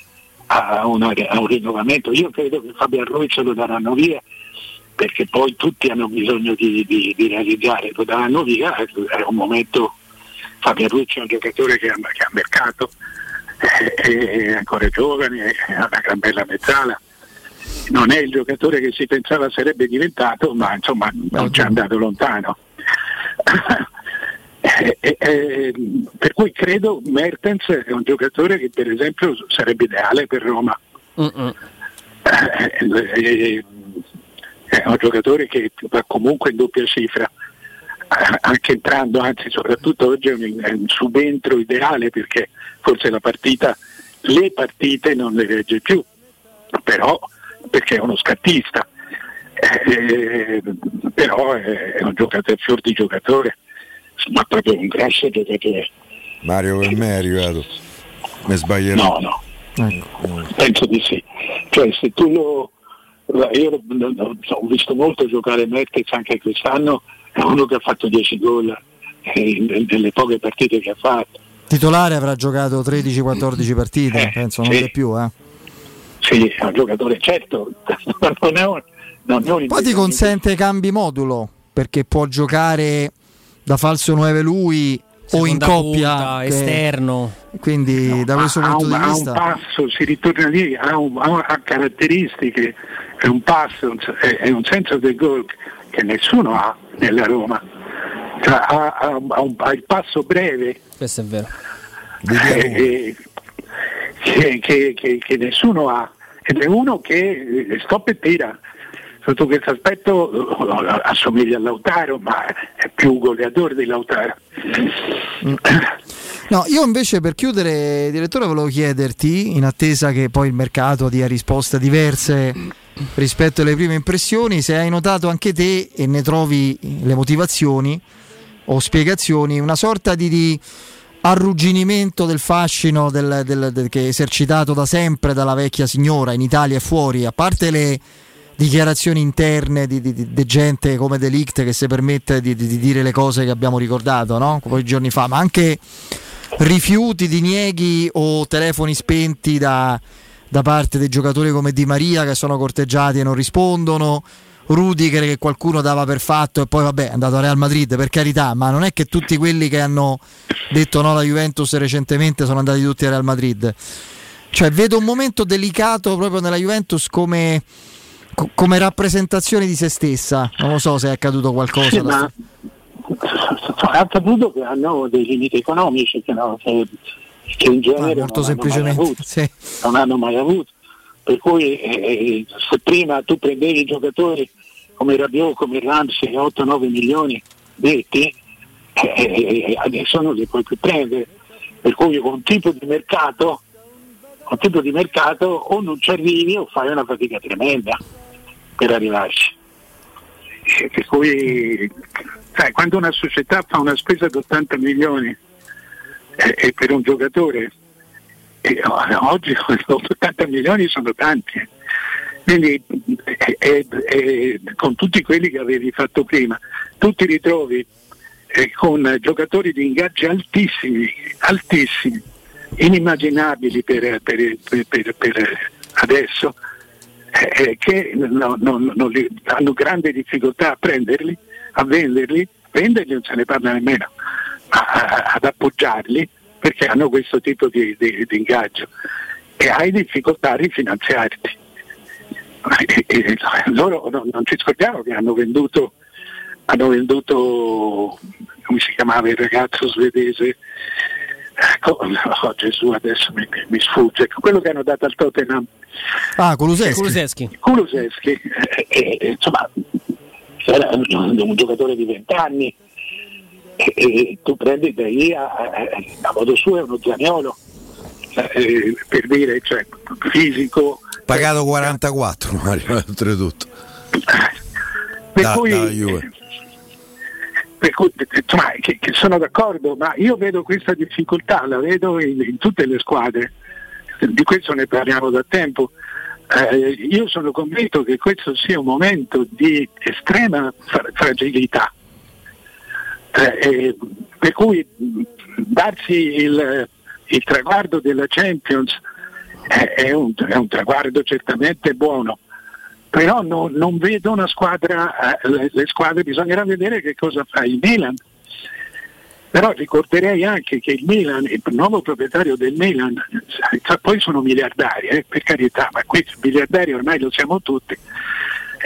[0.53, 2.11] a, una, a, un rinnovamento.
[2.11, 4.21] Io credo che Fabio Ruiz lo daranno via
[4.95, 8.85] perché poi tutti hanno bisogno di, di, di realizzare, lo daranno via, è
[9.25, 9.95] un momento,
[10.59, 12.91] Fabio Ruiz è un giocatore che ha, che ha mercato,
[13.57, 17.01] è, è, ancora giovane, ha una gran bella mezzala,
[17.89, 21.97] non è il giocatore che si pensava sarebbe diventato, ma insomma non ci è andato
[21.97, 22.55] lontano.
[24.65, 25.73] Eh, eh, eh,
[26.17, 30.79] per cui credo Mertens è un giocatore che per esempio sarebbe ideale per Roma.
[31.15, 31.51] Eh,
[34.65, 37.29] è un giocatore che va comunque in doppia cifra,
[38.39, 42.47] anche entrando, anzi soprattutto oggi è un, è un subentro ideale perché
[42.79, 43.77] forse la partita,
[44.21, 46.01] le partite non le regge più,
[46.83, 47.19] però
[47.69, 48.87] perché è uno scattista,
[49.55, 50.63] eh,
[51.13, 53.57] però è, un giocatore, fior di giocatore
[54.31, 55.89] ma proprio un grosso giocatore.
[56.41, 57.65] Mario per me è arrivato,
[58.45, 59.19] mi sbaglierò.
[59.19, 59.41] No,
[59.75, 60.47] no, ecco.
[60.55, 61.23] penso di sì.
[61.69, 62.71] Cioè se tu lo...
[63.53, 67.01] Io ho visto molto giocare Mertez anche quest'anno,
[67.31, 68.77] è uno che ha fatto 10 gol
[69.21, 71.39] eh, nelle poche partite che ha fatto.
[71.67, 74.81] Titolare avrà giocato 13-14 partite, eh, penso, non sì.
[74.81, 75.17] di più.
[75.17, 75.29] Eh.
[76.19, 77.71] Sì, è un giocatore, certo,
[78.41, 78.83] non è un,
[79.23, 83.11] non è un Poi ti consente cambi modulo, perché può giocare
[83.63, 87.33] da falso 9 lui o in coppia punta, esterno.
[87.59, 90.97] Quindi no, da questo punto un, di vista ha un passo, si ritorna lì, ha,
[90.97, 92.75] un, ha caratteristiche,
[93.17, 93.95] è un passo,
[94.39, 95.45] è, un senso del gol
[95.89, 97.61] che nessuno ha nella Roma.
[98.41, 100.81] Cioè, ha, ha, un, ha, il passo breve.
[100.97, 101.47] Questo è vero.
[102.29, 103.15] Eh,
[104.19, 106.11] che, che, che, che, nessuno ha.
[106.43, 108.59] Ed è uno che stop e tira
[109.25, 110.29] sotto questo aspetto
[111.03, 114.35] assomiglia a Lautaro, ma è più goleador di Lautaro.
[116.49, 121.25] No, io invece per chiudere, direttore, volevo chiederti, in attesa che poi il mercato dia
[121.25, 122.53] risposte diverse
[123.15, 127.99] rispetto alle prime impressioni, se hai notato anche te e ne trovi le motivazioni
[128.65, 130.59] o spiegazioni, una sorta di, di
[131.21, 136.41] arrugginimento del fascino del, del, del, che è esercitato da sempre dalla vecchia signora in
[136.41, 137.99] Italia e fuori, a parte le
[138.55, 142.77] dichiarazioni interne di, di- di- di gente come Delict che si permette di, di- di
[142.79, 144.59] dire le cose che abbiamo ricordato no?
[144.61, 145.79] quei giorni fa, ma anche
[146.59, 149.99] rifiuti, dinieghi o telefoni spenti da,
[150.47, 154.23] da parte dei giocatori come Di Maria che sono corteggiati e non rispondono.
[154.65, 158.07] Rudiger che qualcuno dava per fatto e poi vabbè è andato a Real Madrid per
[158.07, 160.19] carità ma non è che tutti quelli che hanno
[160.71, 163.75] detto no alla Juventus recentemente sono andati tutti a Real Madrid
[164.51, 167.61] cioè vedo un momento delicato proprio nella Juventus come,
[168.33, 172.31] co- come rappresentazione di se stessa non lo so se è accaduto qualcosa Sì, ma
[173.91, 176.87] è accaduto che hanno dei limiti economici che, no, che-
[177.57, 179.49] che in genere molto non, hanno mai semplicemente, avuto, sì.
[179.83, 180.71] non hanno mai avuto.
[181.23, 184.49] Per cui eh, se prima tu prendevi i giocatori
[184.95, 187.41] come Rabiot, come Ramsey, 8-9 milioni
[187.75, 188.33] detti,
[188.93, 191.27] eh, eh, adesso non li puoi più prendere.
[191.81, 193.61] Per cui con un tipo di mercato,
[194.49, 197.97] un tipo di mercato o non ci arrivi o fai una fatica tremenda
[198.75, 199.55] per arrivarci.
[200.79, 201.89] Eh, Per cui
[202.55, 205.35] sai, quando una società fa una spesa di 80 milioni
[206.35, 207.71] eh, e per un giocatore,
[208.61, 208.81] eh,
[209.21, 211.57] oggi 80 milioni sono tanti.
[211.59, 211.67] eh.
[212.43, 212.81] Quindi
[213.23, 216.59] eh, eh, eh, con tutti quelli che avevi fatto prima,
[216.97, 217.85] tu ti ritrovi
[218.47, 221.09] eh, con giocatori di ingaggi altissimi,
[221.39, 222.21] altissimi,
[222.75, 224.57] inimmaginabili per- per-
[224.89, 226.53] per- per adesso,
[227.33, 231.35] eh, che no- no- li- hanno grande difficoltà a prenderli,
[231.73, 234.09] a venderli, venderli non se ne parla nemmeno,
[234.69, 236.27] ma a- ad appoggiarli
[236.59, 238.87] perché hanno questo tipo di, di- di ingaggio.
[239.57, 241.57] E hai difficoltà a rifinanziarti.
[242.87, 243.37] E- e-
[243.73, 245.93] loro non, non ci scordiamo che hanno venduto,
[246.65, 248.19] hanno venduto
[248.63, 250.57] come si chiamava il ragazzo svedese
[251.55, 251.97] Ecco,
[252.43, 254.27] oh, Gesù adesso mi, mi sfugge.
[254.27, 255.65] Quello che hanno dato al Tottenham.
[256.37, 256.99] Ah Kulusevski.
[256.99, 257.57] Kulusevski.
[257.59, 259.69] Kulusevski, eh, eh, eh, insomma,
[260.65, 262.75] era un, un giocatore di 20 anni
[263.75, 267.55] e, e tu prendi da lì a, a- modo suo è uno Zaniolo.
[268.35, 269.85] Eh, per dire cioè,
[270.31, 270.99] fisico.
[271.25, 273.67] Pagato 44 Mario, oltretutto.
[275.33, 276.29] per Da- cui, per
[277.91, 282.57] cui, insomma, che, che sono d'accordo ma io vedo questa difficoltà la vedo in, in
[282.57, 283.53] tutte le squadre.
[284.19, 285.91] Di questo ne parliamo da tempo.
[286.47, 286.77] Eh,
[287.09, 291.91] io sono convinto che questo sia un momento di estrema fra- fragilità.
[293.35, 293.97] Eh, eh,
[294.37, 294.85] per cui
[295.55, 296.87] darsi il,
[297.25, 298.97] il traguardo della Champions
[299.67, 302.37] è un, è un traguardo certamente buono
[303.13, 307.63] però no- non vedo una squadra, eh, le, le squadre bisognerà vedere che cosa fa
[307.63, 308.15] il Milan.
[309.51, 313.13] Però ricorderei anche che il Milan, il nuovo proprietario del Milan,
[313.83, 317.95] sa- poi sono miliardari, eh, per carità, ma questi miliardari ormai lo siamo tutti.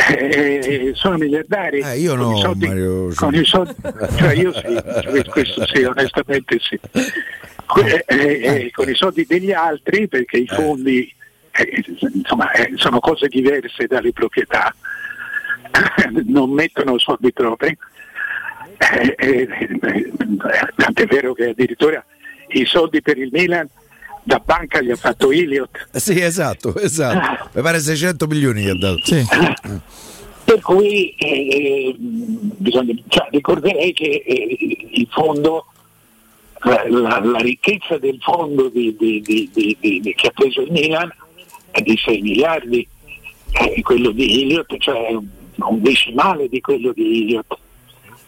[0.10, 3.12] Eh, sono miliardari Eh, io con no, i soldi, Mario.
[3.12, 3.76] soldi-
[4.18, 6.78] cioè io sì, questo sì, onestamente sì.
[7.66, 8.16] Que- eh,
[8.66, 11.12] eh, con i soldi degli altri perché i fondi
[11.58, 14.74] eh, insomma, eh, sono cose diverse dalle proprietà,
[16.26, 17.78] non mettono soldi troppi.
[18.80, 19.48] Eh,
[20.76, 22.04] tant'è vero che addirittura
[22.50, 23.68] i soldi per il Milan
[24.24, 25.88] da banca gli ha fatto Iliot.
[25.94, 27.50] Sì, esatto, esatto.
[27.54, 29.82] Mi pare 600 milioni che ha dato.
[30.44, 34.58] Per cui eh, bisogna, cioè, ricorderei che eh,
[34.92, 35.66] il fondo,
[36.64, 40.62] la, la- la ricchezza del fondo di- di- di- di- di- di- che ha preso
[40.62, 41.12] il Milan
[41.82, 42.88] di 6 miliardi,
[43.52, 47.58] e quello di Iliot, cioè un, decimale di quello di Iliot.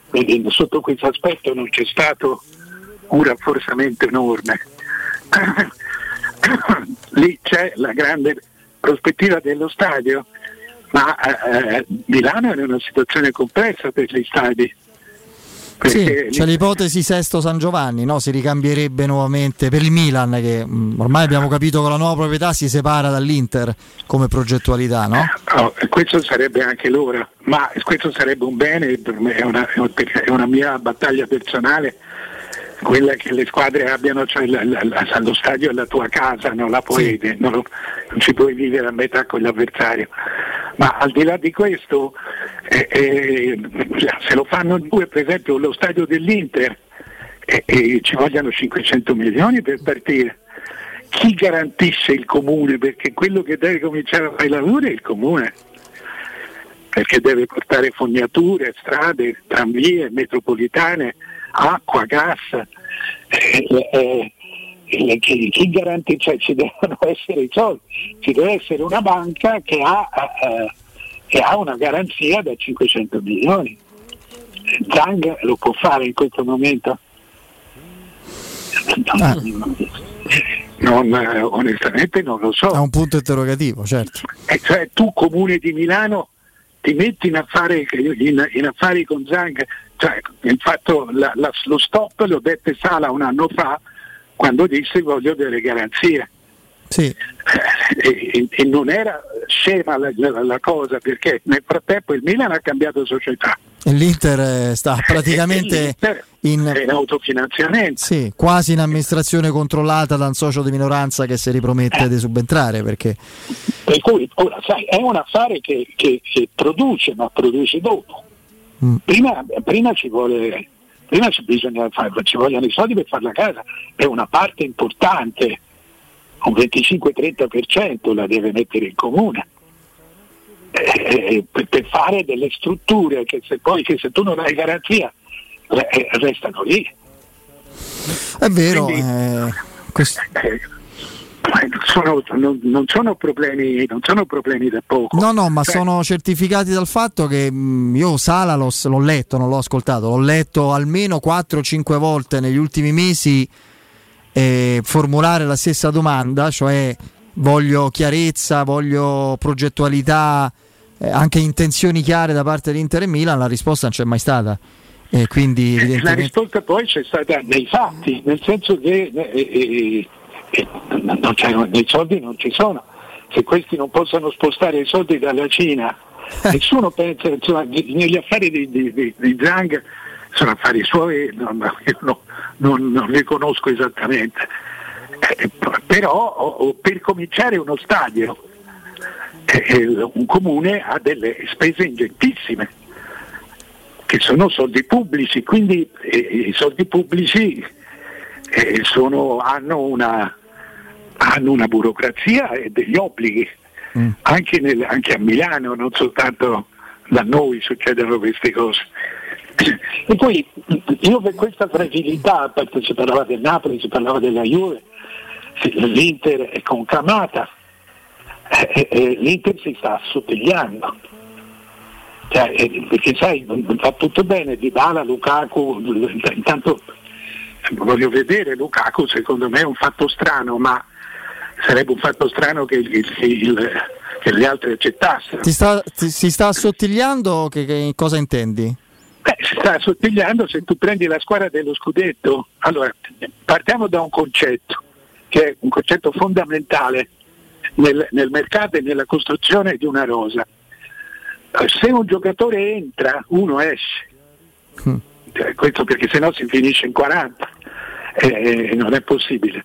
[0.09, 2.41] Quindi sotto questo aspetto non c'è stato
[3.09, 4.59] un rafforzamento enorme.
[7.11, 8.41] Lì c'è la grande
[8.79, 10.25] prospettiva dello stadio,
[10.91, 14.73] ma eh, Milano è in una situazione complessa per gli stadi.
[15.81, 18.19] Sì, Perché c'è l'ipotesi Sesto San Giovanni, no?
[18.19, 22.51] si ricambierebbe nuovamente per il Milan che mh, ormai abbiamo capito che la nuova proprietà
[22.51, 23.73] si separa dall'Inter
[24.05, 25.23] come progettualità, no?
[25.55, 30.77] Oh, questo sarebbe anche l'ora, ma questo sarebbe un bene, è una, è una mia
[30.79, 31.95] battaglia personale,
[32.81, 36.53] quella che le squadre abbiano cioè, la- la- la- allo stadio è la tua casa,
[36.53, 37.65] non, la puoi, non, lo-
[38.09, 40.07] non ci puoi vivere a metà con l'avversario.
[40.77, 42.13] Ma al di là di questo,
[42.69, 43.59] eh, eh,
[44.27, 46.77] se lo fanno due, per esempio lo stadio dell'Inter,
[47.45, 50.39] eh, eh, ci vogliono 500 milioni per partire.
[51.09, 52.77] Chi garantisce il comune?
[52.77, 55.51] Perché quello che deve cominciare a fare i lavori è il comune,
[56.89, 61.15] perché deve portare fognature, strade, tranvie, metropolitane,
[61.51, 62.39] acqua, gas.
[63.27, 64.33] Eh, eh,
[64.85, 66.31] eh, chi, chi garantisce?
[66.31, 67.81] Cioè, ci devono essere i soldi,
[68.19, 70.09] ci deve essere una banca che ha
[70.41, 70.71] eh,
[71.31, 73.77] e ha una garanzia da 500 milioni.
[74.89, 76.97] Zang lo può fare in questo momento?
[79.05, 79.35] Ah.
[80.77, 82.71] Non, eh, onestamente non lo so.
[82.71, 84.21] È un punto interrogativo, certo.
[84.45, 86.29] E cioè tu comune di Milano
[86.81, 89.63] ti metti in affari, in, in affari con Zang,
[89.99, 93.79] cioè, il fatto, la- la- lo stop lo dette Sala un anno fa
[94.35, 96.29] quando disse voglio delle garanzie.
[96.87, 97.05] Sì.
[97.05, 102.59] E, e- e non era scema la, la- cosa perché nel frattempo il Milan ha
[102.59, 103.57] cambiato società.
[103.83, 104.39] E l'Inter
[104.71, 108.03] eh, sta praticamente l'Inter in, in autofinanziamento.
[108.03, 112.81] sì, quasi in amministrazione controllata da un socio di minoranza che si ripromette di subentrare
[112.83, 113.15] perché
[113.83, 118.23] Per cui ora, sai, è un affare che, che- che produce, ma produce dopo.
[118.83, 118.95] Mm.
[119.03, 120.67] Prima, prima ci vuole,
[121.05, 123.63] prima ci, bisogna fare, ci vogliono i soldi per fare la casa,
[123.95, 125.59] è una parte importante,
[126.43, 129.47] un 25-30% la deve mettere in comune.
[130.71, 135.11] Eh, per, per fare delle strutture che se poi che se tu non hai garanzia
[135.67, 136.87] re- eh, restano lì.
[138.39, 138.83] è vero.
[138.85, 139.49] Quindi- eh,
[139.91, 140.59] questo- Eh,
[141.85, 145.17] sono, non- non sono problemi, non sono problemi da poco.
[145.17, 149.37] No, no, ma Cioè, sono certificati dal fatto che mh, io Sala l'ho, l'ho letto,
[149.37, 153.47] non l'ho ascoltato, l'ho letto almeno 4-5 volte negli ultimi mesi
[154.31, 156.95] eh, formulare la stessa domanda, cioè
[157.33, 160.51] voglio chiarezza, voglio progettualità,
[160.97, 164.19] eh, anche intenzioni chiare da parte di Inter e Milan, la risposta non c'è mai
[164.19, 164.57] stata.
[165.11, 166.21] E quindi La evidentemente...
[166.21, 169.11] risposta poi c'è stata nei fatti, nel senso che
[170.51, 172.83] eh, eh, eh, non c'è- i soldi non ci sono.
[173.31, 175.95] Se questi non possono spostare i soldi dalla Cina,
[176.51, 179.81] nessuno pensa, insomma, gli- negli affari di, di, di- di Zhang
[180.33, 182.21] sono affari suoi, non, io no-
[182.57, 184.47] non- non li conosco esattamente.
[185.37, 185.49] Eh,
[185.85, 188.37] però per cominciare uno stadio,
[189.45, 192.69] eh, eh, un comune ha delle spese ingentissime
[194.05, 197.63] che sono soldi pubblici, quindi eh, i soldi pubblici
[198.51, 200.35] eh, sono- hanno, una,
[201.19, 203.47] hanno una burocrazia e degli obblighi,
[204.21, 206.67] anche, nel- anche a Milano, non soltanto
[207.09, 208.87] da noi succedono queste cose.
[210.07, 210.45] E poi
[211.01, 214.81] io per questa fragilità, perché si parlava del Napoli, si parlava della Juve,
[215.63, 217.49] l'Inter è conclamata,
[218.73, 220.95] eh, eh, l'Inter si sta assottigliando.
[222.29, 225.81] Cioè, eh, perché sai, va tutto bene, Di Bala, Lukaku,
[226.33, 226.79] intanto
[227.71, 230.81] voglio vedere Lukaku, secondo me è un fatto strano, ma
[231.65, 233.71] sarebbe un fatto strano che, il- il-
[234.21, 235.41] che gli altri accettassero.
[235.41, 237.47] Ti sta- ti- si sta assottigliando?
[237.49, 238.73] Che, che cosa intendi?
[239.21, 242.47] Beh, si sta assottigliando se tu prendi la squadra dello scudetto.
[242.59, 242.93] Allora,
[243.45, 244.81] partiamo da un concetto,
[245.27, 247.09] che è un concetto fondamentale
[247.75, 250.45] nel, nel mercato e nella costruzione di una rosa.
[251.51, 254.07] Eh, Se un giocatore entra, uno esce.
[255.33, 257.49] Cioè, questo perché sennò si finisce in 40
[258.15, 259.63] e non è possibile.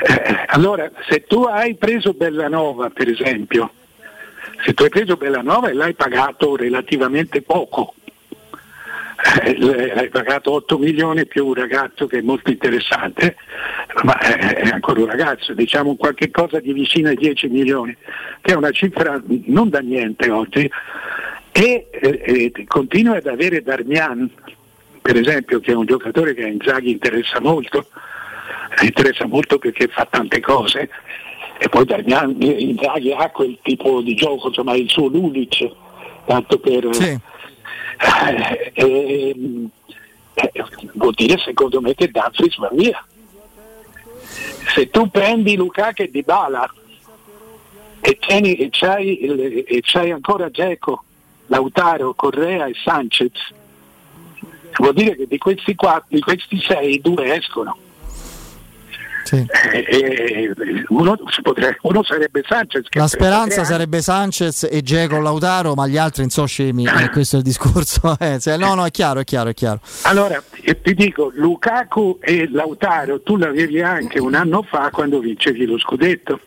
[0.00, 3.72] Eh, allora, se tu hai preso Bellanova, per esempio,
[4.64, 7.94] se tu hai preso Bellanova e l'hai pagato relativamente poco,
[9.42, 13.36] eh, hai pagato 8 milioni più un ragazzo che è molto interessante,
[14.04, 17.96] ma è, ancora un ragazzo, diciamo qualche cosa di vicino ai 10 milioni,
[18.40, 20.70] che è una cifra non da niente oggi,
[21.50, 24.30] e eh, continua ad avere Darmian,
[25.02, 27.88] per esempio, che è un giocatore che a Inzaghi interessa molto,
[28.86, 30.88] interessa molto perché fa tante cose,
[31.58, 35.68] e poi Darmian, eh, Inzaghi ha quel tipo di gioco, insomma il suo Lulic,
[36.26, 36.88] tanto per...
[37.96, 39.68] eh, ehm,
[40.34, 43.04] eh, vuol dire secondo me che Dumfries va via.
[44.74, 46.72] Se tu prendi Lukaku e Dybala
[48.00, 51.02] e, tieni, e, c'hai, il- e c'hai ancora Geco,
[51.46, 53.32] Lautaro, Correa e Sanchez,
[54.76, 57.76] vuol dire che di questi, quattro, di questi sei due escono.
[59.28, 59.46] Sì.
[59.72, 60.54] Eh, eh,
[60.88, 62.88] uno, potrebbe- uno sarebbe Sanchez.
[62.88, 66.86] Che La per speranza sarebbe Sanchez e Geco Lautaro, ma gli altri non so scemi,
[66.86, 68.16] eh, questo è il discorso.
[68.20, 69.80] eh, no, no, è chiaro, è chiaro, è chiaro.
[70.04, 75.66] Allora, eh, ti dico, Lukaku e Lautaro tu l'avevi anche un anno fa quando vincevi
[75.66, 76.40] lo scudetto,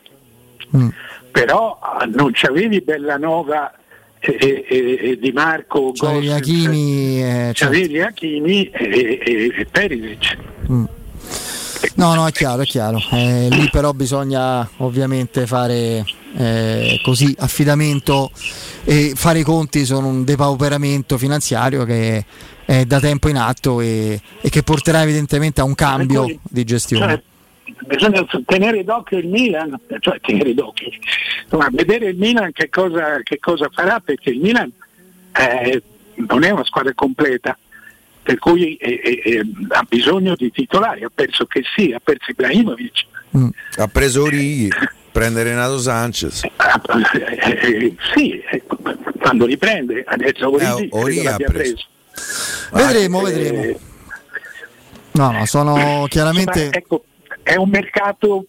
[0.76, 0.88] Mm.
[1.32, 3.76] però ah, non c'avevi Bellanova
[4.20, 7.66] e, e- e- Di Marco, C'avevi Gosens, Hakimi, eh, certo.
[7.66, 10.38] c'avevi Hakimi e, e, e Perisic.
[10.72, 10.86] Mm.
[11.96, 13.00] No, no, è chiaro, è chiaro.
[13.12, 16.06] Eh, lì però bisogna ovviamente fare
[16.36, 18.32] eh, così affidamento
[18.84, 22.26] e fare i conti su un depauperamento finanziario che
[22.66, 26.64] è da tempo in atto e, e che porterà evidentemente a un cambio Poi, di
[26.64, 27.24] gestione.
[27.66, 30.90] cioè, bisogna tenere d'occhio il Milan, cioè tenere d'occhio,
[31.44, 34.72] insomma, vedere il Milan che cosa, che cosa farà perché il Milan
[35.34, 35.82] eh,
[36.28, 37.58] non è una squadra completa,
[38.24, 43.06] per cui eh, eh, ha bisogno di titolari, ha perso che sì, ha perso Ibrahimovic.
[43.38, 43.48] Mm.
[43.78, 44.70] Ha preso Orighi,
[45.12, 46.44] prende Renato Sanchez.
[46.44, 48.64] Eh, sì, eh,
[49.20, 51.52] quando li prende, adesso Orighi, Orighi ha preso.
[51.52, 51.88] preso.
[52.72, 53.80] Vedremo, Eh, vedremo.
[55.14, 56.70] No, no, sono chiaramente.
[56.72, 57.04] ecco,
[57.44, 58.46] è un mercato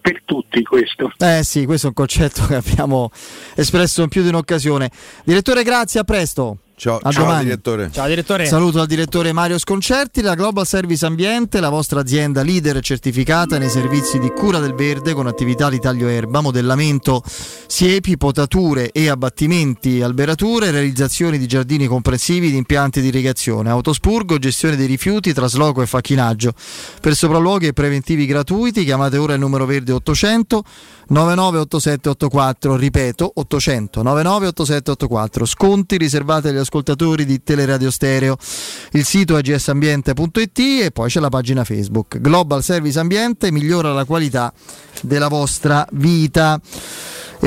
[0.00, 1.12] per tutti questo.
[1.18, 3.10] Eh sì, questo è un concetto che abbiamo
[3.54, 4.90] espresso in più di un'occasione.
[5.24, 6.58] Direttore, grazie, a presto.
[6.78, 7.90] Ciao, A ciao direttore.
[7.90, 8.44] Ciao direttore.
[8.44, 13.70] Saluto al direttore Mario Sconcerti, la Global Service Ambiente, la vostra azienda leader certificata nei
[13.70, 17.22] servizi di cura del verde con attività di taglio erba, modellamento
[17.66, 24.76] siepi, potature e abbattimenti alberature, realizzazione di giardini comprensivi di impianti di irrigazione, autospurgo, gestione
[24.76, 26.52] dei rifiuti, trasloco e facchinaggio.
[27.00, 30.62] Per sopralluoghi e preventivi gratuiti chiamate ora il numero verde 800
[31.08, 38.36] 998784, ripeto 800 998784, sconti riservati agli ascoltatori di Teleradio Stereo.
[38.92, 42.20] Il sito è gsambiente.it e poi c'è la pagina Facebook.
[42.20, 44.52] Global Service Ambiente migliora la qualità
[45.02, 46.60] della vostra vita.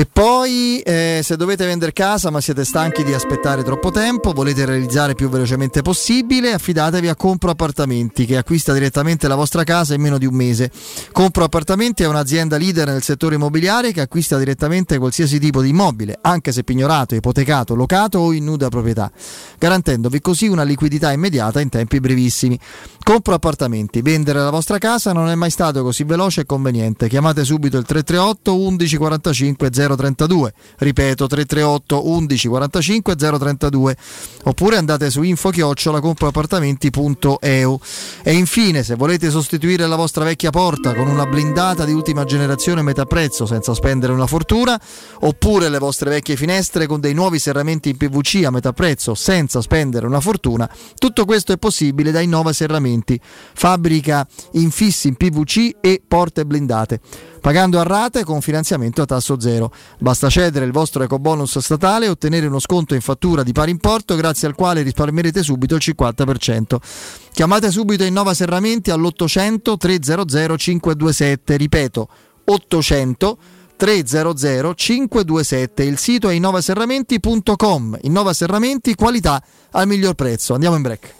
[0.00, 4.64] E poi eh, se dovete vendere casa ma siete stanchi di aspettare troppo tempo, volete
[4.64, 10.00] realizzare più velocemente possibile, affidatevi a Compro Appartamenti che acquista direttamente la vostra casa in
[10.00, 10.70] meno di un mese.
[11.12, 16.16] Compro Appartamenti è un'azienda leader nel settore immobiliare che acquista direttamente qualsiasi tipo di immobile,
[16.22, 19.12] anche se pignorato, ipotecato, locato o in nuda proprietà,
[19.58, 22.58] garantendovi così una liquidità immediata in tempi brevissimi.
[23.02, 27.06] Compro Appartamenti, vendere la vostra casa non è mai stato così veloce e conveniente.
[27.06, 33.96] Chiamate subito il 338 11 45 032, ripeto 338 11 45 032,
[34.44, 37.80] oppure andate su info chiocciola comproappartamenti.eu.
[38.22, 42.82] E infine, se volete sostituire la vostra vecchia porta con una blindata di ultima generazione
[42.82, 44.80] metà prezzo senza spendere una fortuna,
[45.20, 49.60] oppure le vostre vecchie finestre con dei nuovi serramenti in PVC a metà prezzo senza
[49.60, 56.02] spendere una fortuna, tutto questo è possibile da Innova Serramenti, fabbrica infissi in PVC e
[56.06, 57.00] porte blindate
[57.40, 59.72] pagando a rate con finanziamento a tasso zero.
[59.98, 64.14] Basta cedere il vostro ecobonus statale e ottenere uno sconto in fattura di pari importo
[64.14, 66.76] grazie al quale risparmierete subito il 50%.
[67.32, 72.08] Chiamate subito Innova Serramenti all'800 300 527, ripeto
[72.44, 73.38] 800
[73.76, 80.52] 300 527, il sito è innovaserramenti.com, Innova Serramenti, qualità al miglior prezzo.
[80.52, 81.19] Andiamo in break.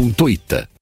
[0.01, 0.80] punto it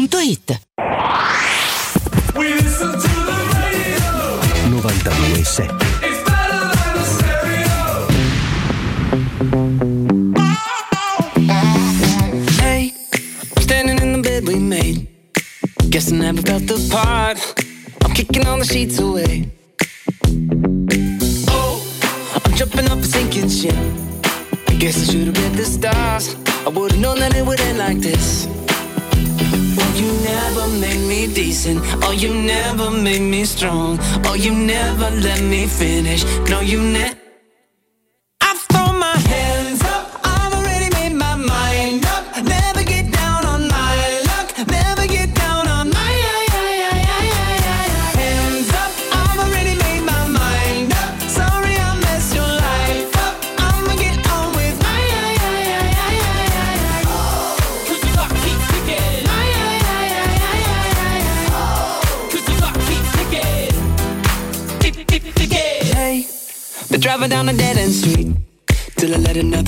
[0.00, 0.60] otticasalvagente.it.
[4.70, 5.80] 92.7
[12.60, 12.92] Hey,
[13.60, 15.08] standing in the bed we made.
[15.90, 17.38] Guess I never felt the part.
[18.04, 19.50] I'm kicking all the sheets away.
[21.48, 21.82] Oh,
[22.34, 23.74] I'm jumping off a sinking ship.
[24.68, 26.36] I guess I should have read the stars.
[26.66, 28.46] I would have known that it would end like this.
[30.00, 31.80] You never made me decent.
[32.02, 33.98] Oh, you never made me strong.
[34.24, 36.24] Oh, you never let me finish.
[36.48, 37.19] No, you never.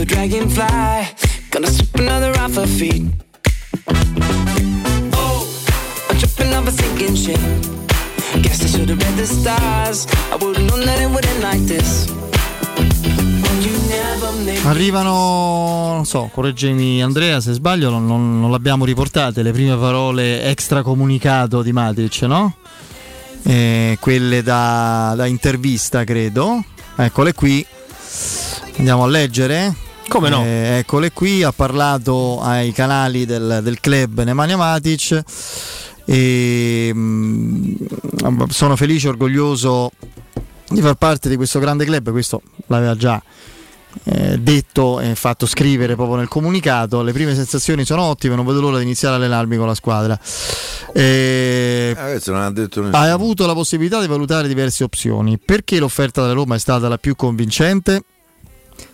[0.03, 1.15] Let another dragon fly.
[1.51, 3.05] Gonna strip another off her feet.
[5.15, 5.47] Oh,
[6.09, 7.41] I'm tripping off a sinking ship.
[8.41, 10.07] Guess I should've read the stars.
[10.31, 12.11] I would've known that it would like this.
[14.65, 20.45] Arrivano, non so, correggimi Andrea se sbaglio, non, non- non l'abbiamo riportate le prime parole
[20.45, 22.55] extracomunicato di Matic, no?
[23.45, 26.63] Eh, quelle da, da intervista, credo.
[26.97, 27.65] Eccole qui.
[28.79, 29.82] Andiamo a leggere.
[30.13, 30.45] Come no?
[30.45, 35.23] Eh, eccole qui, ha parlato ai canali del, del club Nemanja Matic
[36.05, 39.91] e mh, sono felice e orgoglioso
[40.69, 43.23] di far parte di questo grande club, questo l'aveva già
[44.05, 47.01] eh, detto e fatto scrivere proprio nel comunicato.
[47.03, 50.19] Le prime sensazioni sono ottime, non vedo l'ora di iniziare a allenarmi con la squadra.
[50.93, 53.03] Eh, questo non ha detto nessuno.
[53.03, 55.39] hai avuto la possibilità di valutare diverse opzioni.
[55.39, 58.03] Perché l'offerta della Roma è stata la più convincente?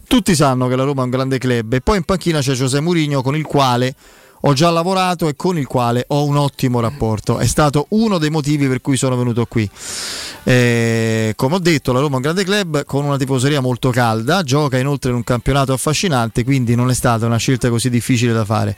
[0.09, 2.80] Tutti sanno che la Roma è un grande club e poi in panchina c'è José
[2.80, 3.94] Mourinho con il quale
[4.40, 7.36] ho già lavorato e con il quale ho un ottimo rapporto.
[7.36, 9.68] È stato uno dei motivi per cui sono venuto qui.
[10.44, 14.43] Eh, come ho detto, la Roma è un grande club con una tifoseria molto calda,
[14.43, 18.47] gioca inoltre in un campionato affascinante, quindi non è stata una scelta così difficile da
[18.47, 18.76] fare.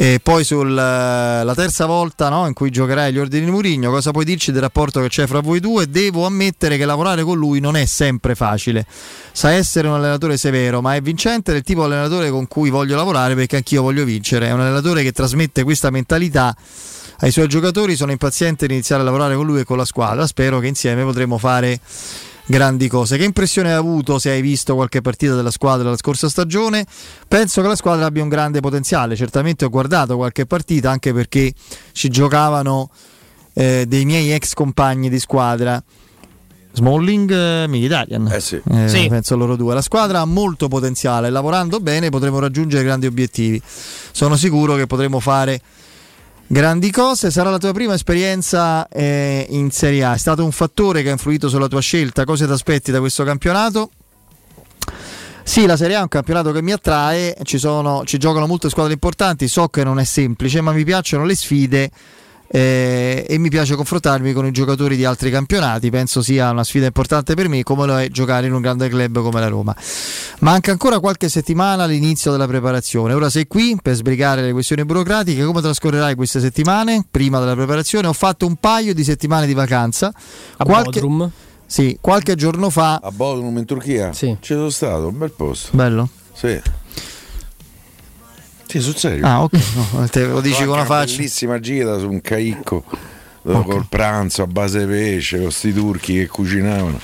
[0.00, 4.24] E poi sulla terza volta no, in cui giocherai agli ordini di Murigno, cosa puoi
[4.24, 5.90] dirci del rapporto che c'è fra voi due?
[5.90, 8.86] Devo ammettere che lavorare con lui non è sempre facile.
[9.32, 13.34] Sa essere un allenatore severo, ma è vincente del tipo allenatore con cui voglio lavorare
[13.34, 14.46] perché anch'io voglio vincere.
[14.46, 16.54] È un allenatore che trasmette questa mentalità
[17.18, 17.96] ai suoi giocatori.
[17.96, 20.28] Sono impaziente di iniziare a lavorare con lui e con la squadra.
[20.28, 21.80] Spero che insieme potremo fare
[22.48, 23.16] grandi cose.
[23.18, 26.86] Che impressione hai avuto se hai visto qualche partita della squadra la scorsa stagione?
[27.28, 29.14] Penso che la squadra abbia un grande potenziale.
[29.14, 31.52] Certamente ho guardato qualche partita anche perché
[31.92, 32.90] ci giocavano
[33.52, 35.82] eh, dei miei ex compagni di squadra.
[36.72, 38.28] Smalling, eh, Mkhitaryan.
[38.32, 38.60] Eh sì.
[38.70, 39.06] Eh, Sì.
[39.08, 39.74] Penso loro due.
[39.74, 43.60] La squadra ha molto potenziale, lavorando bene potremo raggiungere grandi obiettivi.
[43.64, 45.60] Sono sicuro che potremo fare
[46.48, 47.30] grandi cose.
[47.30, 50.14] Sarà la tua prima esperienza eh, in Serie A.
[50.14, 52.24] È stato un fattore che ha influito sulla tua scelta.
[52.24, 53.90] Cosa ti aspetti da questo campionato?
[55.44, 58.68] Sì, la Serie A è un campionato che mi attrae, ci, sono, ci giocano molte
[58.68, 61.90] squadre importanti, so che non è semplice, ma mi piacciono le sfide
[62.50, 66.86] eh, e mi piace confrontarmi con i giocatori di altri campionati, penso sia una sfida
[66.86, 69.76] importante per me come lo è giocare in un grande club come la Roma.
[70.40, 75.44] Manca ancora qualche settimana all'inizio della preparazione, ora sei qui per sbrigare le questioni burocratiche,
[75.44, 78.06] come trascorrerai queste settimane prima della preparazione?
[78.06, 80.12] Ho fatto un paio di settimane di vacanza,
[80.56, 81.30] A qualche, Bodrum.
[81.66, 83.00] sì, qualche giorno fa...
[83.02, 84.12] A Bodrum in Turchia?
[84.12, 84.36] Sì.
[84.40, 85.76] Ci sono stato, un bel posto.
[85.76, 86.08] Bello?
[86.32, 86.60] Sì.
[88.68, 89.26] Sì, sul serio.
[89.26, 89.58] Ah, ok,
[89.92, 91.16] no, te lo dici con una faccia.
[91.16, 92.84] bellissima gita su un caicco
[93.42, 97.00] dove col pranzo a base di pesce, con sti turchi che cucinavano.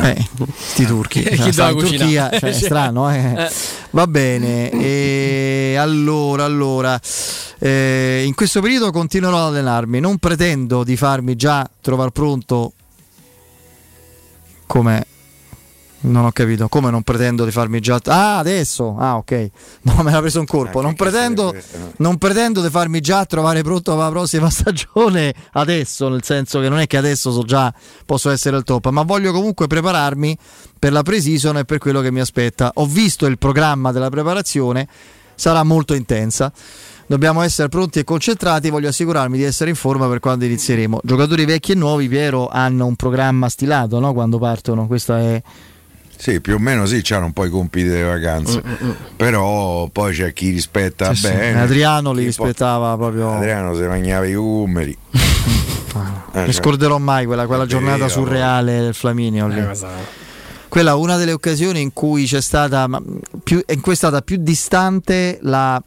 [0.00, 3.34] Eh, sti turchi, Chi Cioè, sta in Turchia, cioè, è strano, eh.
[3.44, 3.50] eh.
[3.90, 4.70] Va bene.
[4.70, 7.00] E allora, allora,
[7.60, 10.00] eh, in questo periodo continuerò ad allenarmi.
[10.00, 12.72] Non pretendo di farmi già trovare pronto
[14.66, 15.06] come.
[16.04, 17.98] Non ho capito, come non pretendo di farmi già.
[18.04, 18.96] Ah, adesso!
[18.98, 19.50] Ah, ok.
[19.84, 20.80] No, me l'ha preso un colpo.
[20.80, 21.54] Non pretendo,
[21.98, 26.68] non pretendo di farmi già trovare pronto per la prossima stagione adesso, nel senso che
[26.68, 27.72] non è che adesso so già
[28.06, 30.36] posso essere al top, ma voglio comunque prepararmi
[30.78, 32.70] per la pre-season e per quello che mi aspetta.
[32.74, 34.88] Ho visto il programma della preparazione,
[35.34, 36.52] sarà molto intensa.
[37.06, 41.00] Dobbiamo essere pronti e concentrati, voglio assicurarmi di essere in forma per quando inizieremo.
[41.02, 44.14] Giocatori vecchi e nuovi, Piero, hanno un programma stilato no?
[44.14, 44.86] quando partono.
[44.86, 45.42] Questa è
[46.16, 48.62] Sì, più o meno sì, c'hanno un po' i compiti delle vacanze.
[49.16, 51.28] Però poi c'è chi rispetta Sì, sì.
[51.32, 51.60] bene.
[51.60, 53.32] Adriano li rispettava proprio.
[53.36, 54.96] Adriano si mangiava i numeri.
[55.96, 58.08] Eh, Non cioè, scorderò mai quella, quella giornata vero.
[58.08, 59.46] surreale del Flaminio.
[59.46, 59.60] lì.
[59.60, 59.76] Eh,
[60.68, 63.00] Quella è una delle occasioni in cui c'è stata ma,
[63.44, 65.80] più, in cui è stata più distante la,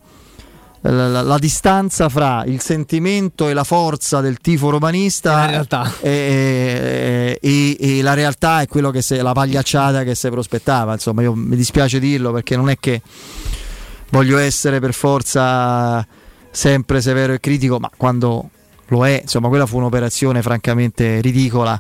[0.89, 5.45] la- la- la distanza fra il sentimento e la forza del tifo romanista E la
[5.47, 5.93] realtà.
[6.01, 10.93] e, e- e la realtà è quello che se, la pagliacciata che si prospettava.
[10.93, 13.01] Insomma, io mi dispiace dirlo perché non è che
[14.09, 16.05] voglio essere per forza
[16.51, 18.49] sempre severo e critico, ma quando
[18.88, 21.80] lo è, insomma, quella fu un'operazione francamente ridicola.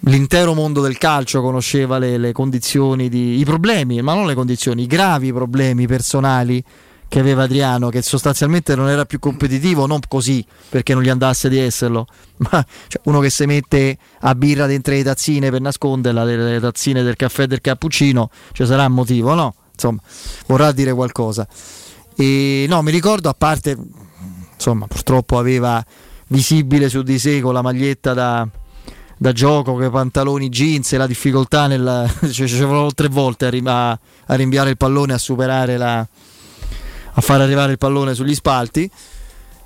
[0.00, 4.82] L'intero mondo del calcio conosceva le, le condizioni, di, i problemi, ma non le condizioni,
[4.82, 6.62] i gravi problemi personali
[7.08, 11.48] che aveva Adriano, che sostanzialmente non era più competitivo, non così perché non gli andasse
[11.48, 12.06] di esserlo,
[12.50, 17.02] ma cioè, uno che si mette a birra dentro le tazzine per nasconderla, le tazzine
[17.02, 19.54] del caffè e del cappuccino, ci sarà un motivo, no?
[19.72, 20.00] Insomma,
[20.46, 21.46] vorrà dire qualcosa.
[22.16, 23.76] E no, mi ricordo, a parte,
[24.54, 25.84] insomma, purtroppo aveva
[26.28, 28.48] visibile su di sé con la maglietta da,
[29.16, 32.10] da gioco, con i pantaloni jeans e la difficoltà nel.
[32.32, 36.06] cioè, ci volevano tre volte a- a rinviare il pallone, a superare la.
[37.16, 38.90] A far arrivare il pallone sugli spalti.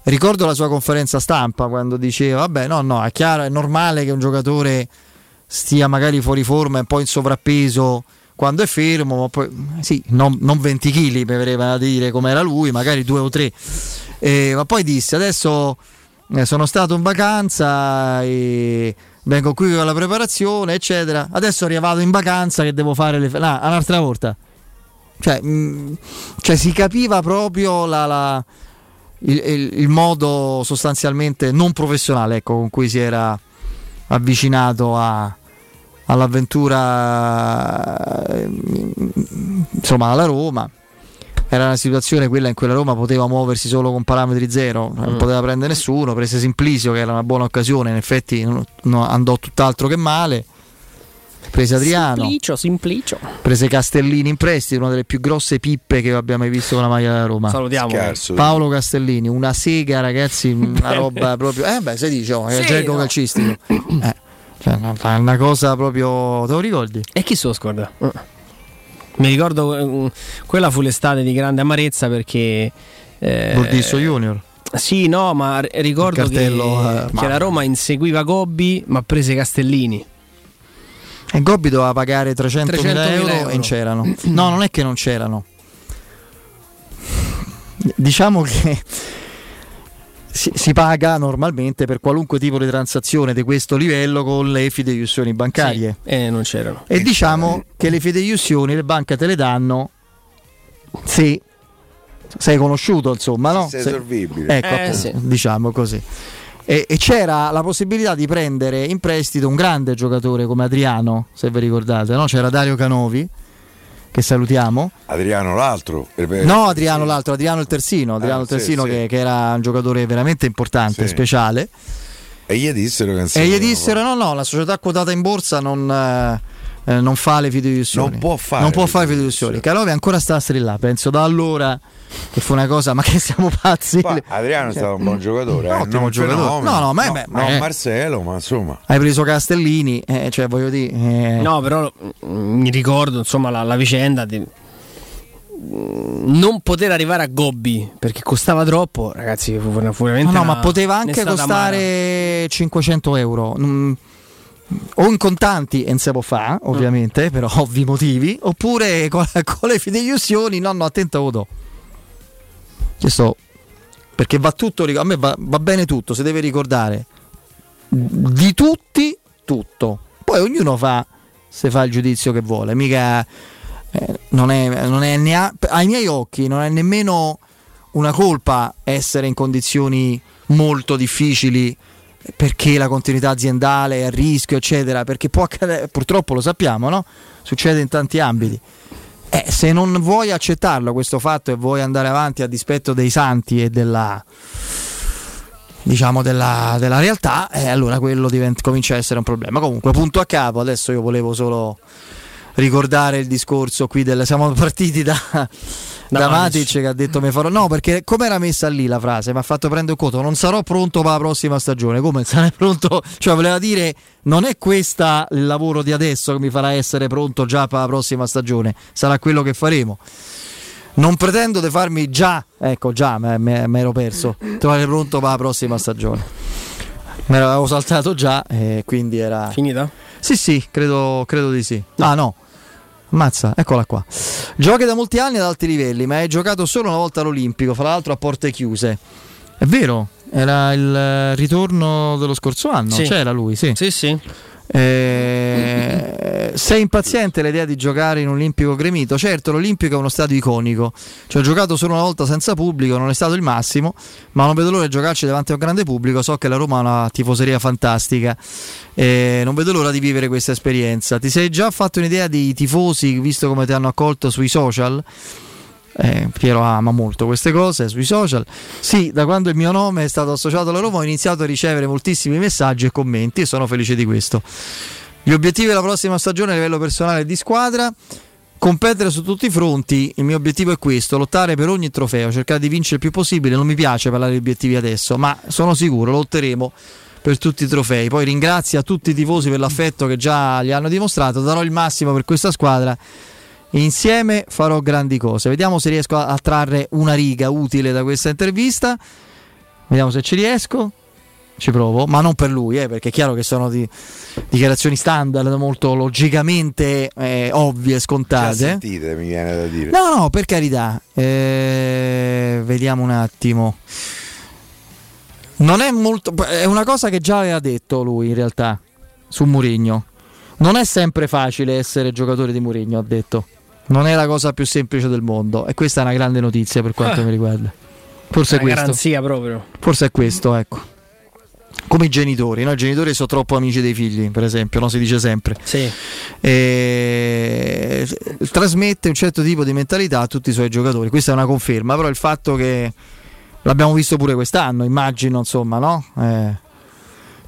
[0.04, 4.10] Ricordo la sua conferenza stampa quando diceva: Vabbè, no, no, è chiaro, è normale che
[4.10, 4.88] un giocatore
[5.46, 8.04] stia magari fuori forma e un po' in sovrappeso
[8.36, 9.50] quando è fermo, ma poi
[9.80, 13.28] sì, non, non 20 kg mi verrebbe da dire come era lui, magari due o
[13.28, 13.52] tre.
[14.18, 15.76] Eh, ma poi disse: Adesso
[16.36, 18.94] eh, sono stato in vacanza e
[19.24, 21.28] vengo qui con la preparazione, eccetera.
[21.30, 23.28] Adesso vado in vacanza che devo fare le...
[23.28, 24.36] No, un'altra volta.
[25.20, 25.96] Cioè, mh,
[26.40, 28.44] cioè si capiva proprio la, la,
[29.18, 33.38] il, il, il, modo sostanzialmente non professionale ecco, con cui si era
[34.08, 35.32] avvicinato a,
[36.06, 38.24] all'avventura
[39.70, 40.68] insomma alla Roma
[41.52, 45.14] era una situazione quella in cui la Roma poteva muoversi solo con parametri zero, non
[45.14, 45.18] mm.
[45.18, 48.46] poteva prendere nessuno, prese Simplisio che era una buona occasione, in effetti
[48.84, 50.44] andò tutt'altro che male.
[51.50, 53.18] Prese Adriano, Simplicio, Simplicio.
[53.42, 56.88] prese Castellini in prestito, una delle più grosse pippe che abbia mai visto con la
[56.90, 57.50] maglia della Roma.
[57.50, 61.64] Salutiamo Scarso, Paolo Castellini, una sega, ragazzi, una roba proprio.
[61.64, 62.98] Eh, beh, si dice, oh, è Sì, gergo no.
[62.98, 63.56] calcistico.
[64.02, 64.14] Eh,
[64.62, 66.44] cioè, una- una cosa proprio.
[66.46, 67.00] Te lo ricordi?
[67.12, 67.90] E chi se lo scorda?
[69.16, 70.12] Mi ricordo eh,
[70.46, 72.70] quella fu l'estate di grande amarezza perché.
[73.18, 74.40] Eh, Bordisso Junior.
[74.72, 80.04] Sì, no, ma ricordo che, eh, che la Roma inseguiva Gobbi, ma prese Castellini.
[81.32, 83.50] E Gobbi doveva pagare 300.000 300.000 euro, e euro.
[83.50, 84.14] non c'erano.
[84.24, 85.44] No, non è che non c'erano.
[87.96, 88.78] Diciamo che
[90.30, 95.32] si, si paga normalmente per qualunque tipo di transazione di questo livello con le fideiussioni
[95.32, 95.96] bancarie.
[96.02, 96.84] Sì, e non c'erano.
[96.86, 99.90] E diciamo che le fideiussioni le banche te le danno
[101.04, 101.40] se
[102.36, 103.68] sei conosciuto, insomma, no?
[103.68, 104.58] sei Se- solvibile.
[104.58, 105.12] Ecco, Eh, appunto, sì.
[105.14, 106.00] diciamo così.
[106.64, 111.50] E, e c'era la possibilità di prendere in prestito un grande giocatore come Adriano, se
[111.50, 112.26] vi ricordate, no?
[112.26, 113.26] C'era Dario Canovi,
[114.10, 114.90] che salutiamo.
[115.06, 116.08] Adriano l'altro.
[116.42, 118.90] No, Adriano l'altro, Adriano il terzino, Adriano Ah, il sì, terzino sì.
[118.90, 121.08] Che, che era un giocatore veramente importante, Sì.
[121.08, 121.68] speciale.
[122.46, 125.88] E gli dissero che E gli dissero: no, no, la società quotata in borsa non,
[125.90, 126.40] eh,
[126.90, 128.10] eh, non fa le fideiussioni.
[128.10, 129.60] Non può fare Non può le fare le fideiussioni.
[129.60, 131.78] Canovi ancora sta a là, penso da allora
[132.32, 134.00] che fu una cosa, ma che siamo pazzi.
[134.02, 136.38] Ma Adriano è stato un buon giocatore, eh, Ottimo non giocatore.
[136.40, 136.70] fenomeno.
[136.70, 138.80] No, no, ma- beh, ma non è- Marcelo, ma insomma.
[138.86, 140.92] Hai preso Castellini, eh, cioè voglio dire.
[140.92, 141.92] eh, No, però
[142.26, 144.46] mm, mi ricordo insomma la, la vicenda di mm,
[146.38, 149.58] non poter arrivare a Gobbi perché costava troppo, ragazzi.
[149.58, 151.36] Fu, veramente No, no, una- ma poteva anche amara.
[151.36, 153.54] costare 500 euro.
[153.58, 153.92] Mm,
[154.94, 159.68] o in contanti, e non si può fare, ovviamente, per ovvi motivi, oppure con, con
[159.68, 160.58] le fideiussioni.
[160.58, 161.46] No, no, attento voto.
[163.00, 163.36] Questo
[164.20, 167.06] perché va tutto, a me va, va bene tutto, si deve ricordare
[167.88, 169.16] di tutti
[169.46, 169.98] tutto.
[170.22, 171.06] Poi ognuno fa
[171.48, 173.26] se fa il giudizio che vuole, mica
[173.90, 177.38] eh, non è, non è nea- ai miei occhi non è nemmeno
[177.92, 181.74] una colpa essere in condizioni molto difficili
[182.34, 187.04] perché la continuità aziendale è a rischio, eccetera, perché può accadere, purtroppo lo sappiamo, no?
[187.42, 188.58] Succede in tanti ambiti.
[189.28, 193.62] Eh, se non vuoi accettarlo questo fatto e vuoi andare avanti a dispetto dei santi
[193.62, 194.22] e della
[195.82, 199.60] diciamo della, della realtà, eh, allora quello diventa- comincia a essere un problema.
[199.60, 201.78] Comunque, punto a capo, adesso io volevo solo
[202.54, 205.16] ricordare il discorso qui del siamo partiti da,
[206.10, 209.32] da Matic che ha detto mi farò no perché come era messa lì la frase?
[209.32, 212.00] Mi ha fatto prendere conto non sarò pronto per la prossima stagione.
[212.00, 212.24] Come?
[212.30, 216.72] Sarai pronto cioè voleva dire non è questa il lavoro di adesso che mi farà
[216.72, 219.98] essere pronto già per la prossima stagione sarà quello che faremo.
[220.94, 225.78] Non pretendo di farmi già ecco già mi ero perso trovare pronto per la prossima
[225.78, 226.38] stagione.
[227.26, 229.88] Me l'avevo saltato già e quindi era finita?
[230.18, 231.80] sì sì credo, credo di sì.
[231.98, 232.34] Ah no
[233.10, 234.04] Mazza, eccola qua.
[234.56, 237.84] Giochi da molti anni ad alti livelli, ma hai giocato solo una volta all'Olimpico, fra
[237.84, 238.98] l'altro a porte chiuse.
[239.58, 243.02] È vero, era il eh, ritorno dello scorso anno, Sì.
[243.02, 243.72] c'era lui, sì.
[243.74, 244.18] Sì, sì.
[244.72, 249.18] Eh, sei impaziente l'idea di giocare in un Olimpico gremito?
[249.18, 250.92] Certo, l'Olimpico è uno stadio iconico.
[251.26, 253.94] Ci ho giocato solo una volta senza pubblico, non è stato il massimo,
[254.32, 256.22] ma non vedo l'ora di giocarci davanti a un grande pubblico.
[256.22, 258.36] So che la Roma ha una tifoseria fantastica.
[258.94, 261.18] Eh, non vedo l'ora di vivere questa esperienza.
[261.18, 265.02] Ti sei già fatto un'idea dei tifosi, visto come ti hanno accolto sui social?
[266.02, 268.44] Eh, Piero ama molto queste cose sui social.
[268.80, 271.86] Sì, da quando il mio nome è stato associato alla Roma ho iniziato a ricevere
[271.86, 274.42] moltissimi messaggi e commenti e sono felice di questo.
[275.22, 277.92] Gli obiettivi della prossima stagione a livello personale e di squadra.
[278.56, 282.60] Competere su tutti i fronti, il mio obiettivo è questo, lottare per ogni trofeo, cercare
[282.60, 286.10] di vincere il più possibile, non mi piace parlare di obiettivi adesso, ma sono sicuro,
[286.10, 286.72] lotteremo
[287.22, 288.08] per tutti i trofei.
[288.08, 292.12] Poi ringrazio tutti i tifosi per l'affetto che già gli hanno dimostrato, darò il massimo
[292.12, 292.96] per questa squadra
[293.70, 295.48] Insieme farò grandi cose.
[295.48, 298.98] Vediamo se riesco a, a trarre una riga utile da questa intervista.
[299.86, 300.92] Vediamo se ci riesco.
[301.56, 303.86] Ci provo, ma non per lui, eh, perché è chiaro che sono di,
[304.48, 308.54] dichiarazioni standard molto logicamente eh, ovvie e scontate.
[308.56, 309.90] sentite, mi viene da dire.
[309.90, 310.98] No, no, per carità.
[311.12, 313.76] Eh, vediamo un attimo.
[315.56, 316.34] Non è molto.
[316.34, 318.80] È una cosa che già aveva detto lui in realtà.
[319.28, 320.04] su Mourinho.
[320.58, 323.46] Non è sempre facile essere giocatore di Mourinho, ha detto.
[323.90, 326.94] Non è la cosa più semplice del mondo e questa è una grande notizia per
[326.94, 327.24] quanto Ah.
[327.24, 327.72] mi riguarda.
[328.30, 328.80] Forse è Una questo.
[328.80, 329.64] garanzia proprio.
[329.80, 330.80] Forse è questo, ecco.
[331.88, 332.70] Come i genitori, no?
[332.70, 334.88] I genitori sono troppo amici dei figli, per esempio, no?
[334.88, 335.56] si dice sempre.
[335.62, 335.90] Sì.
[336.40, 338.06] E...
[338.52, 341.08] Trasmette un certo tipo di mentalità a tutti i suoi giocatori.
[341.10, 342.92] Questa è una conferma, però il fatto che
[343.62, 346.04] l'abbiamo visto pure quest'anno, immagino, insomma, no?
[346.16, 346.56] Eh,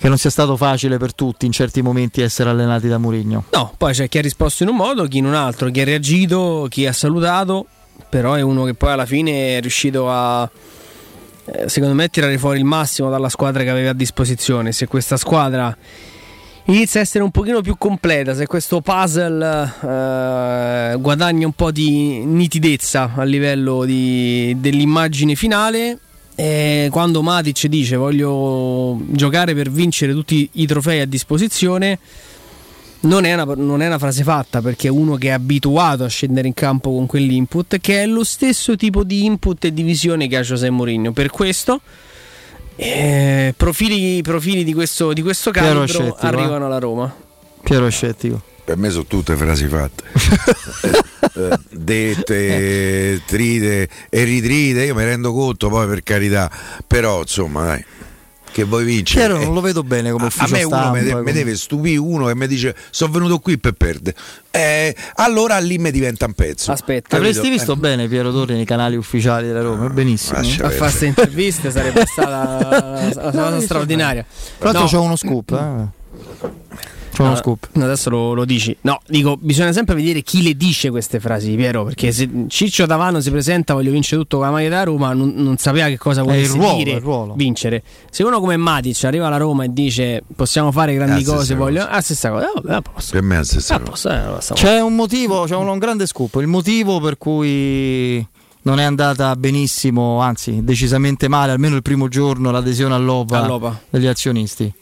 [0.03, 3.45] che non sia stato facile per tutti in certi momenti essere allenati da Mourinho.
[3.53, 5.85] No, poi c'è chi ha risposto in un modo, chi in un altro, chi ha
[5.85, 7.67] reagito, chi ha salutato,
[8.09, 10.51] però è uno che poi alla fine è riuscito a,
[11.45, 14.73] eh, secondo me, tirare fuori il massimo dalla squadra che aveva a disposizione.
[14.73, 15.77] Se questa squadra
[16.65, 22.25] inizia a essere un pochino più completa, se questo puzzle eh, guadagna un po' di
[22.25, 25.97] nitidezza a livello di- dell'immagine finale,
[26.35, 31.99] e quando Matic dice voglio giocare per vincere tutti i trofei a disposizione,
[33.01, 36.09] non è, una, non è una frase fatta perché è uno che è abituato a
[36.09, 40.29] scendere in campo con quell'input, che è lo stesso tipo di input e di visione
[40.29, 41.13] che ha José Mourinho.
[41.13, 41.81] Per questo,
[42.77, 46.15] eh, profili, profili di questo, di questo calibro eh.
[46.19, 47.15] arrivano alla Roma.
[47.63, 48.51] Piero è scettico.
[48.65, 50.05] Per me sono tutte frasi fatte.
[51.35, 56.51] Eh, dette, trite e ritrite, io mi rendo conto poi per carità,
[56.87, 57.85] però insomma dai,
[58.51, 59.27] che vuoi vincere?
[59.29, 61.97] Piero non lo vedo bene come A ufficio me uno mi, de- come- deve stupire
[61.97, 64.17] uno che mi dice sono venuto qui per perdere.
[64.51, 66.71] Eh, allora lì mi diventa un pezzo.
[66.73, 70.37] Aspetta, Avresti visto bene Piero Torri nei canali ufficiali della Roma, benissimo.
[70.39, 74.27] lascia A fare queste interviste sarebbe stata una cosa straordinaria.
[74.59, 74.89] Tra l'altro No.
[74.89, 76.01] c'è uno scoop, eh.
[77.13, 77.69] C'è uno No, scoop.
[77.75, 78.75] Adesso lo, lo dici.
[78.83, 81.85] No, dico, bisogna sempre vedere chi le dice queste frasi, Piero.
[81.85, 85.33] Perché se Ciccio Davano si presenta, voglio vincere tutto con la maglia da Roma, non,
[85.37, 87.35] non sapeva che cosa È il volesse ruolo, dire è il ruolo.
[87.35, 87.83] vincere.
[88.11, 91.81] Se uno come Matic arriva alla Roma e dice possiamo fare grandi la cose, voglio.
[91.81, 91.91] cosa.
[91.91, 92.47] Ah, stessa cosa.
[92.47, 93.13] Eh, vabbè, a posto.
[93.13, 94.31] Per me è la stessa A cosa.
[94.31, 96.37] posto, eh, C'è un motivo, c'è un, un grande scoop.
[96.41, 98.27] Il motivo per cui
[98.63, 103.81] non è andata benissimo, anzi, decisamente male, almeno il primo giorno, l'adesione all'OPA, All'OPA.
[103.91, 104.73] degli azionisti.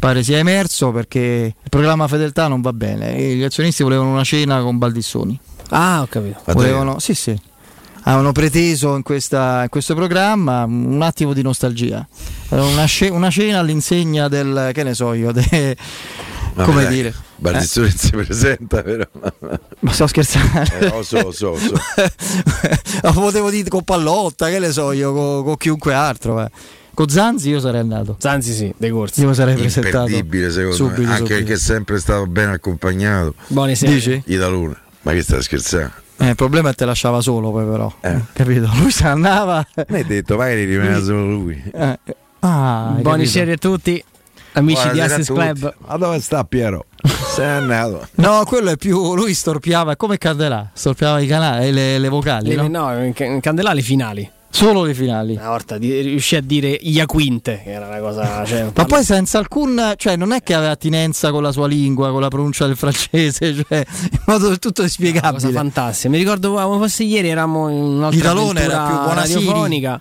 [0.00, 3.14] Pare sia emerso perché il programma fedeltà non va bene.
[3.16, 5.38] E gli azionisti volevano una cena con Baldissoni.
[5.68, 6.40] Ah, ho capito.
[6.46, 7.38] Volevano, sì, sì.
[8.04, 12.06] Avevano preteso in, questa- in questo programma un attimo di nostalgia.
[12.48, 15.76] Una, sce- una cena all'insegna del, che ne so io, de-
[16.54, 17.14] Vabbè, come dai, dire.
[17.36, 19.04] Baldissoni Eh, si presenta però.
[19.80, 20.62] ma sto scherzando.
[20.80, 21.72] Eh, lo so, lo so, lo so.
[23.04, 26.40] Ma potevo dire con Pallotta, che ne so io, con, con chiunque altro.
[26.42, 26.50] eh.
[27.00, 28.16] Con Zanzi io sarei andato.
[28.18, 29.22] Zanzi sì, dei corsi.
[29.22, 30.10] Io mi sarei presentato.
[30.10, 31.34] Imperdibile secondo subito, me, anche subito.
[31.34, 33.34] perché è sempre stato ben accompagnato.
[33.46, 33.92] Buone sere.
[33.94, 34.22] Dici?
[34.26, 34.78] Idaluna.
[35.00, 35.92] Ma che stai scherzando?
[36.18, 37.90] Eh, il problema è che te lasciava solo poi però.
[38.02, 38.20] Eh.
[38.34, 38.68] Capito?
[38.76, 39.66] Lui se ne andava.
[39.88, 41.62] Mi hai detto, magari rimane solo lui.
[41.72, 41.98] Eh,
[42.40, 44.04] Ah, sere a tutti,
[44.52, 45.40] amici di Buonasera a Assist tutti.
[45.40, 45.74] Club.
[45.86, 46.84] Ma dove sta Piero?
[47.02, 48.08] Se n'è andato.
[48.16, 49.14] No, quello è più.
[49.14, 52.54] Lui storpiava come Candelà, storpiava i canali, le, le vocali.
[52.54, 52.92] Le- no?
[52.92, 54.30] no, Candelà le finali.
[54.52, 55.34] Solo le finali.
[55.36, 58.44] Una volta di- riuscì a dire Iaquinte, che era una cosa.
[58.44, 62.10] Cioè, Ma poi senza alcun, cioè non è che aveva attinenza con la sua lingua,
[62.10, 65.52] con la pronuncia del francese, cioè in modo del tutto cosa inspiegabile.
[65.52, 66.08] fantastica.
[66.08, 69.34] Mi ricordo come fosse ieri, eravamo in un'altra L'Italone era più Buonasiri.
[69.44, 70.00] radiofonica.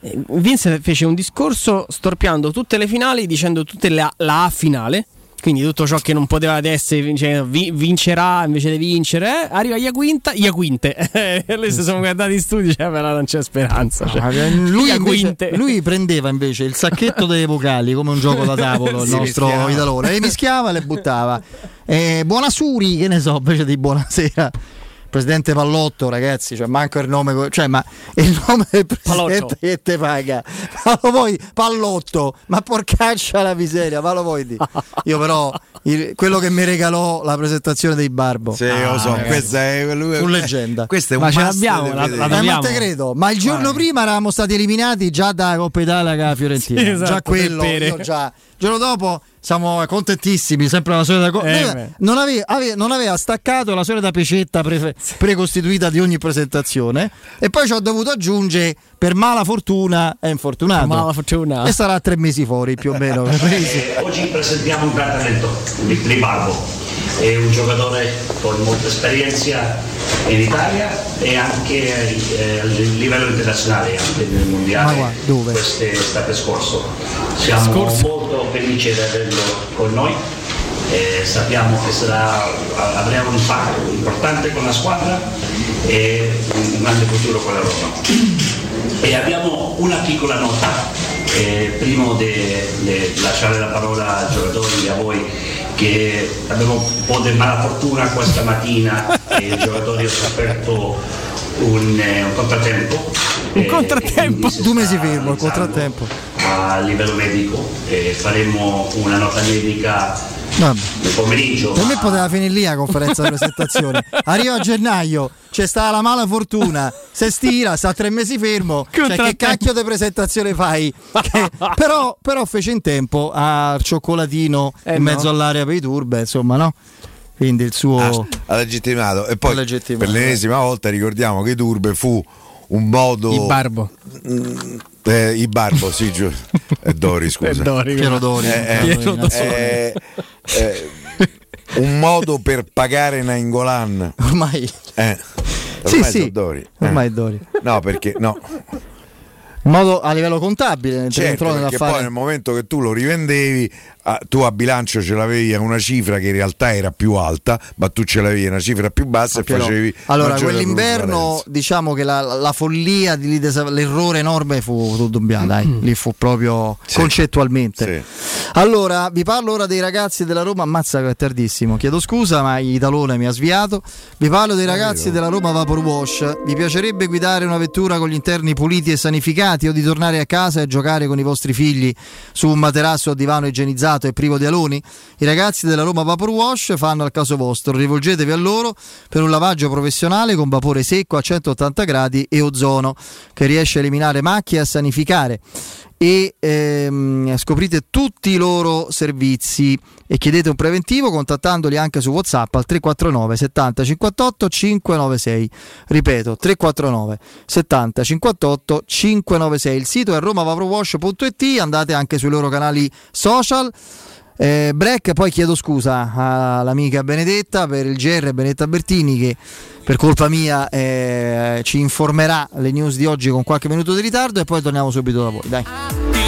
[0.00, 5.06] Vince fece un discorso storpiando tutte le finali, dicendo tutte la, la A finale.
[5.40, 9.76] Quindi tutto ciò che non poteva essere cioè, vi- vincerà invece di vincere, eh, arriva
[9.76, 10.96] Iaquinta, Iaquinte.
[11.46, 14.06] E lei si sono guardati in studio, cioè, però non c'è speranza.
[14.06, 14.20] Cioè.
[14.20, 19.02] Ah, lui, invece- lui prendeva invece il sacchetto delle vocali come un gioco da tavolo,
[19.04, 19.70] il nostro mischiava.
[19.70, 21.40] Idalone, e mischiava e le buttava.
[21.86, 24.50] Eh, buonasuri, che ne so, invece di buonasera.
[25.10, 29.56] Presidente Pallotto, ragazzi, cioè manco il nome, cioè, ma il nome del presidente Pallotto.
[29.58, 30.44] che te paga.
[30.84, 34.64] Ma lo vuoi Pallotto, ma porcaccia la miseria, ma lo vuoi dire?
[35.04, 35.52] Io però
[35.90, 38.54] il- quello che mi regalò la presentazione dei Barbo.
[38.54, 39.26] Sì, lo so, ragazzi.
[39.28, 40.86] questa è lui, Fu leggenda.
[40.86, 43.38] Questo è un Ma ce l'abbiamo, da la- la Eh, ma te credo, ma il
[43.38, 46.80] giorno prima eravamo stati eliminati già da Coppa Italia che la Fiorentina.
[46.80, 47.64] Sì, esatto, già quello,
[48.02, 48.32] già.
[48.60, 51.46] Il giorno dopo siamo contentissimi, sempre la solita cosa.
[51.46, 57.10] Eh, non, aveva, ave- non aveva staccato la solita pecetta pre- precostituita di ogni presentazione
[57.38, 60.86] e poi ci ho dovuto aggiungere per mala fortuna è infortunato.
[60.86, 61.64] Mala fortuna.
[61.64, 63.26] E sarà tre mesi fuori più o meno.
[63.28, 65.48] Eh, oggi presentiamo un gran talento,
[65.82, 66.76] Vitri Barbo.
[67.20, 69.76] È un giocatore con molta esperienza
[70.28, 70.88] in Italia
[71.20, 75.52] e anche eh, a livello internazionale, anche nel Ma mondiale guarda, dove?
[75.52, 76.84] quest'estate scorso.
[77.36, 78.06] Siamo Scorso.
[78.06, 79.40] molto felici di averlo
[79.76, 80.12] con noi.
[80.90, 82.44] e sappiamo che sarà,
[82.96, 85.20] avrà un impatto importante con la squadra
[85.86, 88.57] e un grande futuro con la Roma.
[89.00, 90.90] E abbiamo una piccola nota
[91.34, 95.24] eh, prima di lasciare la parola ai giocatori e a voi
[95.74, 100.96] che abbiamo un po' di malafortuna questa mattina e i giocatori hanno sofferto
[101.60, 103.12] un, eh, un contrattempo.
[103.52, 104.48] Un contrattempo?
[104.58, 106.06] Due mesi fermo, il contrattempo.
[106.44, 110.78] A livello medico e faremo una nota medica Vabbè.
[111.02, 111.72] nel pomeriggio.
[111.72, 114.04] Per me poteva finire lì la conferenza di presentazione.
[114.24, 118.86] Arriva a gennaio, c'è stata la mala fortuna, se stira, sta tre mesi fermo.
[118.90, 120.92] Cioè, che cacchio di presentazione fai?
[121.12, 125.10] Che- però, però fece in tempo al cioccolatino Eh, in no.
[125.10, 126.72] mezzo all'area per i turbe, insomma, no?
[127.36, 128.26] Quindi il suo.
[128.46, 129.54] ha legittimato e poi
[129.96, 132.20] per l'ennesima volta ricordiamo che Turbe fu
[132.68, 133.90] un modo Il barbo.
[135.08, 136.30] Eh, i barbo sì giù
[136.80, 138.46] è Dori scusa È Dori, Piero Dori.
[138.46, 139.34] Eh, eh, Piero Dori.
[139.34, 139.92] eh,
[140.56, 140.90] eh,
[141.76, 144.68] un modo per pagare Nainggolan Ormai.
[144.94, 145.18] eh,
[145.84, 146.18] Sì, ormai sì.
[146.18, 146.86] sono Dori Eh.
[146.86, 147.38] Ormai è Dori.
[147.62, 148.38] no perché no
[149.68, 151.92] modo a livello contabile, nel Certo, controllo perché da fare.
[151.92, 153.70] poi nel momento che tu lo rivendevi,
[154.02, 157.60] ah, tu a bilancio ce l'avevi a una cifra che in realtà era più alta,
[157.76, 159.62] ma tu ce l'avevi a una cifra più bassa e Piero.
[159.64, 159.94] facevi.
[160.06, 165.94] Allora, maggiore quell'inverno, diciamo che la, la follia, di l'errore enorme fu Dobbiano, dai, lì
[165.94, 168.04] fu proprio concettualmente.
[168.54, 172.58] Allora, vi parlo ora dei ragazzi della Roma, ammazza che è tardissimo, chiedo scusa, ma
[172.58, 173.82] Italone mi ha sviato.
[174.16, 176.36] Vi parlo dei ragazzi della Roma Vapor Wash.
[176.46, 180.26] Vi piacerebbe guidare una vettura con gli interni puliti e sanificati o di tornare a
[180.26, 181.92] casa e giocare con i vostri figli
[182.32, 184.80] su un materasso o divano igienizzato e privo di aloni?
[185.18, 187.76] I ragazzi della Roma Vapor Wash fanno al caso vostro.
[187.76, 188.74] Rivolgetevi a loro
[189.08, 192.94] per un lavaggio professionale con vapore secco a 180 gradi e ozono
[193.32, 195.40] che riesce a eliminare macchie e a sanificare.
[196.00, 199.76] E ehm, scoprite tutti i loro servizi
[200.06, 205.50] e chiedete un preventivo contattandoli anche su WhatsApp al 349 70 58 596.
[205.88, 209.76] Ripeto, 349 70 58 596.
[209.76, 213.68] Il sito è romavaprowash.it, andate anche sui loro canali social.
[214.40, 219.36] Eh, break, poi chiedo scusa all'amica Benedetta per il GR Benedetta Bertini che
[219.82, 224.38] per colpa mia eh, ci informerà le news di oggi con qualche minuto di ritardo
[224.38, 225.42] e poi torniamo subito da voi.
[225.48, 226.27] Dai.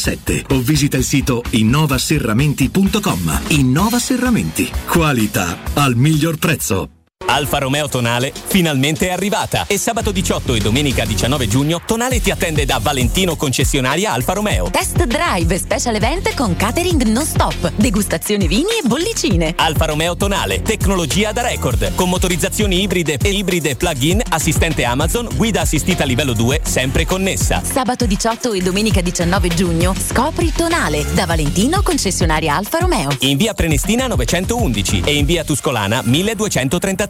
[0.00, 3.40] 527 o visita il sito innovaserramenti.com.
[3.48, 4.70] Innova Serramenti.
[4.86, 6.99] Qualità al miglior prezzo.
[7.26, 12.32] Alfa Romeo Tonale finalmente è arrivata e sabato 18 e domenica 19 giugno Tonale ti
[12.32, 14.68] attende da Valentino concessionaria Alfa Romeo.
[14.70, 19.52] Test drive, special event con catering non stop, degustazioni vini e bollicine.
[19.56, 25.60] Alfa Romeo Tonale, tecnologia da record, con motorizzazioni ibride e ibride plug-in, assistente Amazon, guida
[25.60, 27.62] assistita livello 2, sempre connessa.
[27.62, 33.10] Sabato 18 e domenica 19 giugno scopri Tonale da Valentino concessionaria Alfa Romeo.
[33.20, 37.09] In via Prenestina 911 e in via Tuscolana 1233.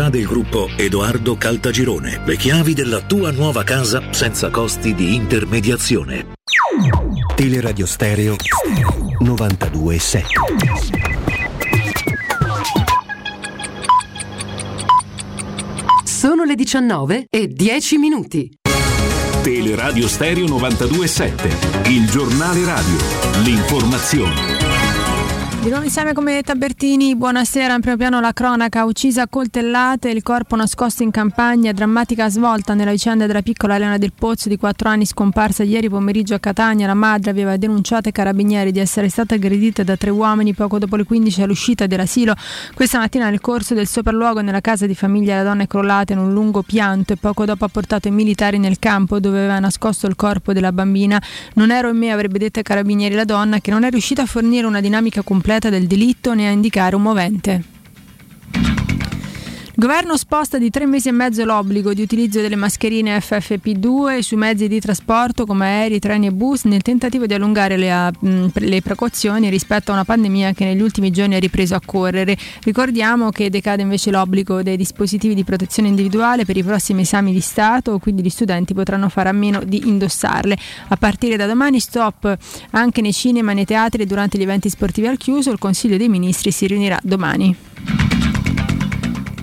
[0.09, 2.21] del gruppo Edoardo Caltagirone.
[2.25, 6.33] Le chiavi della tua nuova casa senza costi di intermediazione.
[7.35, 8.35] Teleradio Stereo
[9.19, 10.27] 927.
[16.03, 18.51] Sono le 19 e 10 minuti.
[19.41, 22.97] Teleradio Stereo 927, il giornale radio,
[23.43, 24.60] l'informazione.
[25.61, 27.75] Di nuovo insieme come Tabertini, buonasera.
[27.75, 32.73] In primo piano la cronaca, uccisa a coltellate, il corpo nascosto in campagna, drammatica svolta
[32.73, 36.87] nella vicenda della piccola Elena del Pozzo di 4 anni scomparsa ieri pomeriggio a Catania.
[36.87, 40.95] La madre aveva denunciato ai carabinieri di essere stata aggredita da tre uomini poco dopo
[40.95, 42.33] le 15 all'uscita dell'asilo.
[42.73, 46.19] Questa mattina nel corso del sopralluogo nella casa di famiglia la donna è crollata in
[46.19, 50.07] un lungo pianto e poco dopo ha portato i militari nel campo dove aveva nascosto
[50.07, 51.21] il corpo della bambina.
[51.53, 54.25] Non ero in me, avrebbe detto ai carabinieri la donna, che non è riuscita a
[54.25, 57.63] fornire una dinamica completa del delitto né a indicare un movente.
[59.81, 64.67] Governo sposta di tre mesi e mezzo l'obbligo di utilizzo delle mascherine FFP2 sui mezzi
[64.67, 69.89] di trasporto come aerei, treni e bus nel tentativo di allungare le, le, precauzioni rispetto
[69.89, 72.37] a una pandemia che negli ultimi giorni ha ripreso a correre.
[72.61, 77.41] Ricordiamo che decade invece l'obbligo dei dispositivi di protezione individuale per i prossimi esami di
[77.41, 80.55] Stato, quindi gli studenti potranno fare a meno di indossarle.
[80.89, 82.37] A partire da domani stop
[82.69, 85.49] anche nei cinema, nei teatri e durante gli eventi sportivi al chiuso.
[85.49, 88.10] Il Consiglio dei Ministri si riunirà domani.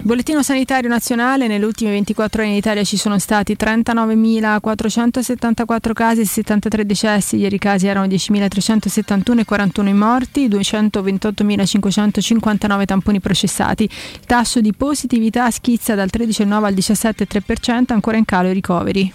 [0.08, 6.24] Bollettino sanitario nazionale, nelle ultime 24 ore in Italia ci sono stati 39.474 casi e
[6.24, 13.82] 73 decessi, ieri i casi erano 10.371 e 41 i morti, 228.559 tamponi processati.
[13.82, 19.12] Il tasso di positività schizza dal 13,9 al 17,3%, ancora in calo i ricoveri.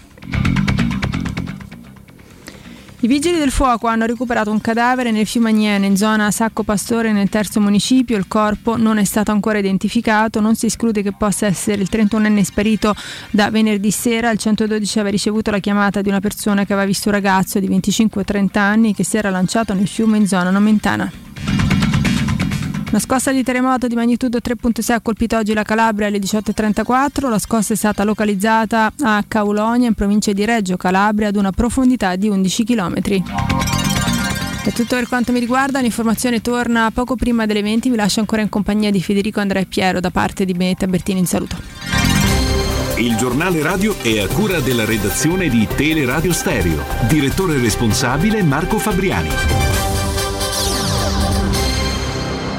[3.04, 7.12] I vigili del fuoco hanno recuperato un cadavere nel fiume Agnene, in zona Sacco Pastore,
[7.12, 8.16] nel terzo municipio.
[8.16, 10.40] Il corpo non è stato ancora identificato.
[10.40, 12.94] Non si esclude che possa essere il 31enne sparito
[13.30, 14.30] da venerdì sera.
[14.30, 17.68] Il 112 aveva ricevuto la chiamata di una persona che aveva visto un ragazzo di
[17.68, 21.23] 25-30 anni che si era lanciato nel fiume in zona nomentana.
[22.90, 27.28] Una scossa di terremoto di magnitudo 3.6 ha colpito oggi la Calabria alle 18.34.
[27.28, 32.14] La scossa è stata localizzata a Caulonia, in provincia di Reggio Calabria, ad una profondità
[32.16, 32.94] di 11 km.
[34.64, 38.40] È tutto per quanto mi riguarda, l'informazione torna poco prima delle 20, vi lascio ancora
[38.40, 41.56] in compagnia di Federico Andrea e Piero da parte di Benetta Bertini in saluto.
[42.96, 46.82] Il giornale radio è a cura della redazione di Teleradio Stereo.
[47.08, 49.93] Direttore responsabile Marco Fabriani.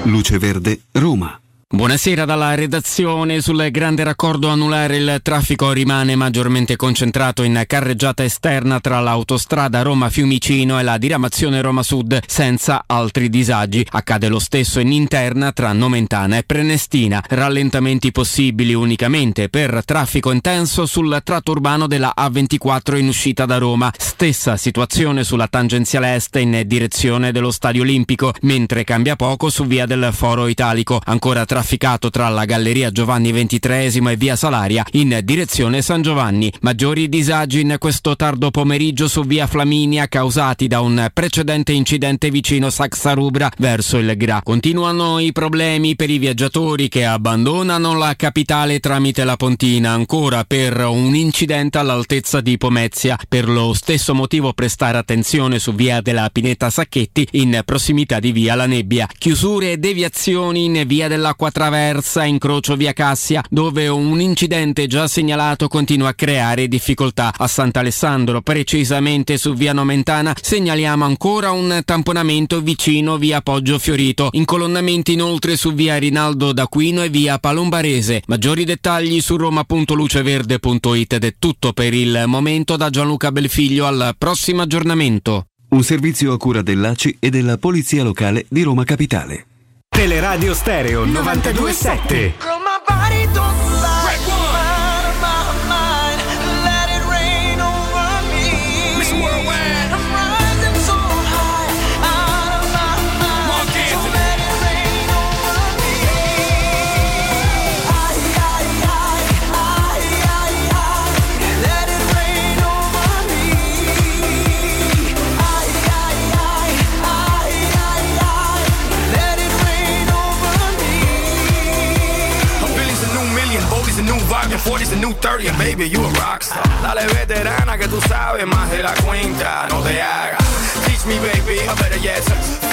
[0.06, 1.45] Luce Verde, Roma.
[1.68, 3.42] Buonasera dalla redazione.
[3.42, 10.80] Sul grande raccordo anulare il traffico rimane maggiormente concentrato in carreggiata esterna tra l'autostrada Roma-Fiumicino
[10.80, 13.84] e la diramazione Roma Sud senza altri disagi.
[13.90, 17.24] Accade lo stesso in interna tra Nomentana e Prenestina.
[17.28, 23.92] Rallentamenti possibili unicamente per traffico intenso sul tratto urbano della A24 in uscita da Roma.
[23.98, 29.88] Stessa situazione sulla tangenziale est in direzione dello Stadio Olimpico, mentre cambia poco su via
[29.88, 31.02] del Foro Italico.
[31.04, 36.52] Ancora trafficato tra la Galleria Giovanni XXIII e via Salaria in direzione San Giovanni.
[36.60, 42.70] Maggiori disagi in questo tardo pomeriggio su via Flaminia causati da un precedente incidente vicino
[42.70, 44.42] Saxarubra verso il Gra.
[44.44, 50.78] Continuano i problemi per i viaggiatori che abbandonano la capitale tramite la Pontina ancora per
[50.82, 53.18] un incidente all'altezza di Pomezia.
[53.30, 58.56] Per lo stesso motivo prestare attenzione su via della Pineta Sacchetti in prossimità di via
[58.56, 59.08] La Nebbia.
[59.18, 61.08] Chiusure e deviazioni in via
[61.46, 67.34] dell'Acqua Traversa, incrocio via Cassia, dove un incidente già segnalato continua a creare difficoltà.
[67.36, 74.30] A Sant'Alessandro, precisamente su via Nomentana, segnaliamo ancora un tamponamento vicino via Poggio Fiorito.
[74.32, 78.24] Incolonnamenti inoltre su via Rinaldo d'Aquino e via Palombarese.
[78.28, 84.62] Maggiori dettagli su roma.luceverde.it ed è tutto per il momento da Gianluca Belfiglio al prossimo
[84.62, 85.48] aggiornamento.
[85.70, 89.48] Un servizio a cura dell'ACI e della Polizia Locale di Roma Capitale.
[89.96, 92.36] Teleradio Stereo 927.
[92.38, 93.65] 92,
[124.66, 126.66] 40's a new 30, and baby, you a rockstar.
[126.82, 130.42] Dale veterana que tú sabes más de la cuenta, no te hagas.
[130.86, 132.24] Teach me, baby, or better yet,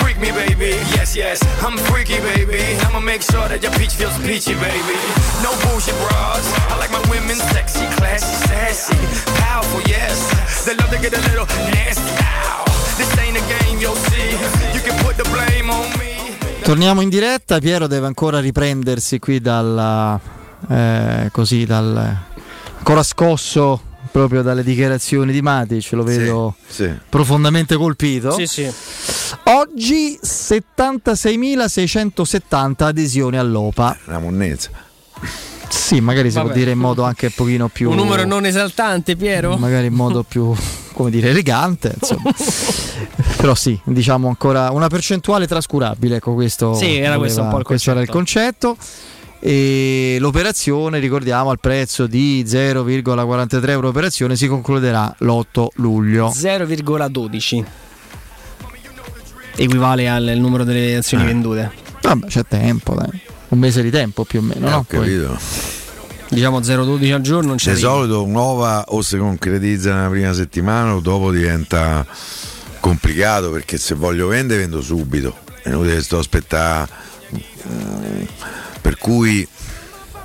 [0.00, 0.74] freak me, baby.
[0.96, 2.80] Yes, yes, I'm freaky, baby.
[2.88, 4.96] I'ma make sure that your peach feels peachy, baby.
[5.42, 6.40] No bullshit bras.
[6.72, 8.96] I like my women sexy, classy, sassy,
[9.44, 10.64] powerful, yes.
[10.64, 11.46] They love to get a little
[11.76, 12.12] nasty.
[12.24, 12.64] Ow.
[12.96, 14.32] This ain't a game, you'll see.
[14.72, 16.16] You can put the blame on me.
[16.62, 22.16] Torniamo in diretta, Piero deve ancora riprendersi qui dalla eh, così dal
[22.78, 23.80] ancora scosso
[24.10, 26.90] proprio dalle dichiarazioni di Matic, lo vedo Sì, sì.
[27.08, 28.32] profondamente colpito.
[28.32, 28.70] Sì, sì.
[29.44, 33.96] Oggi 76.670 adesioni all'OPA.
[34.06, 34.68] Una monnezza.
[35.68, 36.58] Sì, magari si può Vabbè.
[36.58, 39.56] dire in modo anche un pochino più Un numero non esaltante, Piero?
[39.56, 40.54] magari in modo più
[40.92, 42.30] come dire elegante, insomma.
[43.38, 46.74] Però sì, diciamo ancora una percentuale trascurabile, ecco questo.
[46.74, 48.76] Sì, era questo un po' il questo era il concetto.
[49.44, 56.28] E l'operazione, ricordiamo, al prezzo di 0,43 euro operazione si concluderà l'8 luglio.
[56.28, 57.64] 0,12
[59.56, 61.26] equivale al numero delle azioni Eh.
[61.26, 61.72] vendute.
[62.02, 63.20] Vabbè, c'è tempo, dai.
[63.48, 64.76] Un mese di tempo più o meno, Eh, no?
[64.76, 65.36] ho capito.
[66.28, 70.94] Diciamo 0,12 al giorno non c'è Di solito nuova o si concretizza nella prima settimana
[70.94, 72.06] o dopo diventa
[72.80, 75.36] complicato perché se voglio vendere vendo subito.
[75.62, 76.88] È inutile che sto aspettare.
[78.82, 79.46] Per cui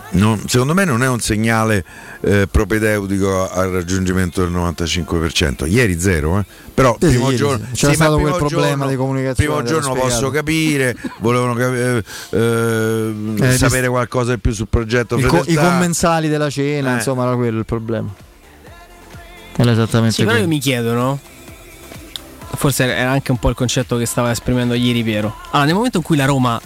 [0.10, 1.86] non- secondo me non è un segnale
[2.22, 5.66] eh, propedeutico al raggiungimento del 95%.
[5.70, 6.46] Ieri zero, eh.
[6.74, 7.74] però Sì, sì, primo ieri giorno sì.
[7.76, 10.32] C'era ma stato primo quel problema giorno- di comunicazione, Primo giorno l'hanno posso spiegato.
[10.34, 15.44] capire, volevano capi- eh, eh, Eh, sapere dis- qualcosa di più sul progetto I, co-
[15.46, 16.96] i commensali della cena, Eh.
[16.96, 18.12] insomma, era quello il problema.
[19.56, 20.54] Era esattamente Sì, però io quello.
[20.56, 21.20] mi chiedo, no?
[22.56, 25.36] Forse era anche un po' il concetto che stava esprimendo ieri Piero.
[25.52, 26.60] Allora, nel momento in cui la Roma,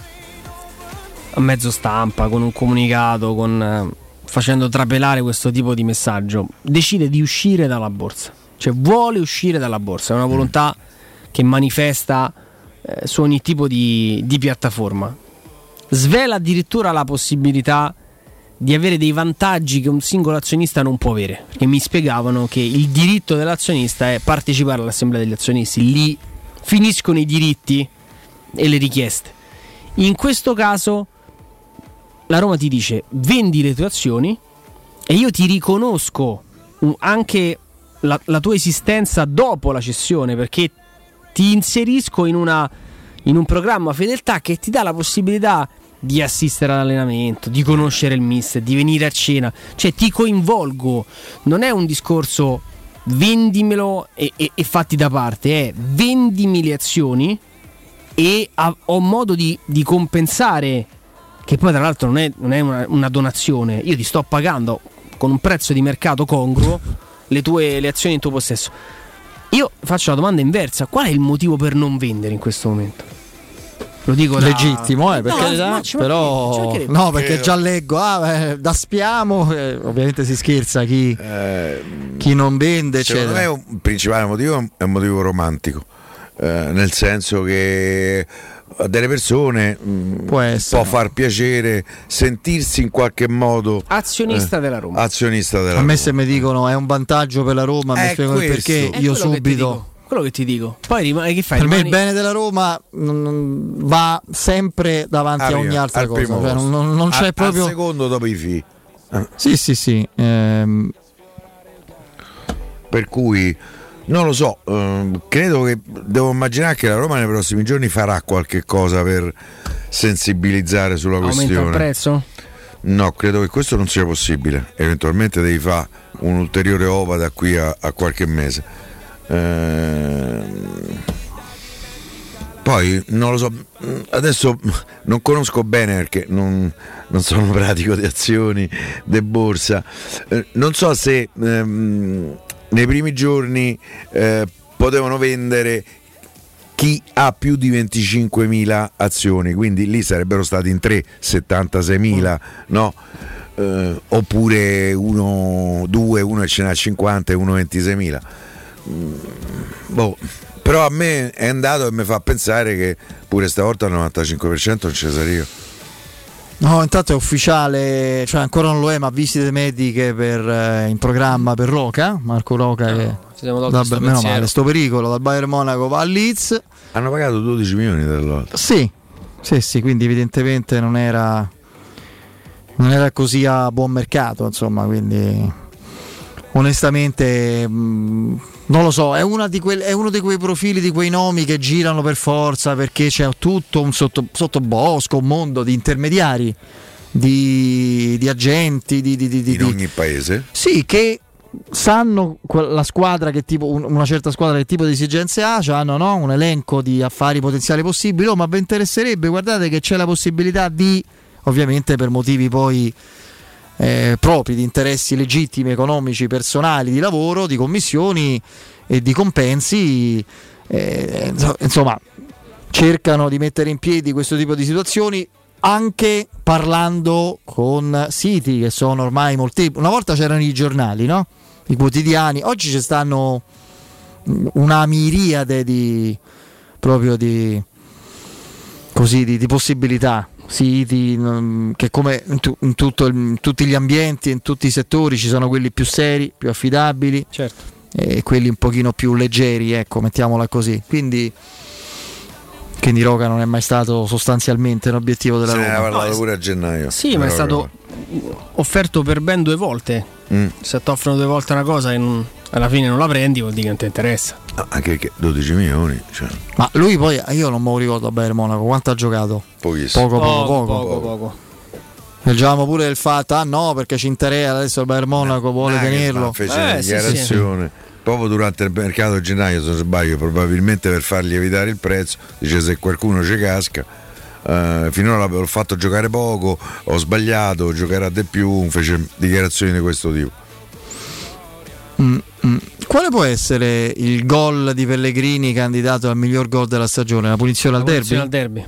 [1.34, 3.88] a mezzo stampa, con un comunicato, con, eh,
[4.24, 9.80] facendo trapelare questo tipo di messaggio, decide di uscire dalla borsa, cioè vuole uscire dalla
[9.80, 10.74] borsa, è una volontà
[11.30, 12.32] che manifesta
[12.82, 15.14] eh, su ogni tipo di, di piattaforma.
[15.88, 17.94] Svela addirittura la possibilità
[18.56, 22.60] di avere dei vantaggi che un singolo azionista non può avere, perché mi spiegavano che
[22.60, 26.16] il diritto dell'azionista è partecipare all'assemblea degli azionisti, lì
[26.62, 27.86] finiscono i diritti
[28.54, 29.30] e le richieste.
[29.94, 31.08] In questo caso
[32.32, 34.36] la Roma ti dice vendi le tue azioni
[35.06, 36.42] e io ti riconosco
[37.00, 37.58] anche
[38.00, 40.70] la, la tua esistenza dopo la cessione perché
[41.34, 42.68] ti inserisco in, una,
[43.24, 45.68] in un programma fedeltà che ti dà la possibilità
[45.98, 51.04] di assistere all'allenamento, di conoscere il mister, di venire a cena, cioè ti coinvolgo,
[51.44, 52.62] non è un discorso
[53.04, 57.38] vendimelo e, e- e fatti da parte, è vendimi le azioni
[58.14, 58.50] e
[58.86, 60.86] ho modo di, di compensare,
[61.44, 64.80] che poi tra l'altro non è, non è una, una donazione, io ti sto pagando
[65.16, 66.80] con un prezzo di mercato congruo
[67.28, 68.70] le tue le azioni in tuo possesso.
[69.50, 73.04] Io faccio la domanda inversa, qual è il motivo per non vendere in questo momento?
[74.04, 74.46] Lo dico da...
[74.46, 79.52] Legittimo, eh, per No, ci però no, perché Eh, già leggo, ah, eh, da spiamo,
[79.54, 81.16] eh, ovviamente si scherza chi,
[82.16, 83.62] chi non vende, Secondo me eccetera.
[83.68, 85.84] un principale motivo è un motivo romantico,
[86.40, 88.26] eh, nel senso che
[88.78, 90.84] a delle persone mh, può, essere.
[90.84, 95.00] far piacere sentirsi in qualche modo Azionista eh, della Roma.
[95.00, 95.96] Azionista della A me Roma.
[95.96, 98.70] se mi dicono è un vantaggio per la Roma, mi È spiegano il questo.
[98.72, 99.86] perché, È io subito...
[100.06, 100.76] quello che ti dico.
[100.86, 101.58] Poi rimane che fai?
[101.58, 106.00] Per me il Rimani- bene della Roma non- va sempre davanti a Arriva ogni altra
[106.02, 107.62] al cosa, cioè, non- non c'è Al- proprio...
[107.64, 108.64] al secondo dopo i fi.
[109.36, 110.08] Sì, sì, sì.
[110.16, 110.90] ehm,
[112.88, 113.56] Per cui
[114.06, 118.20] non lo so, ehm, credo che devo immaginare che la Roma nei prossimi giorni farà
[118.22, 119.32] qualche cosa per
[119.88, 121.66] sensibilizzare sulla Aumenta questione.
[121.70, 122.22] il prezzo?
[122.82, 124.72] No, credo che questo non sia possibile.
[124.76, 125.88] Eventualmente devi fare
[126.20, 128.62] un ulteriore ova da qui a, a qualche mese.
[129.28, 131.00] Ehm,
[132.62, 133.50] Poi non lo so,
[134.10, 134.56] adesso
[135.06, 136.72] non conosco bene perché non,
[137.08, 138.68] non sono pratico di azioni,
[139.04, 139.82] di borsa.
[140.28, 142.36] Eh, non so se ehm,
[142.72, 143.78] nei primi giorni
[144.10, 144.46] eh,
[144.76, 145.84] potevano vendere
[146.74, 152.92] chi ha più di 25.000 azioni, quindi lì sarebbero stati in 3 76.000, no?
[153.54, 158.20] Eh, oppure uno, due, uno ce n'ha 50 e uno 26.000.
[158.88, 159.12] Mm,
[159.86, 160.16] boh.
[160.62, 162.96] Però a me è andato e mi fa pensare che
[163.26, 165.46] pure stavolta al 95% non ci sarei io.
[166.62, 170.96] No, intanto è ufficiale, cioè ancora non lo è, ma visite mediche per, eh, in
[170.96, 174.34] programma per Roca, Marco Roca che siamo sto meno pensiero.
[174.34, 176.62] male, sto pericolo dal Bayern Monaco va al Leeds.
[176.92, 178.56] Hanno pagato 12 milioni dall'altro.
[178.56, 178.88] Sì,
[179.40, 181.50] sì, sì, quindi evidentemente non era
[182.76, 185.52] non era così a buon mercato, insomma, quindi
[186.52, 190.90] onestamente mh, non lo so, è, una di quel- è uno di quei profili, di
[190.90, 195.72] quei nomi che girano per forza perché c'è tutto un sotto, sottobosco, un mondo di
[195.72, 196.54] intermediari,
[197.10, 200.44] di, di agenti, di, di- di- In ogni paese.
[200.52, 201.20] sì, che
[201.70, 205.60] sanno que- la squadra che tipo, un- una certa squadra che tipo di esigenze ha,
[205.60, 209.80] cioè hanno no, un elenco di affari potenziali possibili, oh, ma vi interesserebbe, guardate che
[209.80, 211.02] c'è la possibilità di,
[211.44, 212.92] ovviamente per motivi poi
[213.82, 218.40] eh, propri, di interessi legittimi, economici, personali, di lavoro, di commissioni
[218.86, 220.24] e di compensi,
[220.68, 221.98] eh, inso- insomma,
[222.70, 225.26] cercano di mettere in piedi questo tipo di situazioni
[225.64, 229.68] anche parlando con siti che sono ormai molti.
[229.74, 231.26] Una volta c'erano i giornali, no?
[231.66, 233.42] I quotidiani, oggi ci stanno
[234.52, 236.16] una miriade di
[236.78, 237.60] proprio di
[238.92, 240.28] così di, di possibilità.
[240.52, 241.18] Siti
[241.76, 245.16] che come in, tu- in tutto il- in tutti gli ambienti, in tutti i settori
[245.16, 247.62] ci sono quelli più seri, più affidabili Certo.
[247.96, 250.82] e quelli un pochino più leggeri, ecco, mettiamola così.
[250.86, 251.32] Quindi
[252.80, 255.76] quindi Roca non è mai stato sostanzialmente un obiettivo della Se ne Roma.
[255.78, 256.90] aveva parlato pure a gennaio.
[256.90, 257.70] Sì, ma è stato
[258.54, 260.04] offerto per ben due volte.
[260.34, 260.46] Mm.
[260.60, 263.52] Se ti offrono due volte una cosa e non- alla fine non la prendi, vuol
[263.52, 264.36] dire che non ti interessa.
[264.56, 268.10] No, anche perché 12 milioni, cioè, Ma lui poi, io non me lo ricordo a
[268.10, 269.42] Bayern Monaco, quanto ha giocato?
[269.60, 270.06] pochissimo.
[270.06, 270.66] Poco, poco, poco.
[270.66, 271.36] poco, poco.
[272.24, 276.00] Leggiamo pure il fatto, ah no, perché ci interessa adesso il Bayern Monaco vuole Nagelsmann
[276.00, 276.32] tenerlo.
[276.32, 276.94] fece Eh, una sì, sì.
[276.94, 277.70] dichiarazione
[278.02, 282.18] proprio durante il mercato di gennaio se non sbaglio probabilmente per fargli evitare il prezzo
[282.38, 283.84] dice se qualcuno ci casca
[284.42, 290.12] eh, finora l'ho fatto giocare poco ho sbagliato giocherà di più fece dichiarazioni di questo
[290.12, 290.30] tipo
[292.02, 292.18] mm.
[292.86, 297.28] Quale può essere il gol di Pellegrini candidato al miglior gol della stagione?
[297.28, 298.06] La punizione al La derby?
[298.08, 298.64] punizione al derby.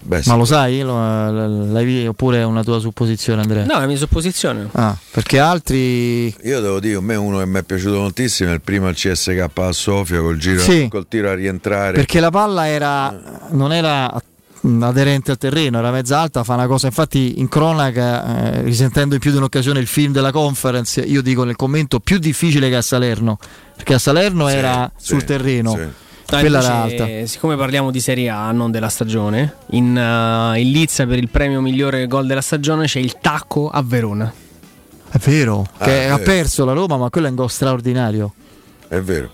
[0.00, 0.28] Beh, sì.
[0.30, 0.80] Ma lo sai?
[0.80, 3.64] Lo- l'hai oppure è una tua supposizione, Andrea?
[3.66, 4.68] No, è la mia supposizione.
[4.72, 6.26] Ah, perché altri.
[6.44, 8.94] Io devo dire, a me uno che mi è piaciuto moltissimo è il primo al
[8.94, 10.88] CSK a Sofia col, giro, Sì.
[10.88, 11.92] col tiro a rientrare.
[11.92, 14.18] Perché la palla era, non era mh,
[14.80, 16.86] aderente al terreno, era mezza alta, fa una cosa.
[16.86, 21.44] Infatti, in cronaca, eh, risentendo in più di un'occasione il film della conference, io dico
[21.44, 23.38] nel commento più difficile che a Salerno.
[23.76, 25.74] Perché a Salerno era sul terreno.
[25.76, 25.90] No,
[26.26, 27.26] Quella invece, era alta.
[27.26, 31.60] Siccome parliamo di Serie A, non della stagione, in, uh, in Lizza per il premio
[31.60, 34.30] migliore gol della stagione c'è il tacco a Verona.
[35.10, 36.22] È vero, Ah, che è ha vero.
[36.30, 38.34] perso la Roma, ma quello è un gol straordinario.
[38.88, 39.30] È vero.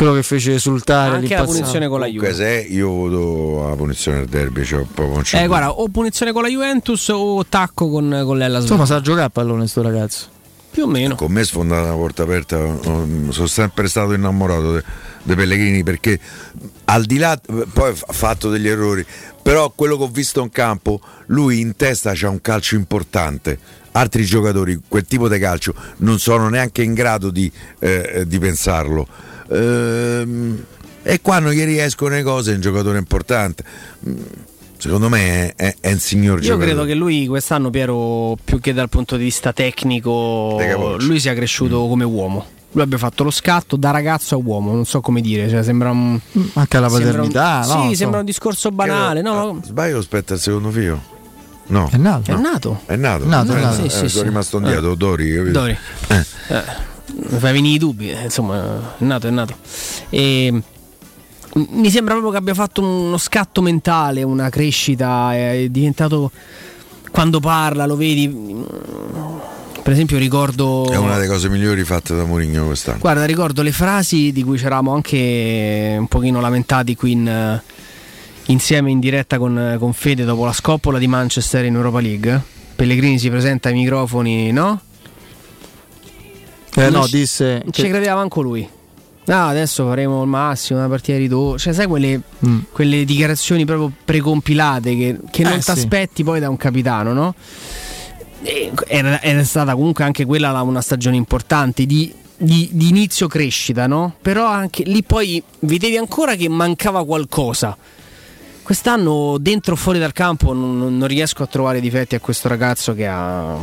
[0.00, 2.42] Quello che fece esultare Anche la punizione con la Comunque, Juve.
[2.42, 6.32] se io voto la punizione del derby, cioè, proprio non c'è Eh, guarda, o punizione
[6.32, 10.28] con la Juventus o tacco con, con l'Ellas Insomma, sa giocare a pallone sto ragazzo.
[10.70, 11.16] Più o meno.
[11.16, 12.56] Con me sfondata una porta aperta,
[13.28, 14.84] sono sempre stato innamorato de-
[15.22, 16.18] dei Pellegrini perché
[16.86, 17.38] al di là,
[17.70, 19.04] poi ha fatto degli errori,
[19.42, 23.58] però quello che ho visto in campo, lui in testa c'ha un calcio importante.
[23.92, 29.06] Altri giocatori, quel tipo di calcio, non sono neanche in grado di, eh, di pensarlo.
[29.50, 30.64] Ehm,
[31.02, 33.64] e quando gli riescono le cose è un giocatore importante.
[34.08, 34.16] Mm,
[34.80, 36.66] Secondo me è, è- è un signor Io giocatore.
[36.68, 40.56] credo che lui quest'anno, Piero, più che dal punto di vista tecnico,
[41.00, 42.46] lui sia cresciuto come uomo.
[42.72, 45.90] Lui abbia fatto lo scatto da ragazzo a uomo, non so come dire, cioè sembra
[45.90, 46.18] un...
[46.54, 47.74] Anche la sembra un- paternità, Sì, no?
[47.74, 47.94] Insomma.
[47.94, 49.60] sembra un discorso banale, no?
[49.62, 51.02] Sbaglio aspetta il secondo figlio?
[51.66, 51.90] No.
[51.92, 52.30] È nato.
[52.30, 52.80] È nato.
[52.86, 53.24] È nato.
[53.24, 53.84] È nato, è Eh, nato.
[53.84, 54.22] eh, Sì, sì, sono sì.
[54.22, 55.58] rimasto indietro, Dori, capito?
[55.58, 55.76] Dori.
[56.08, 56.24] Eh.
[56.48, 56.62] Eh,
[57.14, 59.54] mi fai venire i dubbi, eh, insomma, è nato, è nato.
[60.08, 60.62] E,
[61.52, 66.30] mi sembra proprio che abbia fatto uno scatto mentale, una crescita, è diventato
[67.10, 68.28] quando parla, lo vedi.
[68.28, 68.62] mm,
[69.82, 72.98] Per esempio ricordo È una delle cose migliori fatte da Mourinho quest'anno.
[73.00, 77.62] Guarda, ricordo le frasi di cui ci eravamo anche un pochino lamentati qui in, eh,
[78.46, 82.40] insieme in diretta con, con Fede dopo la scoppola di Manchester in Europa League.
[82.76, 84.80] Pellegrini si presenta ai microfoni, no?
[86.76, 87.60] Eh, Non no, ci- disse.
[87.64, 88.68] Non ci che- credeva manco lui.
[89.22, 91.58] No, adesso faremo il massimo, una partita di ridotta.
[91.58, 92.58] Cioè, sai quelle, Mm.
[92.72, 95.70] quelle dichiarazioni proprio precompilate che, che non Eh, ti sì.
[95.70, 97.34] aspetti poi da un capitano, no?
[98.86, 103.86] Era, era stata comunque anche quella la- una stagione importante di, di- di inizio crescita,
[103.86, 104.14] no?
[104.22, 107.76] Però anche lì poi vedevi ancora che mancava qualcosa.
[108.62, 112.48] Quest'anno dentro o fuori dal campo non, non- non riesco a trovare difetti a questo
[112.48, 113.56] ragazzo che ha,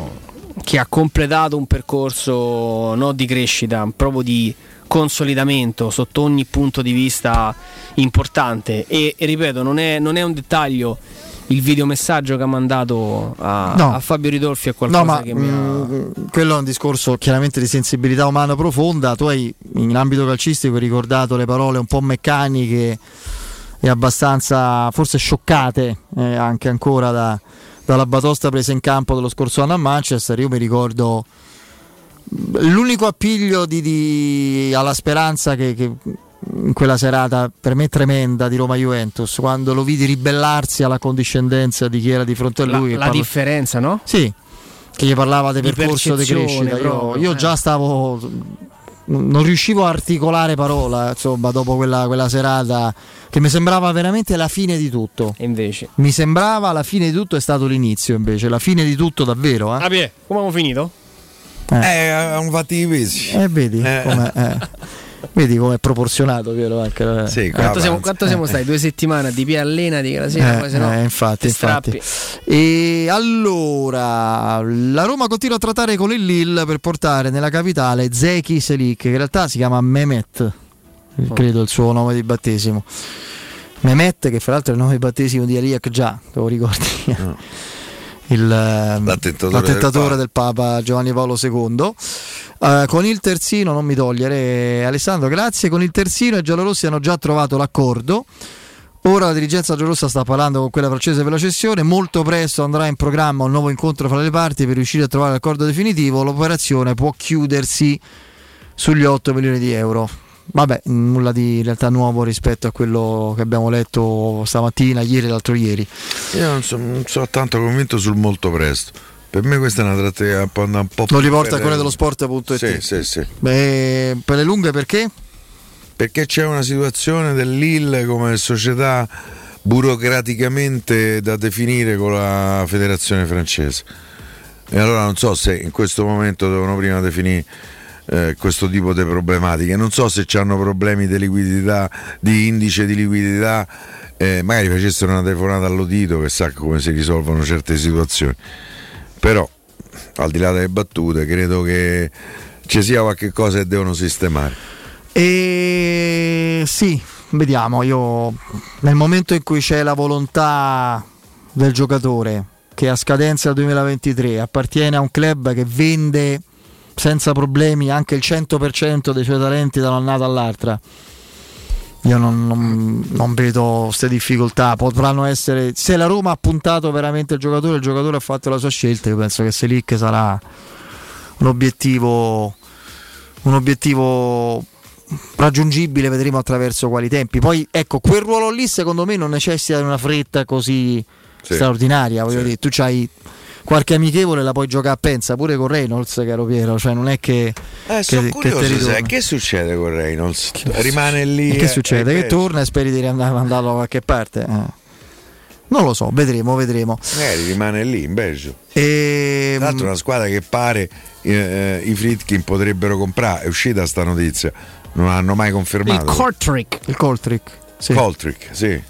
[0.63, 4.53] che ha completato un percorso non di crescita, proprio di
[4.87, 7.53] consolidamento sotto ogni punto di vista
[7.95, 8.85] importante.
[8.87, 10.97] E, e ripeto, non è, non è un dettaglio
[11.49, 13.93] il videomessaggio che ha mandato a, No.
[13.93, 15.51] a Fabio Ridolfi, è qualcosa No, ma che mi ha.
[15.53, 19.15] mm, quello è un discorso chiaramente di sensibilità umana profonda.
[19.15, 22.99] Tu hai in ambito calcistico ricordato le parole un po' meccaniche
[23.79, 27.39] e abbastanza forse scioccate eh, anche ancora da-
[27.87, 30.37] dalla batosta presa in campo dello scorso anno a Manchester.
[30.39, 31.23] Io mi ricordo
[32.59, 35.91] l'unico appiglio di- di- alla speranza che, che
[36.53, 41.87] in quella serata per me tremenda di Roma Juventus quando lo vidi ribellarsi alla condiscendenza
[41.87, 44.01] di chi era di fronte a La, lui che la parla- differenza, no?
[44.03, 44.31] sì,
[44.95, 46.75] che gli parlava del Di percorso di crescita.
[46.75, 47.35] Io, proprio, io eh.
[47.35, 48.19] già stavo.
[49.09, 52.93] Non riuscivo a articolare parola, insomma, dopo quella, quella serata
[53.29, 55.33] che mi sembrava veramente la fine di tutto.
[55.37, 55.89] E invece.
[55.95, 59.77] Mi sembrava la fine di tutto, è stato l'inizio invece, la fine di tutto davvero.
[59.79, 60.91] Eh, Abie, come abbiamo finito?
[61.69, 63.29] Eh, hanno fatto i pesi.
[63.31, 64.01] Eh, vedi Eh.
[64.03, 64.31] come
[65.33, 67.23] vedi com'è proporzionato Piero anche.
[67.23, 67.27] eh.
[67.27, 68.65] Sì, qua Quanto siamo, quanto siamo stati?
[68.65, 70.93] Due settimane di P allenati che la sera, Eh, no.
[70.93, 72.01] eh, infatti, infatti.
[72.45, 78.59] E allora la Roma continua a trattare con il Lille per portare nella capitale Zeki
[78.59, 80.51] Selik, che in realtà si chiama Mehmet,
[81.19, 81.33] Oh.
[81.33, 82.83] credo il suo nome di battesimo.
[83.81, 86.85] Mehmet, che fra l'altro è il nome di battesimo di Aliak già, te lo ricordi?
[88.29, 91.93] Il, L'attentatore l'attentatore del del Papa Giovanni Paolo II.
[92.59, 95.69] Eh, con il terzino, non mi togliere Alessandro, grazie.
[95.69, 98.25] Con il terzino i giallorossi hanno già trovato l'accordo.
[99.03, 101.83] Ora la dirigenza giallorossa sta parlando con quella francese per la cessione.
[101.83, 105.31] Molto presto andrà in programma un nuovo incontro fra le parti per riuscire a trovare
[105.31, 106.23] l'accordo definitivo.
[106.23, 107.97] L'operazione può chiudersi
[108.75, 110.26] sugli 8 milioni di euro.
[110.49, 115.29] Vabbè, nulla di in realtà nuovo rispetto a quello che abbiamo letto stamattina, ieri e
[115.29, 115.85] l'altro ieri.
[116.33, 118.91] Io non, so- non sono tanto convinto sul molto presto.
[119.29, 121.89] Per me questa è una trattativa un po', un po' Lo riporta a quella dello
[121.89, 122.55] sport.it.
[122.55, 123.25] Sì, sì, sì.
[123.39, 125.09] Beh, per le lunghe perché?
[125.95, 129.07] Perché c'è una situazione dell'Ill come società
[129.61, 133.83] burocraticamente da definire con la federazione francese.
[134.69, 137.45] E allora non so se in questo momento devono prima definire
[138.07, 139.75] eh, questo tipo di problematiche.
[139.75, 143.67] Non so se hanno problemi di liquidità, di indice di liquidità,
[144.17, 148.35] eh, magari facessero una telefonata all'Odito che sa come si risolvono certe situazioni.
[149.19, 149.47] Però,
[150.15, 152.09] al di là delle battute, credo che
[152.65, 154.55] ci sia qualche cosa che devono sistemare.
[155.11, 158.33] E sì, vediamo, io
[158.81, 161.03] nel momento in cui c'è la volontà
[161.51, 162.45] del giocatore
[162.75, 166.41] che a scadenza 2023 appartiene a un club che vende
[166.97, 170.79] senza problemi anche il 100% dei suoi talenti da un'annata all'altra.
[172.03, 175.73] Io non, non- non vedo queste difficoltà, potranno essere.
[175.75, 179.09] Se la Roma ha puntato veramente il giocatore, il giocatore ha fatto la sua scelta.
[179.09, 180.39] Io penso che Selic sarà
[181.37, 182.55] un obiettivo,
[183.43, 184.63] un obiettivo
[185.35, 187.39] raggiungibile, vedremo attraverso quali tempi.
[187.39, 191.03] Poi ecco, quel ruolo lì secondo me non necessita di una fretta così
[191.41, 191.53] Sì.
[191.55, 192.23] straordinaria.
[192.23, 193.07] Voglio dire, tu c'hai
[193.67, 196.79] qualche amichevole la puoi giocare a pensa pure con Reynolds, caro Piero.
[196.79, 197.53] Cioè, non è che, Eh,
[197.97, 200.51] che, sono che curioso, te sai, che succede con Reynolds?
[200.63, 201.51] Rimane lì.
[201.51, 202.17] E che eh, succede?
[202.17, 204.39] eh, Che torna e speri di andare mandarlo da qualche parte?
[204.39, 204.85] Eh.
[205.67, 206.97] Non lo so, vedremo, vedremo.
[207.17, 208.55] Magari rimane lì in Belgio.
[208.71, 209.55] E...
[209.57, 210.89] Tra l'altro, una squadra che pare
[211.23, 213.43] eh, eh, i Fritkin potrebbero comprare.
[213.43, 214.49] È uscita sta notizia,
[214.93, 216.05] non hanno mai confermato.
[216.05, 216.79] Il Kortrijk.
[216.85, 217.51] Il Coltrick.
[217.79, 217.93] Sì.
[217.93, 218.81] Coltrick, sì.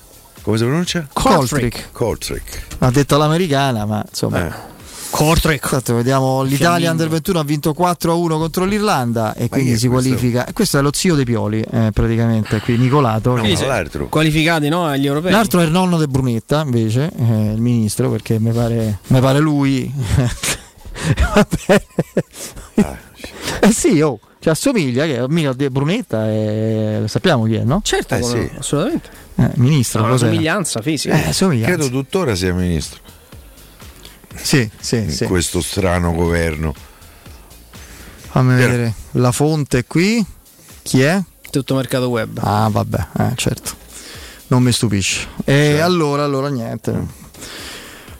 [0.48, 1.06] Come si pronuncia?
[1.12, 1.90] Coltrick.
[1.92, 2.62] Coltrick.
[2.78, 4.48] Ha detto l'americana, ma insomma.
[4.48, 4.76] Eh.
[5.10, 5.66] Kortrijk.
[5.66, 6.90] Esatto, vediamo l'Italia.
[6.90, 10.08] Under 21 ha vinto 4 a 1 contro l'Irlanda e chi quindi si questo?
[10.08, 10.48] qualifica.
[10.54, 13.36] Questo è lo zio dei Pioli, eh, praticamente qui Nicolato.
[13.36, 14.08] No, che- l'altro.
[14.08, 15.34] Qualificati no, agli europei.
[15.34, 19.40] L'altro è il nonno di Brunetta, invece, eh, il ministro, perché mi pare, mi pare
[19.40, 19.94] lui.
[21.36, 21.86] Vabbè.
[22.76, 22.98] Ah,
[23.62, 27.64] eh sì, oh, ci assomiglia, che è amico di Brunetta, e lo sappiamo chi è,
[27.64, 27.82] no?
[27.84, 28.50] Certo, Eh, sì.
[28.58, 29.10] assolutamente.
[29.36, 31.28] Eh, ministro, una somiglianza fisica.
[31.28, 31.76] Eh, somiglianza.
[31.76, 33.00] Credo tuttora sia ministro
[34.36, 35.26] Sì, sì, in sì.
[35.26, 36.74] questo strano governo.
[38.30, 38.72] Fammi Piero.
[38.72, 40.24] vedere la fonte qui.
[40.84, 41.22] Chi è?
[41.50, 42.40] Tutto mercato web.
[42.42, 43.72] Ah, vabbè, eh, certo.
[44.48, 45.28] Non mi stupisce.
[45.44, 47.26] E allora, allora niente.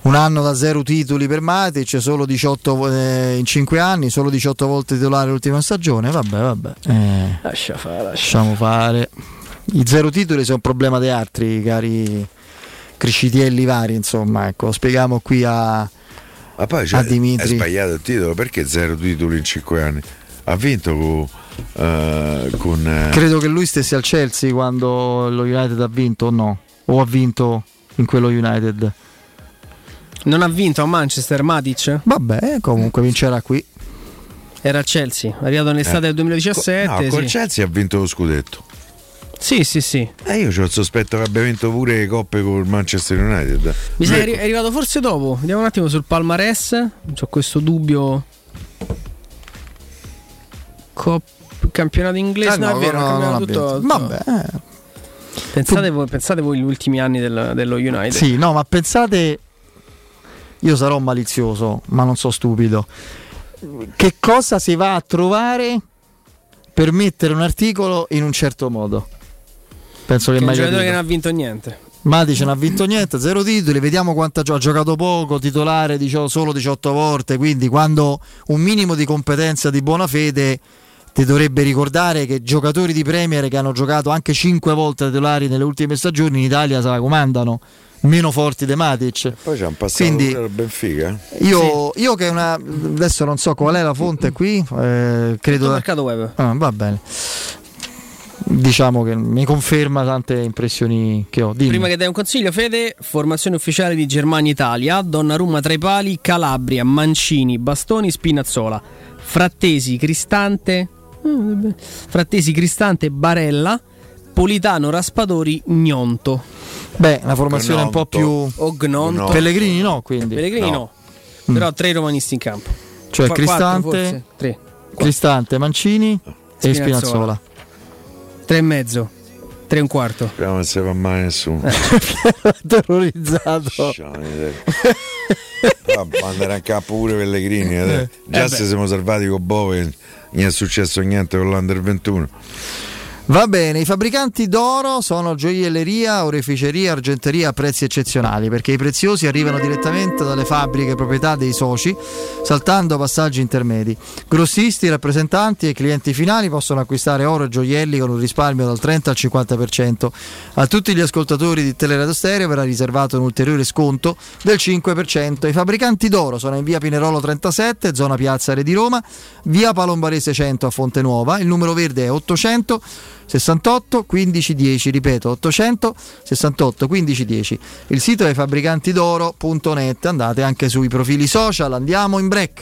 [0.08, 4.30] Un anno da zero titoli per Matic, solo 18 vo- eh, in 5 anni, solo
[4.30, 6.10] 18 volte titolare l'ultima stagione.
[6.10, 6.74] Vabbè, vabbè.
[6.88, 8.10] Eh, Lascia fare, lascia.
[8.12, 9.10] lasciamo fare.
[9.74, 12.26] I zero titoli sono un problema di altri, cari
[12.96, 15.80] Criscitielli vari, insomma, ecco, spieghiamo qui a
[16.56, 17.56] Ma poi a cioè, è Dimitri.
[17.56, 20.00] sbagliato il titolo perché zero titoli in cinque anni?
[20.46, 21.28] Ha vinto con.
[21.74, 26.30] eh, con eh, Credo che lui stesse al Chelsea quando lo United ha vinto o
[26.30, 26.60] no?
[26.86, 27.64] O ha vinto
[27.96, 28.90] in quello United?
[30.24, 32.00] Non ha vinto a Manchester Matic?
[32.04, 33.64] Vabbè, comunque vincerà qui.
[34.62, 36.86] Era al Chelsea, è arrivato nell'estate eh, del 2017.
[36.88, 37.28] co- no, col sì.
[37.28, 38.64] Chelsea ha vinto lo scudetto.
[39.40, 40.10] sì, sì, sì.
[40.24, 43.74] E io ho il sospetto che abbia vinto pure le coppe con il Manchester United.
[43.98, 45.38] Mi sa che è arri- è arrivato forse dopo.
[45.40, 46.72] Andiamo un attimo sul palmarès.
[47.22, 48.26] Ho questo dubbio.
[50.94, 52.50] Cop- campionato inglese.
[52.50, 54.66] Ah, no, no, è vero, no, ha tutto, tutto- Vabbè, eh.
[55.54, 58.10] Pensate, voi, pensate voi gli ultimi anni del- dello United.
[58.12, 59.40] Sì, no, ma pensate,
[60.60, 62.86] io sarò malizioso, ma non so stupido.
[63.96, 65.80] Che cosa si va a trovare
[66.74, 69.08] per mettere un articolo in un certo modo?
[70.06, 71.80] Penso che Che un mai giocatore che non ha vinto niente.
[72.04, 75.98] Matic non ha vinto niente, zero titoli, vediamo quanto ha gio- ha giocato poco, titolare
[75.98, 80.60] dicio- solo 18 volte, quindi quando un minimo di competenza di buona fede
[81.18, 85.64] ti dovrebbe ricordare che giocatori di Premier che hanno giocato anche 5 volte titolari nelle
[85.64, 87.60] ultime stagioni in Italia se la comandano,
[88.02, 89.34] meno forti di Matic.
[89.42, 91.18] Poi ci hanno passato Quindi- Benfica.
[91.40, 96.04] Io, io che una adesso non so qual è la fonte qui, eh, credo mercato
[96.04, 96.34] web.
[96.36, 97.00] Ah, va bene.
[98.50, 101.52] Diciamo che mi conferma tante impressioni che ho.
[101.56, 101.70] Dimmi.
[101.70, 106.20] Prima che dai un consiglio, Fede, formazione ufficiale di Germania Italia, Donnarumma tra i pali,
[106.22, 108.80] Calabria, Mancini, Bastoni, Spinazzola,
[109.18, 110.97] Frattesi, Cristante, eh,
[111.78, 113.80] Frattesi, Cristante, Barella,
[114.34, 116.42] Politano, Raspadori, Gnonto.
[116.96, 119.22] Beh, una formazione un po' più O Gnonto.
[119.22, 119.30] No.
[119.30, 120.36] Pellegrini no, quindi.
[120.36, 120.92] Pellegrini no.
[121.46, 122.70] Però tre romanisti in campo.
[123.10, 124.24] Cioè Qua- quattro, Cristante, forse?
[124.36, 124.60] Tre.
[124.96, 126.74] Cristante, Mancini e Spinazzola.
[126.74, 127.40] Spinazzola.
[128.46, 129.10] Tre e mezzo.
[129.68, 130.28] Tre e un quarto.
[130.28, 131.62] Speriamo che non si fa male nessuno.
[132.68, 133.94] Terrorizzato.
[136.22, 137.76] Manderà in campo pure Pellegrini.
[137.76, 138.10] eh.
[138.26, 139.92] Già Eh se siamo salvati con Bove,
[140.32, 142.30] non è successo niente con l'Under 21.
[143.30, 149.28] Va bene, i fabbricanti d'oro sono gioielleria, oreficeria, argenteria a prezzi eccezionali perché i preziosi
[149.28, 151.94] arrivano direttamente dalle fabbriche proprietà dei soci,
[152.42, 153.98] saltando passaggi intermedi.
[154.30, 159.10] Grossisti, rappresentanti e clienti finali possono acquistare oro e gioielli con un risparmio dal 30
[159.10, 160.08] al 50%.
[160.54, 165.50] A tutti gli ascoltatori di Teleradio Stereo verrà riservato un ulteriore sconto del 5%.
[165.50, 169.04] I fabbricanti d'oro sono in via Pinerolo 37, zona Piazza Re di Roma,
[169.44, 172.82] via Palombarese 100 a Fonte Nuova, il numero verde è 800
[173.28, 177.60] 68 15 10, ripeto 800 68 15 10.
[177.88, 182.62] Il sito è fabbricantidoro.net, andate anche sui profili social, andiamo in break.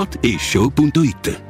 [0.00, 1.49] whatishow.it.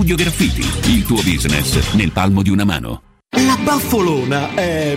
[0.00, 3.02] Studio Graffiti, il tuo business nel palmo di una mano.
[3.32, 4.96] La baffolona è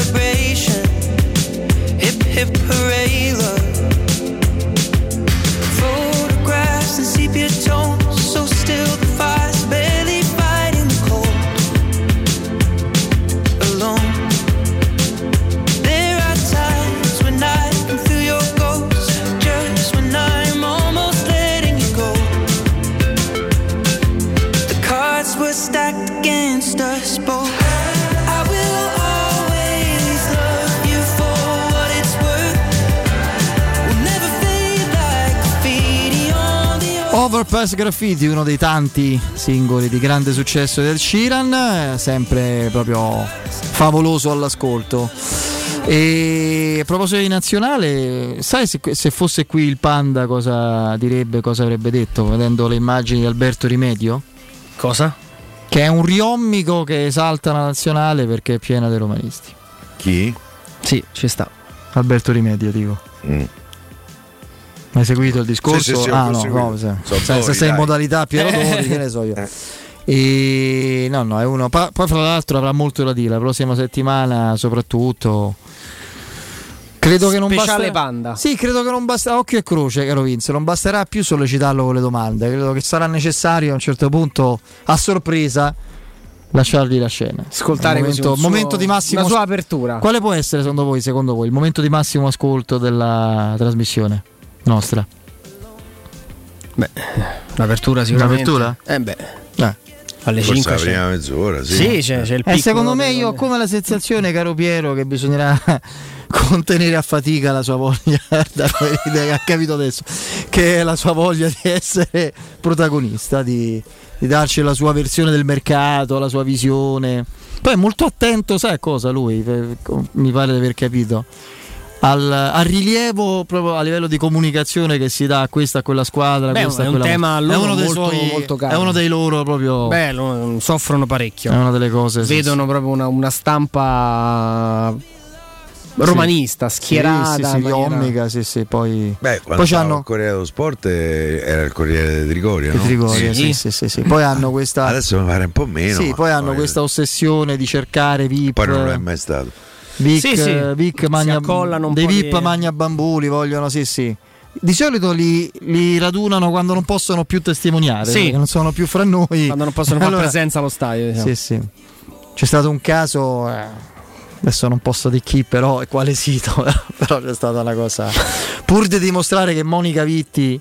[37.41, 44.29] Overpass Graffiti, uno dei tanti singoli di grande successo del Ciran, eh, sempre proprio favoloso
[44.29, 45.09] all'ascolto.
[45.85, 51.63] E a proposito di nazionale, sai se, se fosse qui il Panda cosa direbbe, cosa
[51.63, 54.21] avrebbe detto, vedendo le immagini di Alberto Rimedio?
[54.75, 55.15] Cosa?
[55.67, 59.51] Che è un riommico che esalta la nazionale perché è piena di romanisti.
[59.97, 60.31] Chi?
[60.81, 61.49] Sì, ci sta.
[61.93, 63.01] Alberto Rimedio, dico.
[64.93, 65.95] Hai seguito il discorso?
[65.95, 69.07] Sì, sì, ah, no, no, se, se- se sei in modalità Piero Tori, che ne
[69.09, 69.35] so io.
[70.03, 71.69] E no, no, è uno.
[71.69, 75.55] pa- poi, fra l'altro, avrà molto da dire la prossima settimana, soprattutto.
[76.99, 78.35] Credo che non Speciale basta- Panda.
[78.35, 79.37] Sì, credo che non basta.
[79.37, 80.51] Occhio e croce, caro Vince.
[80.51, 82.47] Non basterà più sollecitarlo con le domande.
[82.49, 85.73] Credo che sarà necessario a un certo punto, a sorpresa,
[86.51, 87.43] lasciargli la scena.
[87.49, 89.97] Ascoltare così momento, suo- momento di massimo la sua apertura.
[89.99, 94.23] Quale può essere secondo voi, secondo voi, il momento di massimo ascolto della trasmissione
[94.63, 95.05] nostra?
[96.75, 96.89] Beh,
[97.55, 98.49] l'apertura sicuramente.
[98.49, 98.77] Un'apertura?
[98.93, 99.17] Eh beh.
[99.55, 99.75] Eh.
[100.23, 100.83] Alle Forse 5 la c'è.
[100.83, 101.73] prima mezz'ora, sì.
[101.73, 104.93] Sì, c'è, c'è il Eh, piccolo secondo me io ho come la sensazione, caro Piero,
[104.93, 105.59] che bisognerà
[106.29, 110.03] contenere a fatica la sua voglia, ha capito adesso,
[110.49, 113.81] che è la sua voglia di essere protagonista, di,
[114.19, 117.25] di darci la sua versione del mercato, la sua visione.
[117.59, 119.77] Poi è molto attento, sai cosa lui, eh,
[120.11, 121.25] mi pare di aver capito,
[122.03, 126.03] al, al rilievo proprio a livello di comunicazione che si dà a questa a quella
[126.03, 126.51] squadra.
[126.51, 128.73] Beh, questa è un quella tema a è loro uno dei molto- suoi- molto caro.
[128.73, 129.87] È uno dei loro proprio...
[129.87, 131.51] Beh, lo- soffrono parecchio.
[131.51, 132.23] È una delle cose.
[132.25, 134.95] sì, Vedono proprio una, una stampa
[135.95, 137.35] romanista, schierata.
[137.35, 139.15] Sì, sì, sì, ommica, sì, sì, poi...
[139.19, 142.81] Beh, Poi c'hanno- al Corriere dello Sport eh, era il Corriere di Trigoria, no?
[142.81, 144.01] Trigoria, sì, sì, sì, sì.
[144.01, 144.85] Poi hanno questa...
[144.87, 145.99] Adesso mi pare un po' meno.
[145.99, 148.53] sì, poi hanno questa ossessione di cercare VIP.
[148.53, 149.51] Poi non lo è mai stato.
[150.01, 150.57] Vic, Sì, sì.
[150.75, 151.39] Vic magna,
[151.93, 154.15] dei VIP di- magna bambù li vogliono, sì, sì.
[154.53, 158.31] Di solito li, li radunano quando non possono più testimoniare, Sì.
[158.31, 159.45] non sono più fra noi.
[159.45, 161.07] Quando non possono fare Allora- presenza allo stadio.
[161.11, 161.25] diciamo.
[161.27, 161.59] Sì, sì.
[162.33, 163.65] C'è stato un caso, eh,
[164.41, 166.51] adesso non posso di chi, però e quale sito,
[166.97, 168.09] però c'è stata una cosa.
[168.65, 170.59] Pur di dimostrare che Monica Vitti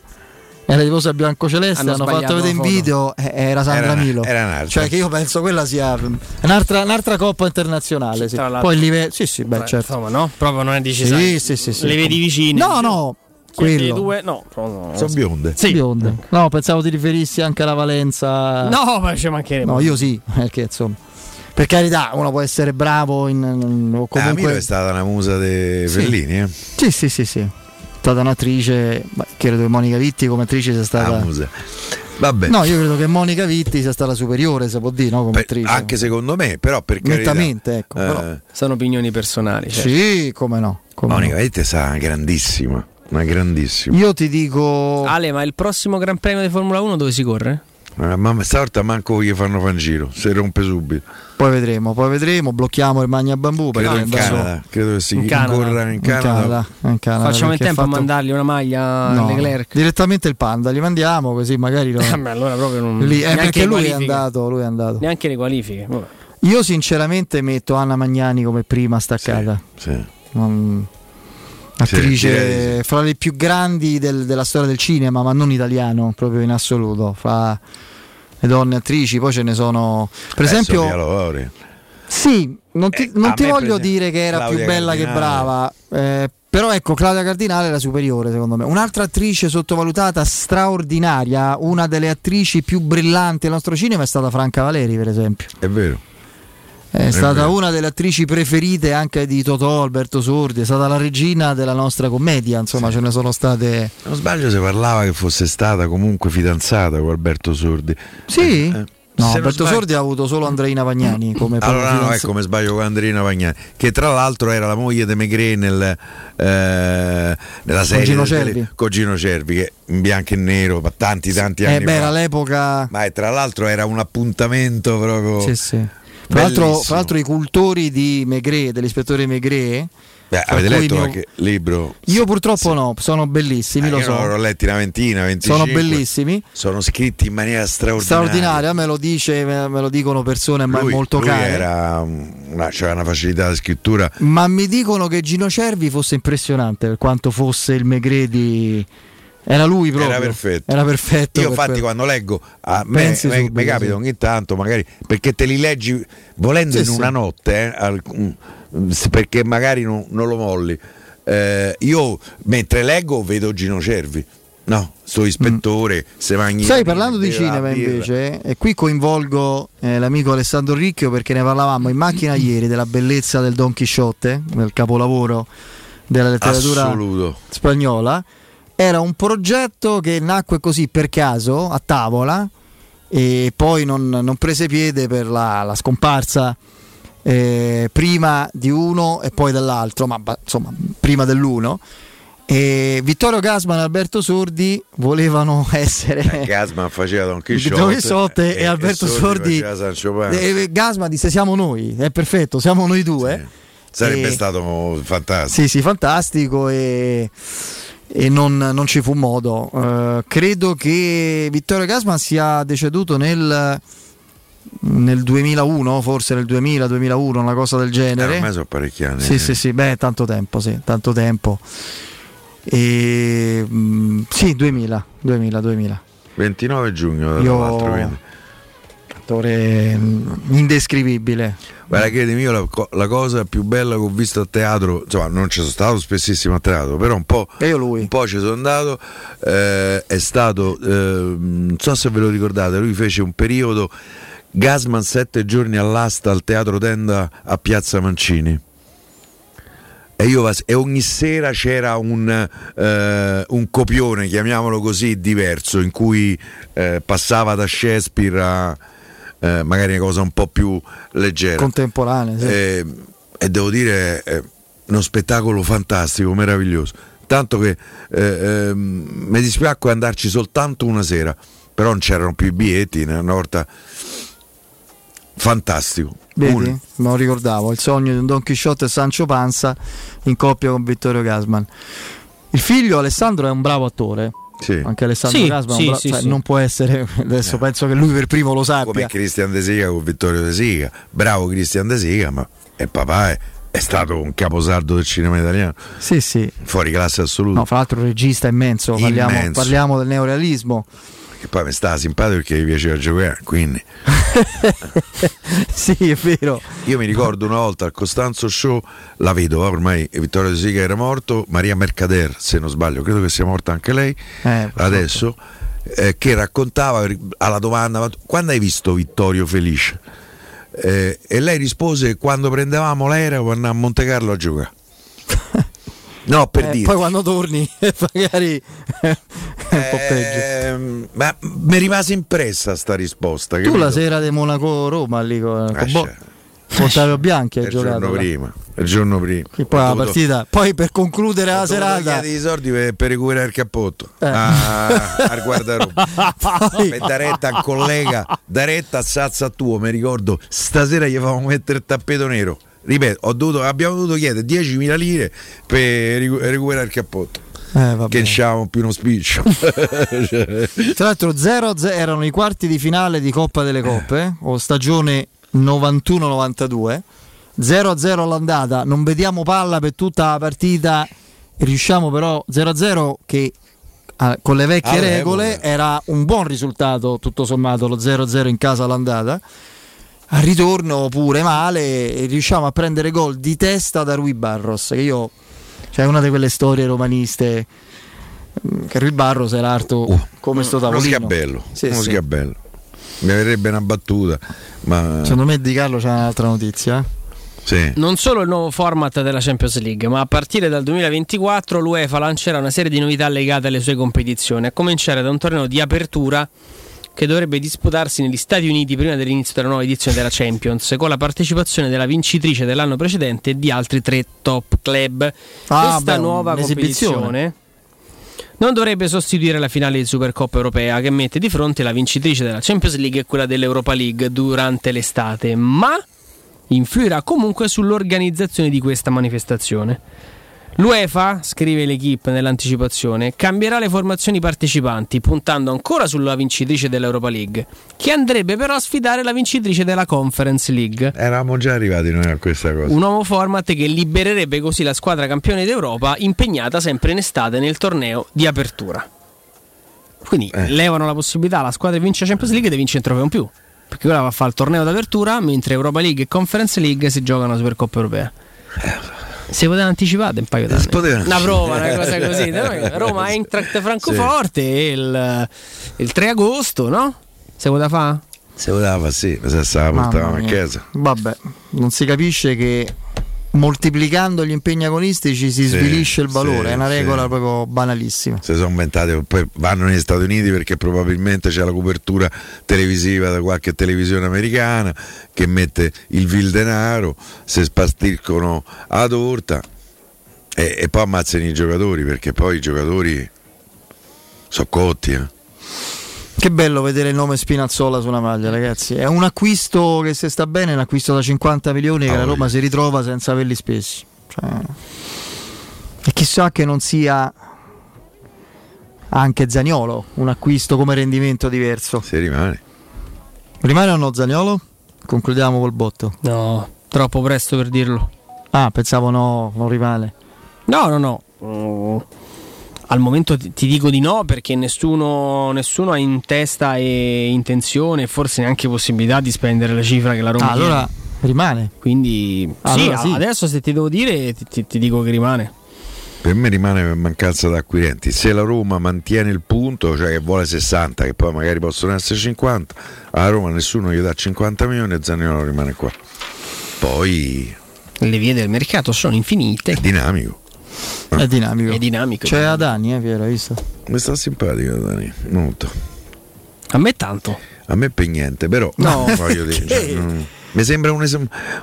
[0.73, 4.23] era tifosa biancoceleste, Hanno hanno, fatto vedere in video, eh, era Sandra Era- Milo.
[4.25, 4.69] era un'altra.
[4.69, 5.97] Cioè che io penso quella sia
[6.43, 8.29] un'altra, un'altra coppa internazionale.
[8.29, 8.37] sì.
[8.37, 9.11] Poi il livello...
[9.11, 9.93] Sì, sì, beh, Beh, certo.
[9.95, 10.31] Insomma, no?
[10.37, 11.87] Proprio non è dici, Sì, sai, sì, sì, sì.
[11.87, 12.59] Le vedi vicine.
[12.59, 13.17] No, no.
[13.53, 13.95] Quello.
[13.95, 14.21] due?
[14.23, 15.55] No, no, Sono bionde.
[15.57, 15.73] Sì.
[15.73, 16.15] Bionde.
[16.29, 18.69] No, pensavo ti riferissi anche alla Valenza.
[18.69, 19.71] No, ma ci mancherebbe.
[19.71, 20.95] No, io sì, perché insomma.
[21.53, 24.57] Per carità, uno può essere bravo in, in- o Ah, comunque.
[24.57, 26.01] è stata una musa dei Sì.
[26.01, 26.49] Fellini, eh?
[26.49, 27.47] Sì, sì, sì, sì.
[28.01, 31.19] È stata un'attrice, ma credo che Monica Vitti come attrice sia stata.
[31.19, 31.49] Ah.
[32.17, 32.49] Vabbè.
[32.49, 35.25] No, io credo che Monica Vitti sia stata superiore, se può dire, no?
[35.25, 35.71] Come attrice.
[35.71, 37.33] Anche secondo me, però per carità.
[37.33, 37.99] Nettamente, ecco.
[38.03, 39.69] Eh, però- Sono opinioni personali.
[39.71, 39.87] certo.
[39.91, 40.81] Sì, come no.
[40.95, 41.43] come Monica no.
[41.43, 42.87] Vitti è stata una grandissima.
[43.11, 43.95] Una grandissima.
[43.99, 45.05] Io ti dico.
[45.05, 47.61] Ale, ma il prossimo Gran Premio di Formula 1 dove si corre?
[47.99, 51.03] Eh, Ma stavolta manco gli fanno fan giro, si rompe subito.
[51.37, 52.53] Poi vedremo, poi vedremo.
[52.53, 53.71] Blocchiamo il Magna Bambù.
[53.71, 55.83] perché Credo in Canada, credo che si In Canada.
[55.83, 56.23] in In Canada.
[56.33, 59.75] Canada, in Canada, Facciamo in tempo fatto- a mandargli una maglia No, a Leclerc.
[59.75, 62.01] direttamente il Panda, li mandiamo così magari lo...
[62.05, 62.99] Eh, beh, allora proprio non.
[63.01, 64.99] Lì, eh, neanche perché lui è andato, lui è andato.
[65.01, 65.87] Neanche le qualifiche.
[65.89, 66.05] Vabbè.
[66.41, 69.61] Io sinceramente metto Anna Magnani come prima staccata.
[69.77, 70.05] Sì.
[70.33, 70.99] Non- Sì,
[71.83, 76.41] Attrice di fra le più grandi del- della storia del cinema, ma non italiano, proprio
[76.41, 77.15] in assoluto.
[77.19, 77.59] Fra
[78.43, 80.09] le donne attrici, poi ce ne sono.
[80.35, 80.83] Per Eh, esempio,
[82.07, 85.05] sì, non ti, Eh, non ti voglio esempio, dire che era Claudia più bella che
[85.05, 85.19] Cardinale.
[85.43, 88.65] brava, eh, però ecco, Claudia Cardinale era superiore secondo me.
[88.65, 94.63] Un'altra attrice sottovalutata, straordinaria, una delle attrici più brillanti del nostro cinema è stata Franca
[94.63, 95.47] Valeri, per esempio.
[95.59, 96.09] È vero.
[96.93, 101.55] È stata una delle attrici preferite anche di Totò, Alberto Sordi, è stata la regina
[101.55, 103.91] della nostra commedia, insomma ce ne sono state...
[104.03, 107.95] Se non sbaglio si parlava che fosse stata comunque fidanzata con Alberto Sordi.
[108.27, 108.69] Sì?
[108.75, 111.99] Eh, No, se non Alberto sbaglio- Sordi ha avuto solo Andreina Vagnani come Allora no,
[111.99, 115.57] è fidanza- come sbaglio con Andrina Pagnani, che tra l'altro era la moglie di Megre
[115.57, 115.97] nel,
[116.37, 118.69] eh, nella serie Gino del tele- Cervi.
[118.75, 121.97] con Gino Cervi, che in bianco e nero, ma tanti tanti anni Eh beh, fa.
[121.99, 122.89] era l'epoca...
[122.91, 125.41] Ma tra l'altro era un appuntamento proprio.
[125.43, 125.87] Sì, sì.
[126.31, 129.89] Fra l'altro, i cultori di Megre, dell'ispettore Megre,
[130.29, 131.97] Beh, avete letto mio- qualche libro?
[132.07, 134.17] io purtroppo no, sono bellissimi, Eh, lo so.
[134.17, 135.59] avrò letti una ventina, 25.
[135.67, 136.41] Sono bellissimi.
[136.53, 138.27] Sono scritti in maniera straordinaria.
[138.29, 141.49] Straordinaria, me lo dice, me lo dicono persone ma Lui, molto lui care.
[141.49, 144.09] era una, c'era una facilità di scrittura.
[144.19, 148.87] Ma mi dicono che Gino Cervi fosse impressionante per quanto fosse il Megre di.
[149.45, 150.11] Era lui proprio.
[150.11, 150.71] Era perfetto.
[150.71, 151.41] Era perfetto.
[151.41, 151.85] Io per infatti quello.
[151.85, 153.97] quando leggo a me, me- mi capita sì.
[153.97, 156.05] ogni tanto magari perché te li leggi
[156.37, 160.79] volendo Sì, in una notte eh, al- mm, perché magari non, non lo molli
[161.25, 164.25] Eh, io mentre leggo vedo Gino Cervi
[164.65, 166.67] no sto ispettore se magni Mm.
[166.67, 171.89] Sai, parlando di cinema invece, e qui coinvolgo eh, l'amico Alessandro Ricchio perché ne parlavamo
[171.89, 175.47] in macchina ieri della bellezza del Don Chisciotte, del capolavoro
[176.07, 178.23] della letteratura assoluto spagnola.
[178.83, 182.49] Era un progetto che nacque così per caso a tavola
[183.09, 186.57] e poi non, non prese piede per la, la scomparsa
[187.21, 191.79] eh, prima di uno e poi dell'altro, ma insomma prima dell'uno.
[192.47, 199.59] E Vittorio Gasman e Alberto Sordi volevano essere Gasman faceva Don Chisciotte, e Alberto Sordi.
[199.61, 200.41] faceva Sancho Panza.
[200.41, 203.47] Eh, Gasman disse siamo noi, è perfetto, siamo noi due.
[203.91, 207.29] sarebbe E- stato fantastico Sì, sì, fantastico e,
[208.13, 209.71] e non, non ci fu modo.
[209.73, 213.81] Eh, credo che Vittorio Gasman sia deceduto nel,
[214.81, 218.35] nel 2001, forse nel 2000-2001, una cosa del Eh, genere.
[218.37, 221.59] ormai sono parecchi anni Sì, sì, sì, beh, tanto tempo, sì, tanto tempo.
[222.65, 226.03] E, mm, sì, 2000, 2000, 2000.
[226.35, 228.29] 29 giugno Io-.
[229.31, 231.55] Attore mm, indescrivibile.
[231.87, 235.49] Guarda, credimi, io la, la cosa più bella che ho visto a teatro, insomma, non
[235.49, 238.99] ci sono stato spessissimo a teatro, però un po', un po' ci sono andato.
[239.45, 243.89] eh, è stato, eh, non so se ve lo ricordate, lui fece un periodo
[244.51, 248.59] Gasman sette giorni all'asta al teatro tenda a Piazza Mancini.
[250.17, 256.37] E, io e ogni sera c'era un, eh, un copione, chiamiamolo così, diverso, in cui
[256.73, 258.77] eh, passava da Shakespeare a
[259.41, 260.81] eh, magari una cosa un po' più
[261.13, 261.57] leggera.
[261.57, 262.47] Contemporanea, sì.
[262.47, 262.87] Eh,
[263.39, 264.43] e devo dire, è
[264.87, 266.95] uno spettacolo fantastico, meraviglioso.
[267.27, 267.77] Tanto che
[268.11, 271.35] eh, ehm, mi dispiacque andarci soltanto una sera,
[271.73, 273.67] però non c'erano più i biglietti, una volta
[275.37, 276.15] fantastico.
[276.35, 276.53] Vedi?
[276.53, 276.81] Uno.
[276.97, 279.77] Me lo ricordavo, il sogno di un Don Chisciotte e Sancio Panza
[280.25, 281.67] in coppia con Vittorio Gasman.
[282.51, 284.33] Il figlio Alessandro è un bravo attore.
[284.85, 286.29] Anche Alessandro Sì, Gasman è un sì, bra- sì, cioè, sì.
[286.29, 289.07] non può essere, adesso penso che lui per primo lo come sappia.
[289.07, 290.91] Cristian De Sica con Vittorio De Sica.
[291.11, 293.39] Bravo Cristian De Sica, ma e papà è,
[293.71, 295.75] è stato un caposardo del cinema italiano.
[295.99, 296.51] Sì, sì.
[296.63, 297.59] Fuori classe assoluto.
[297.59, 299.61] No, fra l'altro regista immenso, parliamo, Immenso.
[299.61, 300.85] parliamo del neorealismo.
[301.41, 303.83] Che poi mi stava simpatico perché gli piaceva giocare, quindi
[305.73, 306.61] sì, è vero.
[306.85, 308.79] Io mi ricordo una volta al Costanzo Show,
[309.19, 313.31] la vedo ormai Vittorio De Sica era morto, Maria Mercader, se non sbaglio, credo che
[313.31, 315.35] sia morta anche lei Eh, adesso,
[315.97, 317.07] eh, che raccontava
[317.39, 319.99] alla domanda "Ma quando hai visto Vittorio Felice?
[320.73, 324.71] Eh, e lei rispose quando prendevamo l'aereo per andare a Monte Carlo a giocare.
[326.25, 326.85] No, per Eh, dire.
[326.87, 327.69] poi quando torni,
[328.13, 328.61] magari
[329.01, 330.39] è un po' peggio.
[330.39, 333.57] Ehm, ma mi rimase impressa sta risposta.
[333.57, 333.83] Tu capito?
[333.83, 336.01] la sera di Monaco-Roma lì con, con, Lascia.
[336.01, 336.29] Bo-
[336.85, 337.99] Ottavio Bianchi hai il giocato.
[337.99, 338.19] giorno là.
[338.19, 338.53] prima.
[338.77, 339.49] Il giorno prima.
[339.53, 343.53] Che poi la partita, poi per concludere la serata, i soldi per, per recuperare il
[343.53, 344.27] cappotto Eh.
[344.27, 350.39] a, al guardaroba per dare retta al collega da retta a Sazza tuo mi ricordo
[350.49, 355.33] stasera gli facciamo mettere il tappeto nero ripeto dovuto- abbiamo dovuto chiedere 10.000 lire
[355.67, 357.41] per ricu- recuperare il cappotto
[357.75, 359.43] Eh, che c'avevamo più uno spiccio
[360.95, 365.29] Tra l'altro 0-0 erano i quarti di finale di Coppa delle Coppe eh, o stagione
[365.57, 367.01] 91-92.
[367.61, 371.07] 0-0 all'andata, non vediamo palla per tutta la partita,
[371.59, 373.53] riusciamo però 0-0 che
[374.17, 375.15] ah, con le vecchie All'epoca.
[375.17, 379.41] regole era un buon risultato tutto sommato lo 0-0 in casa all'andata.
[380.33, 385.01] Al ritorno pure male e riusciamo a prendere gol di testa da Rui Barros, che
[385.01, 385.31] io
[385.91, 387.67] cioè una di quelle storie romaniste
[388.73, 391.17] mm, che Rui Barros era alto come sto uno tavolino.
[391.17, 392.11] sgabello Sì, uno sì.
[392.11, 392.55] sgabello
[393.21, 394.39] mi verrebbe una battuta
[394.83, 396.99] ma Secondo me Di Carlo c'è un'altra notizia.
[397.01, 397.05] eh.
[397.65, 397.93] sì.
[397.97, 402.59] Non solo il nuovo format della Champions League, ma a partire dal 2024 l'UEFA lancerà
[402.59, 406.49] una serie di novità legate alle sue competizioni, a cominciare da un torneo di apertura
[407.21, 411.19] che dovrebbe disputarsi negli Stati Uniti prima dell'inizio della nuova edizione della Champions, con la
[411.19, 415.31] partecipazione della vincitrice dell'anno precedente e di altri tre top club.
[415.67, 417.53] Ah, Questa beh, nuova competizione
[418.57, 422.61] non dovrebbe sostituire la finale di Supercoppa europea che mette di fronte la vincitrice della
[422.63, 426.03] Champions League e quella dell'Europa League durante l'estate, ma
[426.69, 430.01] influirà comunque sull'organizzazione di questa manifestazione.
[430.77, 437.67] L'UEFA, scrive l'equipe nell'anticipazione, cambierà le formazioni partecipanti, puntando ancora sulla vincitrice dell'Europa League,
[437.97, 441.13] che andrebbe però a sfidare la vincitrice della Conference League.
[441.15, 445.27] eravamo già arrivati noi a questa cosa Un nuovo format che libererebbe così la squadra
[445.27, 449.07] campione d'Europa impegnata sempre in estate nel torneo di apertura.
[450.25, 450.69] Quindi Eh.
[450.69, 453.29] levano la possibilità alla squadra che vince la Champions League di vincere un trofeo in
[453.29, 453.49] più.
[453.89, 457.23] Perché ora va a fare il torneo d'apertura, mentre Europa League e Conference League si
[457.23, 458.33] giocano la Supercoppa europea.
[459.51, 460.87] Si poteva anticipare un paio d'anni.
[460.87, 462.51] poteva Una prova, una cosa così.
[462.97, 465.49] Roma Eintracht Francoforte il,
[465.97, 467.15] il 3 agosto, no?
[467.57, 468.19] Se poteva fare?
[468.61, 471.37] se poteva sì se stava portavamo a casa Vabbè,
[471.71, 472.87] non si capisce che
[473.53, 477.29] moltiplicando gli impegni agonistici si Sì, svilisce il valore, sì, è una regola sì.
[477.29, 478.39] proprio banalissima.
[478.41, 482.31] si sono inventate poi vanno negli Stati Uniti perché probabilmente c'è la copertura
[482.65, 484.95] televisiva da qualche televisione americana
[485.33, 489.61] che mette il vil denaro si spasticcono a torta
[490.55, 493.29] e, e poi ammazzano i giocatori perché poi i giocatori
[494.49, 495.27] sono cotti eh.
[496.41, 498.95] Che bello vedere il nome Spinazzola su una maglia, ragazzi.
[498.95, 502.17] È un acquisto che se sta bene, è un acquisto da 50 milioni che Ah,
[502.17, 504.03] la Roma si ritrova senza averli spesi.
[504.27, 504.49] Cioè,
[506.03, 507.31] e chissà che non sia
[509.11, 512.01] anche Zaniolo, un acquisto come rendimento diverso.
[512.01, 512.63] se rimane
[513.61, 514.59] Rimane o no Zaniolo?
[515.05, 516.15] Concludiamo col botto.
[516.21, 518.09] No, troppo presto per dirlo.
[518.53, 520.15] Ah, pensavo no, non rimane.
[520.65, 521.23] No, no, no.
[521.45, 521.99] Mm,
[522.93, 528.07] al momento ti, dico di no perché nessuno, nessuno ha in testa e intenzione, e
[528.07, 530.89] forse neanche possibilità di spendere la cifra che la Roma Ah, allora
[531.21, 531.71] rimane.
[531.79, 533.15] Quindi Allora sì, sì.
[533.15, 535.53] adesso se ti devo dire ti, ti- ti dico che rimane.
[536.21, 540.19] per me rimane per mancanza di acquirenti se la Roma mantiene il punto cioè che
[540.19, 542.75] vuole 60 che poi magari possono essere 50
[543.13, 545.91] alla Roma nessuno gli dà 50 milioni e Zaniolo rimane qua
[546.79, 547.55] poi
[547.99, 549.73] Le vie del mercato sono infinite.
[549.73, 550.41] è dinamico
[551.09, 551.73] È dinamico.
[551.73, 552.27] È dinamico.
[552.27, 553.55] C'è Adani, eh, Piero, hai visto?
[553.89, 555.69] mi sta simpatico Dani molto
[556.69, 557.37] A me tanto.
[557.67, 561.17] a me per niente però No, voglio dire, cioè, non- mi sembra un, es-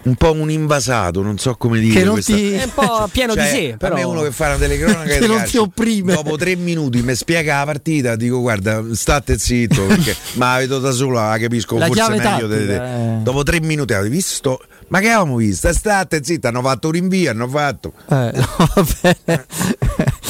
[0.04, 3.08] un po' un invasato non so come dire Che non questa- ti- È un po'
[3.12, 3.96] pieno Cioè, di sé, però.
[3.96, 6.14] me uno che fa una telecronaca Che non calcio, ti opprime.
[6.16, 10.80] dopo tre minuti mi spiega la partita dico guarda state zitto perché ma la vedo
[10.80, 13.18] da sola la capisco La forse meglio di te tattica, eh.
[13.24, 17.32] dopo tre minuti avete visto ma che avevamo visto state zitto hanno fatto un rinvio
[17.32, 19.36] hanno fatto Eh, no.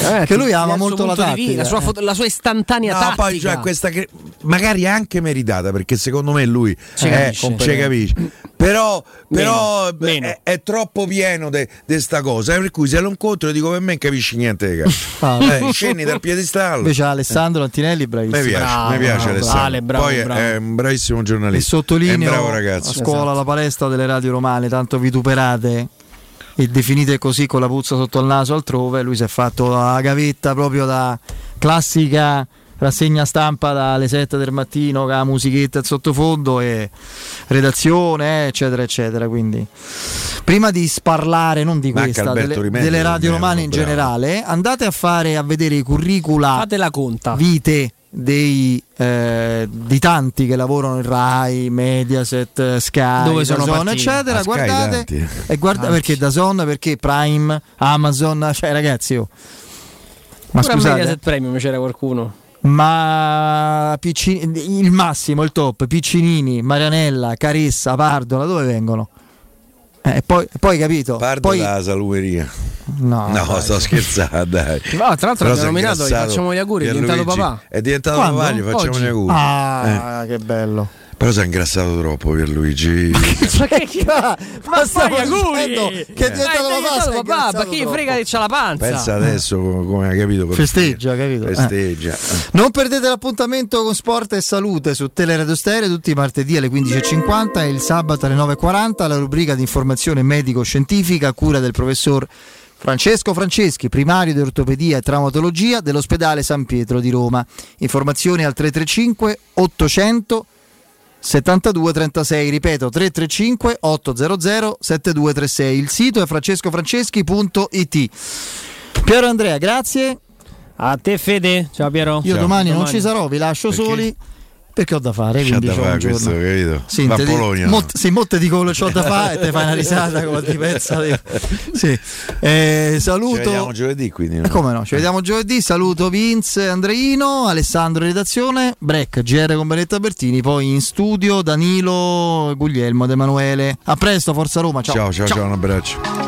[0.00, 1.56] Eh, che lui ama molto la tattica.
[1.56, 3.22] la sua, foto- la sua istantanea No, tattica.
[3.22, 4.08] poi c'è questa che
[4.42, 7.56] magari anche meritata perché secondo me lui Ci è- capisce.
[7.58, 8.14] ci capisce.
[8.58, 12.54] Però, però Meno, È, è troppo pieno di questa cosa.
[12.56, 15.06] eh, Per cui se lo incontro dico per me non capisci niente di calcio.
[15.28, 15.38] Ah.
[15.42, 16.78] Eh, scendi dal piedistallo.
[16.78, 18.40] Invece Alessandro Antinelli bravissimo.
[18.42, 19.62] Mi piace, Bravo, mi piace bravo, Alessandro.
[19.62, 20.40] Ale, bravo, Poi è- bravo.
[20.40, 21.70] è un bravissimo E giornalista.
[21.70, 25.88] È un sottolineo a scuola la palestra delle radio romane, tanto vituperate
[26.54, 30.00] e definite così con la puzza sotto il naso altrove, lui si è fatto la
[30.00, 31.18] gavetta proprio da
[31.58, 32.46] classica
[32.78, 36.90] rassegna stampa dalle 7 del mattino con la musichetta al sottofondo e
[37.48, 39.66] redazione eccetera eccetera quindi
[40.44, 43.84] prima di sparlare non di questa Alberto delle, delle radio romane in bravo.
[43.84, 47.34] generale andate a fare a vedere i curricula Fate la conta.
[47.34, 53.96] vite dei, eh, di tanti che lavorano in Rai, Mediaset, Sky, Dove sono partiti?
[53.96, 54.42] eccetera.
[54.42, 59.28] Guardate e guarda Ah, perché da Zon, perché Prime, Amazon, cioè ragazzi, oh.
[60.52, 62.32] ma Pure scusate, Mediaset Premium c'era qualcuno.
[62.60, 69.08] ma Piccini- il massimo, il top, Piccinini, Marianella, Caressa, Pardola, dove vengono?
[70.02, 71.16] Eh, e poi, poi capito?
[71.16, 72.48] Parto poi, dalla salumeria.
[72.98, 74.80] no, No, sto scherzando, dai.
[74.92, 77.60] No, tra l'altro Però abbiamo sei nominato, gli facciamo gli auguri, è diventato papà.
[77.68, 78.38] È diventato Quando?
[78.38, 79.00] papà, gli facciamo Oggi.
[79.02, 79.34] gli auguri.
[79.36, 80.88] Ah, che bello.
[81.18, 83.10] Però sei ingrassato troppo Pierluigi.
[83.58, 85.66] Ma che ma Ma stiamo fai gli auguri!
[85.66, 86.30] dicendo che è Eh.
[86.30, 86.68] diventato
[87.10, 88.86] Ma è papà, ma chi frega che c'ha la panza?
[88.88, 90.46] Pensa adesso come hai capito.
[90.46, 91.46] per Festeggia, capito?
[91.46, 92.16] Festeggia.
[92.52, 97.58] Non perdete l'appuntamento con Sport e Salute su Teleradio Stereo tutti i martedì alle 15.50
[97.62, 102.24] e il sabato alle 9.40 la rubrica di informazione medico-scientifica a cura del professor
[102.80, 107.44] Francesco Franceschi, primario di ortopedia e traumatologia dell'ospedale San Pietro di Roma.
[107.78, 110.46] Informazioni al 335 800
[111.20, 115.78] 7236, ripeto 335 800 7236.
[115.78, 118.08] Il sito è francescofranceschi.it.
[119.04, 120.18] Piero Andrea, grazie.
[120.76, 122.20] A te Fede, ciao Piero.
[122.24, 123.84] Io domani, non ci sarò, vi lascio Perché?
[123.84, 124.16] soli
[124.78, 125.42] perché ho da fare.
[125.42, 126.82] Quindi da fare questo, capito?
[126.86, 129.64] Sì, Va a te di- mot- sì, molte dico ho da fare e te fai
[129.64, 131.00] una risata come ti pensa.
[131.02, 131.18] di-
[131.72, 131.98] Sì.
[132.40, 133.36] Eh, Ci saluto.
[133.38, 134.36] vediamo giovedì quindi.
[134.38, 134.48] no?
[134.48, 134.84] Come no?
[134.84, 135.60] Ci vediamo giovedì.
[135.60, 143.04] Saluto Vince, Andreino, Alessandro redazione, Break, GR con Benetta Bertini, poi in studio Danilo, Guglielmo
[143.04, 143.76] ed Emanuele.
[143.84, 144.80] A presto, Forza Roma.
[144.82, 146.27] Ciao, Ciao, ciao, ciao, un abbraccio.